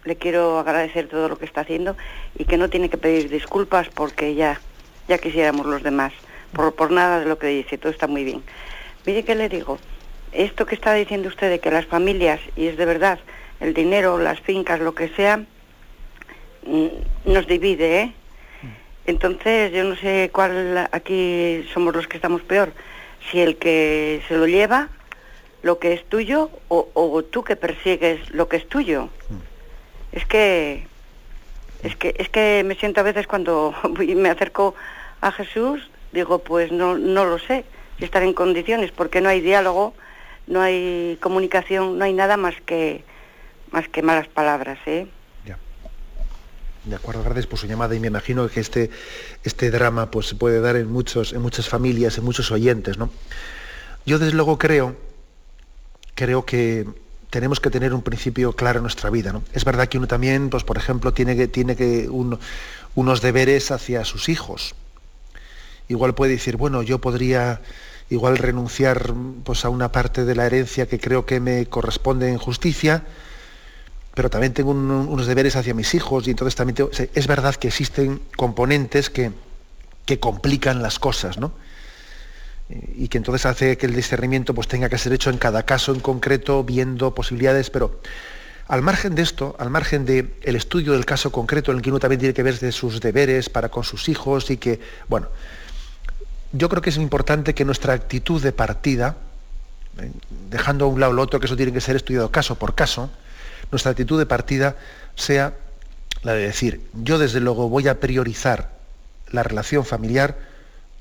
le 0.04 0.16
quiero 0.16 0.58
agradecer 0.58 1.08
todo 1.08 1.28
lo 1.28 1.38
que 1.38 1.44
está 1.44 1.62
haciendo 1.62 1.96
y 2.38 2.44
que 2.44 2.56
no 2.56 2.70
tiene 2.70 2.88
que 2.88 2.96
pedir 2.96 3.28
disculpas 3.28 3.88
porque 3.88 4.34
ya, 4.34 4.60
ya 5.08 5.18
quisiéramos 5.18 5.66
los 5.66 5.82
demás, 5.82 6.12
por, 6.52 6.74
por 6.74 6.90
nada 6.90 7.20
de 7.20 7.26
lo 7.26 7.38
que 7.38 7.48
dice, 7.48 7.76
todo 7.76 7.92
está 7.92 8.06
muy 8.06 8.24
bien. 8.24 8.42
Mire 9.04 9.24
qué 9.24 9.34
le 9.34 9.50
digo, 9.50 9.78
esto 10.34 10.66
que 10.66 10.74
está 10.74 10.92
diciendo 10.94 11.28
usted 11.28 11.50
de 11.50 11.60
que 11.60 11.70
las 11.70 11.86
familias, 11.86 12.40
y 12.56 12.66
es 12.66 12.76
de 12.76 12.84
verdad, 12.84 13.18
el 13.60 13.72
dinero, 13.72 14.18
las 14.18 14.40
fincas, 14.40 14.80
lo 14.80 14.94
que 14.94 15.08
sea, 15.08 15.38
mm, 16.66 16.86
nos 17.26 17.46
divide, 17.46 18.00
¿eh? 18.00 18.12
Mm. 18.62 18.66
Entonces, 19.06 19.72
yo 19.72 19.84
no 19.84 19.96
sé 19.96 20.30
cuál 20.32 20.88
aquí 20.92 21.66
somos 21.72 21.94
los 21.94 22.06
que 22.06 22.16
estamos 22.16 22.42
peor. 22.42 22.72
Si 23.30 23.40
el 23.40 23.56
que 23.56 24.22
se 24.28 24.36
lo 24.36 24.46
lleva, 24.46 24.88
lo 25.62 25.78
que 25.78 25.94
es 25.94 26.04
tuyo, 26.04 26.50
o, 26.68 27.22
tú 27.24 27.42
que 27.42 27.56
persigues 27.56 28.30
lo 28.30 28.48
que 28.48 28.56
es 28.58 28.68
tuyo. 28.68 29.08
Mm. 29.28 30.16
Es 30.16 30.26
que, 30.26 30.86
es 31.82 31.96
que, 31.96 32.14
es 32.18 32.28
que 32.28 32.62
me 32.64 32.74
siento 32.74 33.00
a 33.00 33.04
veces 33.04 33.26
cuando 33.26 33.74
me 33.98 34.30
acerco 34.30 34.74
a 35.20 35.32
Jesús, 35.32 35.88
digo, 36.12 36.40
pues 36.40 36.70
no, 36.70 36.98
no 36.98 37.24
lo 37.24 37.38
sé, 37.38 37.64
si 37.98 38.04
estar 38.04 38.22
en 38.22 38.34
condiciones, 38.34 38.90
porque 38.90 39.20
no 39.20 39.28
hay 39.28 39.40
diálogo, 39.40 39.94
no 40.46 40.60
hay 40.60 41.18
comunicación, 41.20 41.98
no 41.98 42.04
hay 42.04 42.12
nada 42.12 42.36
más 42.36 42.54
que 42.64 43.04
más 43.70 43.88
que 43.88 44.02
malas 44.02 44.28
palabras, 44.28 44.78
¿eh? 44.86 45.08
De 46.84 46.96
acuerdo, 46.96 47.22
gracias 47.22 47.46
por 47.46 47.58
su 47.58 47.66
llamada 47.66 47.94
y 47.94 48.00
me 48.00 48.08
imagino 48.08 48.46
que 48.48 48.60
este, 48.60 48.90
este 49.42 49.70
drama 49.70 50.10
pues, 50.10 50.26
se 50.26 50.34
puede 50.34 50.60
dar 50.60 50.76
en, 50.76 50.92
muchos, 50.92 51.32
en 51.32 51.40
muchas 51.40 51.66
familias, 51.66 52.18
en 52.18 52.24
muchos 52.24 52.50
oyentes. 52.50 52.98
¿no? 52.98 53.08
Yo 54.04 54.18
desde 54.18 54.34
luego 54.34 54.58
creo, 54.58 54.94
creo 56.14 56.44
que 56.44 56.86
tenemos 57.30 57.58
que 57.58 57.70
tener 57.70 57.94
un 57.94 58.02
principio 58.02 58.52
claro 58.52 58.80
en 58.80 58.82
nuestra 58.82 59.08
vida. 59.08 59.32
¿no? 59.32 59.42
Es 59.54 59.64
verdad 59.64 59.88
que 59.88 59.96
uno 59.96 60.06
también, 60.06 60.50
pues, 60.50 60.62
por 60.62 60.76
ejemplo, 60.76 61.14
tiene, 61.14 61.36
que, 61.36 61.48
tiene 61.48 61.74
que 61.74 62.10
unos 62.10 63.22
deberes 63.22 63.70
hacia 63.70 64.04
sus 64.04 64.28
hijos. 64.28 64.74
Igual 65.88 66.14
puede 66.14 66.32
decir, 66.32 66.58
bueno, 66.58 66.82
yo 66.82 66.98
podría 66.98 67.62
igual 68.10 68.38
renunciar 68.38 69.12
pues, 69.44 69.64
a 69.64 69.68
una 69.68 69.90
parte 69.92 70.24
de 70.24 70.34
la 70.34 70.46
herencia 70.46 70.86
que 70.86 70.98
creo 70.98 71.26
que 71.26 71.40
me 71.40 71.66
corresponde 71.66 72.28
en 72.28 72.38
justicia, 72.38 73.04
pero 74.14 74.30
también 74.30 74.52
tengo 74.52 74.70
unos 74.70 75.26
deberes 75.26 75.56
hacia 75.56 75.74
mis 75.74 75.94
hijos 75.94 76.26
y 76.26 76.30
entonces 76.30 76.54
también 76.54 76.88
es 77.14 77.26
verdad 77.26 77.54
que 77.56 77.68
existen 77.68 78.20
componentes 78.36 79.10
que, 79.10 79.32
que 80.06 80.20
complican 80.20 80.82
las 80.82 80.98
cosas, 80.98 81.38
¿no? 81.38 81.52
y 82.68 83.08
que 83.08 83.18
entonces 83.18 83.44
hace 83.46 83.76
que 83.76 83.86
el 83.86 83.94
discernimiento 83.94 84.54
pues, 84.54 84.68
tenga 84.68 84.88
que 84.88 84.98
ser 84.98 85.12
hecho 85.12 85.30
en 85.30 85.38
cada 85.38 85.64
caso 85.64 85.92
en 85.92 86.00
concreto, 86.00 86.64
viendo 86.64 87.14
posibilidades, 87.14 87.70
pero 87.70 88.00
al 88.68 88.80
margen 88.80 89.14
de 89.14 89.22
esto, 89.22 89.54
al 89.58 89.68
margen 89.68 90.06
del 90.06 90.32
el 90.42 90.56
estudio 90.56 90.92
del 90.92 91.04
caso 91.04 91.30
concreto 91.30 91.70
en 91.70 91.78
el 91.78 91.82
que 91.82 91.90
uno 91.90 91.98
también 91.98 92.20
tiene 92.20 92.34
que 92.34 92.42
ver 92.42 92.58
de 92.58 92.72
sus 92.72 93.00
deberes 93.00 93.50
para 93.50 93.68
con 93.68 93.84
sus 93.84 94.08
hijos 94.08 94.50
y 94.50 94.56
que, 94.56 94.80
bueno, 95.08 95.28
yo 96.54 96.68
creo 96.68 96.82
que 96.82 96.90
es 96.90 96.96
importante 96.96 97.52
que 97.52 97.64
nuestra 97.64 97.94
actitud 97.94 98.40
de 98.40 98.52
partida, 98.52 99.16
eh, 100.00 100.10
dejando 100.50 100.84
a 100.84 100.88
un 100.88 101.00
lado 101.00 101.12
lo 101.12 101.22
otro, 101.22 101.40
que 101.40 101.46
eso 101.46 101.56
tiene 101.56 101.72
que 101.72 101.80
ser 101.80 101.96
estudiado 101.96 102.30
caso 102.30 102.54
por 102.54 102.74
caso, 102.74 103.10
nuestra 103.72 103.90
actitud 103.90 104.18
de 104.18 104.26
partida 104.26 104.76
sea 105.16 105.54
la 106.22 106.32
de 106.32 106.44
decir, 106.44 106.80
yo 106.94 107.18
desde 107.18 107.40
luego 107.40 107.68
voy 107.68 107.88
a 107.88 107.98
priorizar 107.98 108.70
la 109.30 109.42
relación 109.42 109.84
familiar 109.84 110.38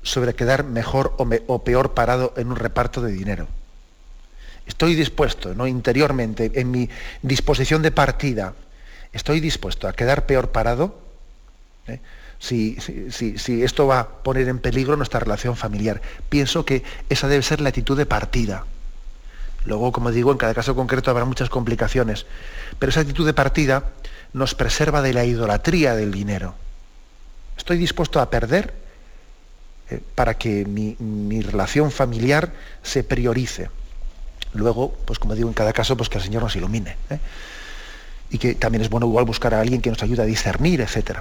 sobre 0.02 0.34
quedar 0.34 0.64
mejor 0.64 1.14
o, 1.18 1.64
peor 1.64 1.94
parado 1.94 2.34
en 2.36 2.48
un 2.48 2.56
reparto 2.56 3.00
de 3.00 3.12
dinero. 3.12 3.46
Estoy 4.66 4.94
dispuesto, 4.94 5.54
¿no? 5.54 5.66
interiormente, 5.66 6.50
en 6.54 6.70
mi 6.70 6.90
disposición 7.22 7.80
de 7.82 7.92
partida, 7.92 8.54
estoy 9.12 9.40
dispuesto 9.40 9.86
a 9.86 9.92
quedar 9.92 10.26
peor 10.26 10.50
parado 10.50 10.98
¿eh? 11.86 12.00
Si, 12.44 12.76
esto 13.62 13.86
va 13.86 14.00
a 14.00 14.08
poner 14.08 14.48
en 14.48 14.58
peligro 14.58 14.96
nuestra 14.96 15.20
relación 15.20 15.56
familiar. 15.56 16.02
Pienso 16.28 16.64
que 16.64 16.82
esa 17.08 17.26
debe 17.26 17.42
ser 17.42 17.60
la 17.60 17.70
actitud 17.70 17.96
de 17.96 18.04
partida. 18.06 18.64
Luego, 19.64 19.92
como 19.92 20.10
digo, 20.10 20.30
en 20.30 20.36
cada 20.36 20.52
caso 20.52 20.74
concreto 20.74 21.10
habrá 21.10 21.24
muchas 21.24 21.48
complicaciones, 21.48 22.26
pero 22.78 22.90
esa 22.90 23.00
actitud 23.00 23.24
de 23.24 23.32
partida 23.32 23.84
nos 24.34 24.54
preserva 24.54 25.00
de 25.00 25.14
la 25.14 25.24
idolatría 25.24 25.94
del 25.94 26.12
dinero. 26.12 26.54
Estoy 27.56 27.78
dispuesto 27.78 28.20
a 28.20 28.28
perder 28.28 28.74
eh, 29.88 30.00
para 30.14 30.34
que 30.34 30.66
mi, 30.66 31.40
relación 31.40 31.90
familiar 31.90 32.52
se 32.82 33.04
priorice. 33.04 33.70
Luego, 34.52 34.92
pues 35.06 35.18
como 35.18 35.34
digo, 35.34 35.48
en 35.48 35.54
cada 35.54 35.72
caso, 35.72 35.96
pues 35.96 36.10
que 36.10 36.18
el 36.18 36.24
Señor 36.24 36.42
nos 36.42 36.54
ilumine. 36.56 36.96
¿eh? 37.08 37.18
Y 38.30 38.38
que 38.38 38.54
también 38.54 38.82
es 38.82 38.90
bueno 38.90 39.06
igual 39.06 39.24
buscar 39.24 39.54
a 39.54 39.60
alguien 39.60 39.80
que 39.80 39.88
nos 39.88 40.02
ayude 40.02 40.22
a 40.22 40.26
discernir, 40.26 40.82
etc. 40.82 41.20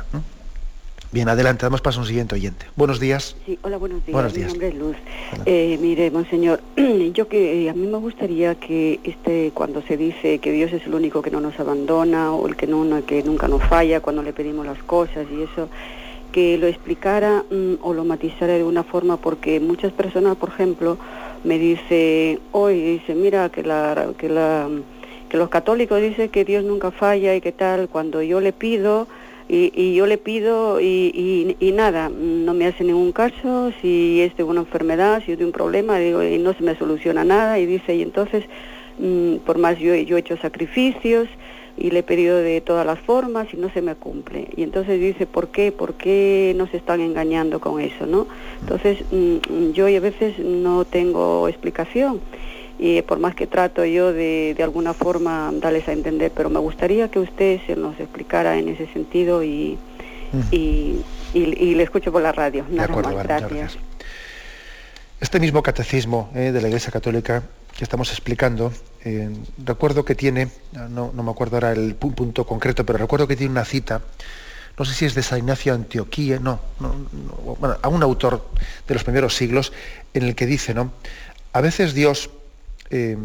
Bien, 1.14 1.30
adelante, 1.30 1.64
damos 1.64 1.80
paso 1.80 1.99
a 1.99 2.01
un 2.01 2.07
siguiente 2.07 2.34
oyente. 2.34 2.66
Buenos 2.76 2.99
días. 2.99 3.36
Sí, 3.45 3.59
hola, 3.61 3.78
buenos 3.78 4.03
días. 4.03 4.14
Buenos 4.14 4.34
días. 4.34 4.47
Mi 4.47 4.53
nombre 4.53 4.68
es 4.70 4.76
Luz. 4.76 4.95
Eh, 5.45 5.78
mire, 5.80 6.09
monseñor, 6.09 6.59
yo 7.14 7.28
que 7.28 7.70
a 7.70 7.74
mí 7.76 7.86
me 7.86 7.99
gustaría 7.99 8.55
que 8.55 8.99
este, 9.03 9.51
cuando 9.53 9.84
se 9.84 9.95
dice 9.95 10.39
que 10.39 10.51
Dios 10.51 10.74
es 10.74 10.88
el 10.88 10.95
único 10.95 11.22
que 11.22 11.30
no 11.30 11.39
nos 11.39 11.59
abandona 11.59 12.34
o 12.34 12.47
el 12.47 12.55
que, 12.55 12.66
no, 12.66 13.05
que 13.05 13.22
nunca 13.22 13.47
nos 13.47 13.61
falla 13.61 13.99
cuando 13.99 14.24
le 14.24 14.34
pedimos 14.34 14.66
las 14.66 14.82
cosas 14.82 15.28
y 15.32 15.43
eso, 15.43 15.70
que 16.32 16.57
lo 16.57 16.66
explicara 16.66 17.43
mm, 17.47 17.74
o 17.84 17.93
lo 17.93 18.05
matizara 18.05 18.53
de 18.53 18.64
una 18.64 18.82
forma 18.82 19.18
porque 19.18 19.59
muchas 19.59 19.91
personas, 19.91 20.36
por 20.38 20.49
ejemplo, 20.49 20.97
me 21.43 21.59
dicen, 21.59 22.39
hoy 22.53 22.82
dice, 22.82 23.14
mira 23.14 23.49
que 23.49 23.61
la 23.61 24.14
que 24.18 24.30
la 24.30 24.68
que 25.30 25.38
los 25.38 25.49
católicos 25.49 26.01
dicen 26.01 26.30
que 26.30 26.43
Dios 26.43 26.64
nunca 26.64 26.89
falla 26.89 27.36
y 27.36 27.41
que 27.41 27.51
tal, 27.51 27.88
cuando 27.88 28.24
yo 28.24 28.39
le 28.39 28.51
pido 28.51 29.07
y, 29.50 29.94
yo 29.94 30.06
le 30.06 30.18
pido 30.18 30.80
y, 30.80 31.56
y, 31.60 31.72
nada, 31.72 32.10
no 32.10 32.54
me 32.54 32.66
hace 32.66 32.84
ningún 32.84 33.12
caso, 33.12 33.72
si 33.82 34.22
es 34.22 34.36
de 34.38 34.44
una 34.44 34.62
enfermedad, 34.62 35.22
si 35.26 35.34
es 35.34 35.39
de 35.39 35.46
un 35.46 35.52
problema, 35.52 36.00
digo, 36.00 36.24
y 36.24 36.38
no 36.39 36.54
se 36.54 36.64
me 36.64 36.76
soluciona 36.78 37.24
nada, 37.24 37.60
y 37.60 37.66
dice, 37.66 37.96
y 37.96 38.02
entonces, 38.02 38.46
mm, 39.00 39.38
por 39.46 39.58
más 39.58 39.78
yo, 39.80 39.96
yo 39.96 40.18
he 40.18 40.20
hecho 40.22 40.38
sacrificios, 40.38 41.28
y 41.78 41.89
le 41.89 42.00
he 42.00 42.04
pedido 42.04 42.38
de 42.38 42.62
todas 42.62 42.86
las 42.86 43.00
formas 43.00 43.48
y 43.54 43.58
no 43.58 43.70
se 43.72 43.82
me 43.82 43.96
cumple. 43.96 44.48
Y 44.56 44.64
entonces 44.64 45.00
dice, 45.00 45.26
¿por 45.26 45.48
qué? 45.48 45.72
¿Por 45.72 45.96
qué 45.96 46.54
nos 46.56 46.72
están 46.74 47.02
engañando 47.02 47.60
con 47.60 47.82
eso? 47.82 48.06
¿no? 48.06 48.28
Entonces 48.62 49.00
mm, 49.12 49.72
yo 49.72 49.88
a 49.88 50.00
veces 50.00 50.38
no 50.39 50.86
tengo 50.86 51.48
explicación 51.48 52.22
y 52.84 53.02
por 53.02 53.18
más 53.18 53.34
que 53.34 53.48
trato 53.48 53.86
yo 53.86 54.12
de, 54.12 54.54
de 54.58 54.62
alguna 54.62 54.94
forma 54.94 55.50
darles 55.54 55.88
a 55.88 55.94
entender, 55.94 56.34
pero 56.36 56.50
me 56.50 56.60
gustaría 56.60 57.10
que 57.10 57.18
usted 57.18 57.62
se 57.66 57.78
nos 57.78 57.98
explicara 57.98 58.58
en 58.58 58.68
ese 58.68 58.88
sentido 58.88 59.42
y, 59.42 59.78
y, 60.52 61.00
y, 61.34 61.76
le 61.76 61.84
escucho 61.84 62.12
por 62.12 62.22
la 62.22 62.34
radio. 62.34 62.66
Nada 62.70 62.94
más. 62.94 63.24
Gracias. 63.24 63.78
Este 65.22 65.40
mismo 65.40 65.64
catecismo 65.64 66.30
eh, 66.36 66.52
de 66.52 66.60
la 66.60 66.68
Iglesia 66.68 66.92
Católica 66.92 67.44
que 67.78 67.86
estamos 67.86 68.12
explicando, 68.12 68.74
eh, 69.06 69.30
recuerdo 69.64 70.04
que 70.04 70.14
tiene, 70.14 70.50
no, 70.90 71.14
me 71.14 71.32
acuerdo 71.32 71.56
ahora 71.56 71.72
el 71.72 71.96
punto 71.96 72.46
concreto, 72.46 72.86
pero 72.86 73.00
recuerdo 73.00 73.30
que 73.30 73.38
tiene 73.38 73.52
una 73.52 73.64
cita, 73.64 74.02
no 74.78 74.84
sé 74.84 74.94
si 74.94 75.06
es 75.06 75.16
de 75.16 75.24
San 75.24 75.40
Ignacio 75.40 75.74
Antioquía, 75.74 76.38
no, 76.38 76.60
bueno, 77.62 77.78
a 77.82 77.88
un 77.88 78.04
autor 78.04 78.46
de 78.86 78.94
los 78.94 79.06
primeros 79.06 79.36
siglos, 79.38 79.72
en 80.14 80.24
el 80.24 80.36
que 80.36 80.46
dice, 80.46 80.74
¿no? 80.74 80.92
A 81.54 81.62
veces 81.62 81.94
Dios 81.94 82.30
eh, 82.90 83.18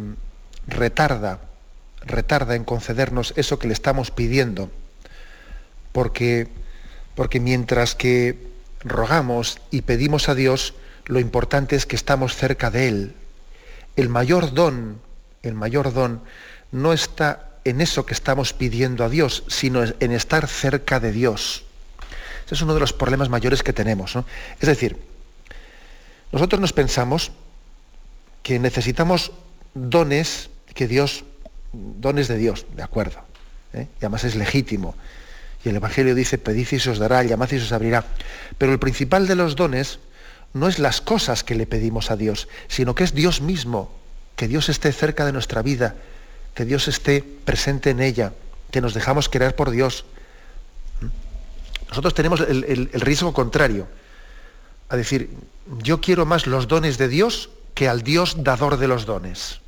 retarda, 0.67 1.41
retarda 2.05 2.55
en 2.55 2.65
concedernos 2.65 3.35
eso 3.37 3.59
que 3.59 3.69
le 3.69 3.73
estamos 3.73 4.11
pidiendo, 4.11 4.71
porque, 5.93 6.49
porque 7.15 7.41
mientras 7.41 7.95
que 7.95 8.39
rogamos 8.81 9.61
y 9.71 9.83
pedimos 9.83 10.29
a 10.29 10.35
Dios, 10.35 10.75
lo 11.07 11.21
importante 11.21 11.77
es 11.77 11.87
que 11.87 11.97
estamos 11.97 12.37
cerca 12.37 12.71
de 12.71 12.89
Él, 12.89 13.15
el 13.97 14.09
mayor 14.09 14.53
don, 14.53 15.01
el 15.43 15.55
mayor 15.55 15.93
don 15.93 16.23
no 16.71 16.93
está 16.93 17.49
en 17.65 17.81
eso 17.81 18.07
que 18.07 18.15
estamos 18.15 18.53
pidiendo 18.53 19.05
a 19.05 19.09
Dios, 19.09 19.45
sino 19.49 19.83
en 19.83 20.13
estar 20.13 20.47
cerca 20.47 21.01
de 21.01 21.13
Dios. 21.13 21.65
Ese 22.47 22.55
es 22.55 22.63
uno 22.63 22.75
de 22.75 22.81
los 22.81 22.93
problemas 22.93 23.29
mayores 23.29 23.63
que 23.63 23.73
tenemos. 23.73 24.17
Es 24.61 24.69
decir, 24.69 24.97
nosotros 26.33 26.61
nos 26.61 26.73
pensamos 26.73 27.33
que 28.43 28.59
necesitamos 28.59 29.33
dones 29.91 30.51
que 30.75 30.87
Dios, 30.87 31.25
dones 31.73 32.29
de 32.29 32.37
Dios, 32.37 32.67
de 32.77 32.83
acuerdo. 32.83 33.21
¿eh? 33.73 33.87
Y 34.01 34.05
además 34.05 34.25
es 34.25 34.35
legítimo. 34.35 34.95
Y 35.65 35.71
el 35.71 35.77
Evangelio 35.77 36.15
dice, 36.15 36.39
pedid 36.39 36.69
y 36.71 36.79
se 36.79 36.91
os 36.91 36.99
dará, 36.99 37.23
llamad 37.23 37.51
y 37.51 37.59
se 37.59 37.65
os 37.65 37.73
abrirá. 37.73 38.05
Pero 38.59 38.73
el 38.73 38.79
principal 38.79 39.27
de 39.27 39.35
los 39.35 39.57
dones 39.57 39.99
no 40.55 40.69
es 40.69 40.79
las 40.79 41.01
cosas 41.01 41.45
que 41.45 41.55
le 41.55 41.67
pedimos 41.67 42.11
a 42.11 42.17
Dios, 42.17 42.49
sino 42.69 42.95
que 42.95 43.05
es 43.05 43.15
Dios 43.15 43.41
mismo, 43.41 43.91
que 44.37 44.49
Dios 44.49 44.69
esté 44.69 44.93
cerca 44.93 45.27
de 45.27 45.33
nuestra 45.33 45.63
vida, 45.63 45.97
que 46.55 46.65
Dios 46.65 46.89
esté 46.89 47.23
presente 47.23 47.91
en 47.91 48.01
ella, 48.01 48.33
que 48.71 48.81
nos 48.81 48.95
dejamos 48.95 49.29
querer 49.29 49.55
por 49.57 49.71
Dios. 49.71 50.05
Nosotros 51.89 52.15
tenemos 52.15 52.41
el, 52.41 52.89
riesgo 52.93 53.33
contrario, 53.33 53.89
a 54.89 54.97
decir, 54.97 55.31
yo 55.83 56.01
quiero 56.01 56.25
más 56.27 56.47
los 56.47 56.69
dones 56.69 56.99
de 56.99 57.09
Dios 57.09 57.51
que 57.75 57.89
al 57.89 58.03
Dios 58.03 58.43
dador 58.43 58.79
de 58.79 58.89
los 58.89 59.07
dones. 59.07 59.61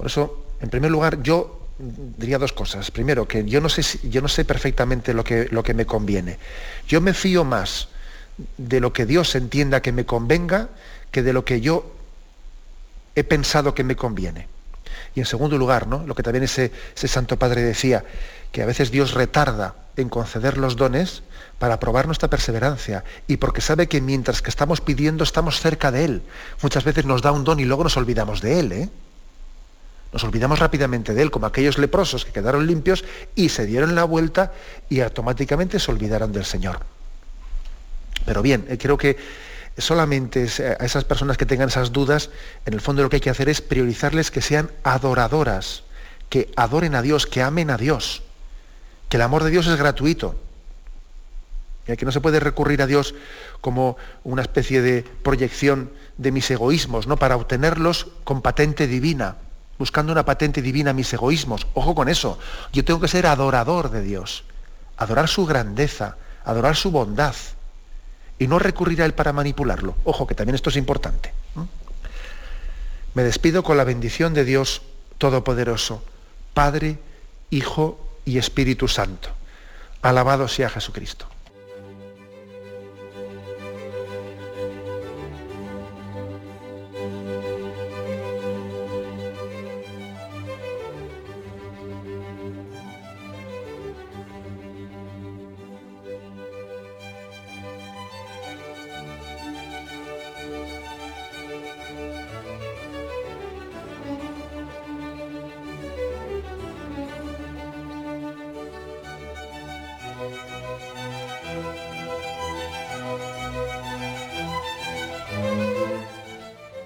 Por 0.00 0.06
eso, 0.06 0.46
en 0.62 0.70
primer 0.70 0.90
lugar, 0.90 1.22
yo 1.22 1.60
diría 1.78 2.38
dos 2.38 2.54
cosas. 2.54 2.90
Primero, 2.90 3.28
que 3.28 3.44
yo 3.44 3.60
no 3.60 3.68
sé, 3.68 3.82
yo 4.08 4.22
no 4.22 4.28
sé 4.28 4.46
perfectamente 4.46 5.12
lo 5.12 5.22
que, 5.22 5.74
me 5.74 5.84
conviene. 5.84 6.38
Yo 6.88 7.02
me 7.02 7.12
fío 7.12 7.44
más 7.44 7.88
de 8.56 8.80
lo 8.80 8.94
que 8.94 9.04
Dios 9.04 9.34
entienda 9.34 9.82
que 9.82 9.92
me 9.92 10.06
convenga 10.06 10.70
que 11.10 11.22
de 11.22 11.34
lo 11.34 11.44
que 11.44 11.60
yo 11.60 11.84
he 13.14 13.24
pensado 13.24 13.74
que 13.74 13.84
me 13.84 13.94
conviene. 13.94 14.48
Y 15.14 15.20
en 15.20 15.26
segundo 15.26 15.58
lugar, 15.58 15.86
¿no? 15.86 16.06
lo 16.06 16.14
que 16.14 16.22
también 16.22 16.44
ese, 16.44 16.72
ese 16.96 17.06
Santo 17.06 17.38
Padre 17.38 17.60
decía, 17.60 18.02
que 18.52 18.62
a 18.62 18.66
veces 18.66 18.90
Dios 18.90 19.12
retarda 19.12 19.74
en 19.98 20.08
conceder 20.08 20.56
los 20.56 20.76
dones 20.76 21.24
para 21.58 21.78
probar 21.78 22.06
nuestra 22.06 22.30
perseverancia 22.30 23.04
y 23.26 23.36
porque 23.36 23.60
sabe 23.60 23.86
que 23.86 24.00
mientras 24.00 24.40
que 24.40 24.48
estamos 24.48 24.80
pidiendo 24.80 25.24
estamos 25.24 25.60
cerca 25.60 25.92
de 25.92 26.06
Él. 26.06 26.22
Muchas 26.62 26.84
veces 26.84 27.04
nos 27.04 27.20
da 27.20 27.32
un 27.32 27.44
don 27.44 27.60
y 27.60 27.66
luego 27.66 27.84
nos 27.84 27.98
olvidamos 27.98 28.40
de 28.40 28.60
Él. 28.60 28.72
¿eh? 28.72 28.88
Nos 30.12 30.24
olvidamos 30.24 30.58
rápidamente 30.58 31.14
de 31.14 31.22
Él, 31.22 31.30
como 31.30 31.46
aquellos 31.46 31.78
leprosos 31.78 32.24
que 32.24 32.32
quedaron 32.32 32.66
limpios 32.66 33.04
y 33.34 33.48
se 33.48 33.66
dieron 33.66 33.94
la 33.94 34.04
vuelta 34.04 34.52
y 34.88 35.00
automáticamente 35.00 35.78
se 35.78 35.90
olvidaron 35.90 36.32
del 36.32 36.44
Señor. 36.44 36.80
Pero 38.24 38.42
bien, 38.42 38.66
eh, 38.68 38.76
creo 38.78 38.98
que 38.98 39.16
solamente 39.78 40.46
eh, 40.58 40.76
a 40.78 40.84
esas 40.84 41.04
personas 41.04 41.36
que 41.36 41.46
tengan 41.46 41.68
esas 41.68 41.92
dudas, 41.92 42.30
en 42.66 42.74
el 42.74 42.80
fondo 42.80 43.02
lo 43.02 43.08
que 43.08 43.16
hay 43.16 43.20
que 43.20 43.30
hacer 43.30 43.48
es 43.48 43.60
priorizarles 43.60 44.30
que 44.30 44.42
sean 44.42 44.70
adoradoras, 44.82 45.84
que 46.28 46.50
adoren 46.56 46.94
a 46.94 47.02
Dios, 47.02 47.26
que 47.26 47.42
amen 47.42 47.70
a 47.70 47.76
Dios, 47.76 48.22
que 49.08 49.16
el 49.16 49.22
amor 49.22 49.44
de 49.44 49.50
Dios 49.50 49.66
es 49.68 49.76
gratuito, 49.76 50.36
que 51.96 52.04
no 52.04 52.12
se 52.12 52.20
puede 52.20 52.40
recurrir 52.40 52.82
a 52.82 52.86
Dios 52.86 53.14
como 53.60 53.96
una 54.22 54.42
especie 54.42 54.80
de 54.82 55.02
proyección 55.22 55.90
de 56.18 56.30
mis 56.30 56.50
egoísmos, 56.50 57.06
¿no? 57.06 57.16
para 57.16 57.36
obtenerlos 57.36 58.08
con 58.24 58.42
patente 58.42 58.86
divina, 58.86 59.36
buscando 59.80 60.12
una 60.12 60.26
patente 60.26 60.60
divina 60.60 60.90
a 60.90 60.92
mis 60.92 61.10
egoísmos. 61.14 61.66
Ojo 61.72 61.94
con 61.94 62.10
eso, 62.10 62.38
yo 62.70 62.84
tengo 62.84 63.00
que 63.00 63.08
ser 63.08 63.26
adorador 63.26 63.90
de 63.90 64.02
Dios, 64.02 64.44
adorar 64.98 65.26
su 65.26 65.46
grandeza, 65.46 66.18
adorar 66.44 66.76
su 66.76 66.90
bondad 66.90 67.34
y 68.38 68.46
no 68.46 68.58
recurrir 68.58 69.00
a 69.00 69.06
él 69.06 69.14
para 69.14 69.32
manipularlo. 69.32 69.96
Ojo, 70.04 70.26
que 70.26 70.34
también 70.34 70.54
esto 70.54 70.68
es 70.68 70.76
importante. 70.76 71.32
Me 73.14 73.22
despido 73.22 73.62
con 73.62 73.78
la 73.78 73.84
bendición 73.84 74.34
de 74.34 74.44
Dios 74.44 74.82
Todopoderoso, 75.16 76.04
Padre, 76.52 76.98
Hijo 77.48 78.06
y 78.26 78.36
Espíritu 78.36 78.86
Santo. 78.86 79.30
Alabado 80.02 80.46
sea 80.46 80.68
Jesucristo. 80.68 81.26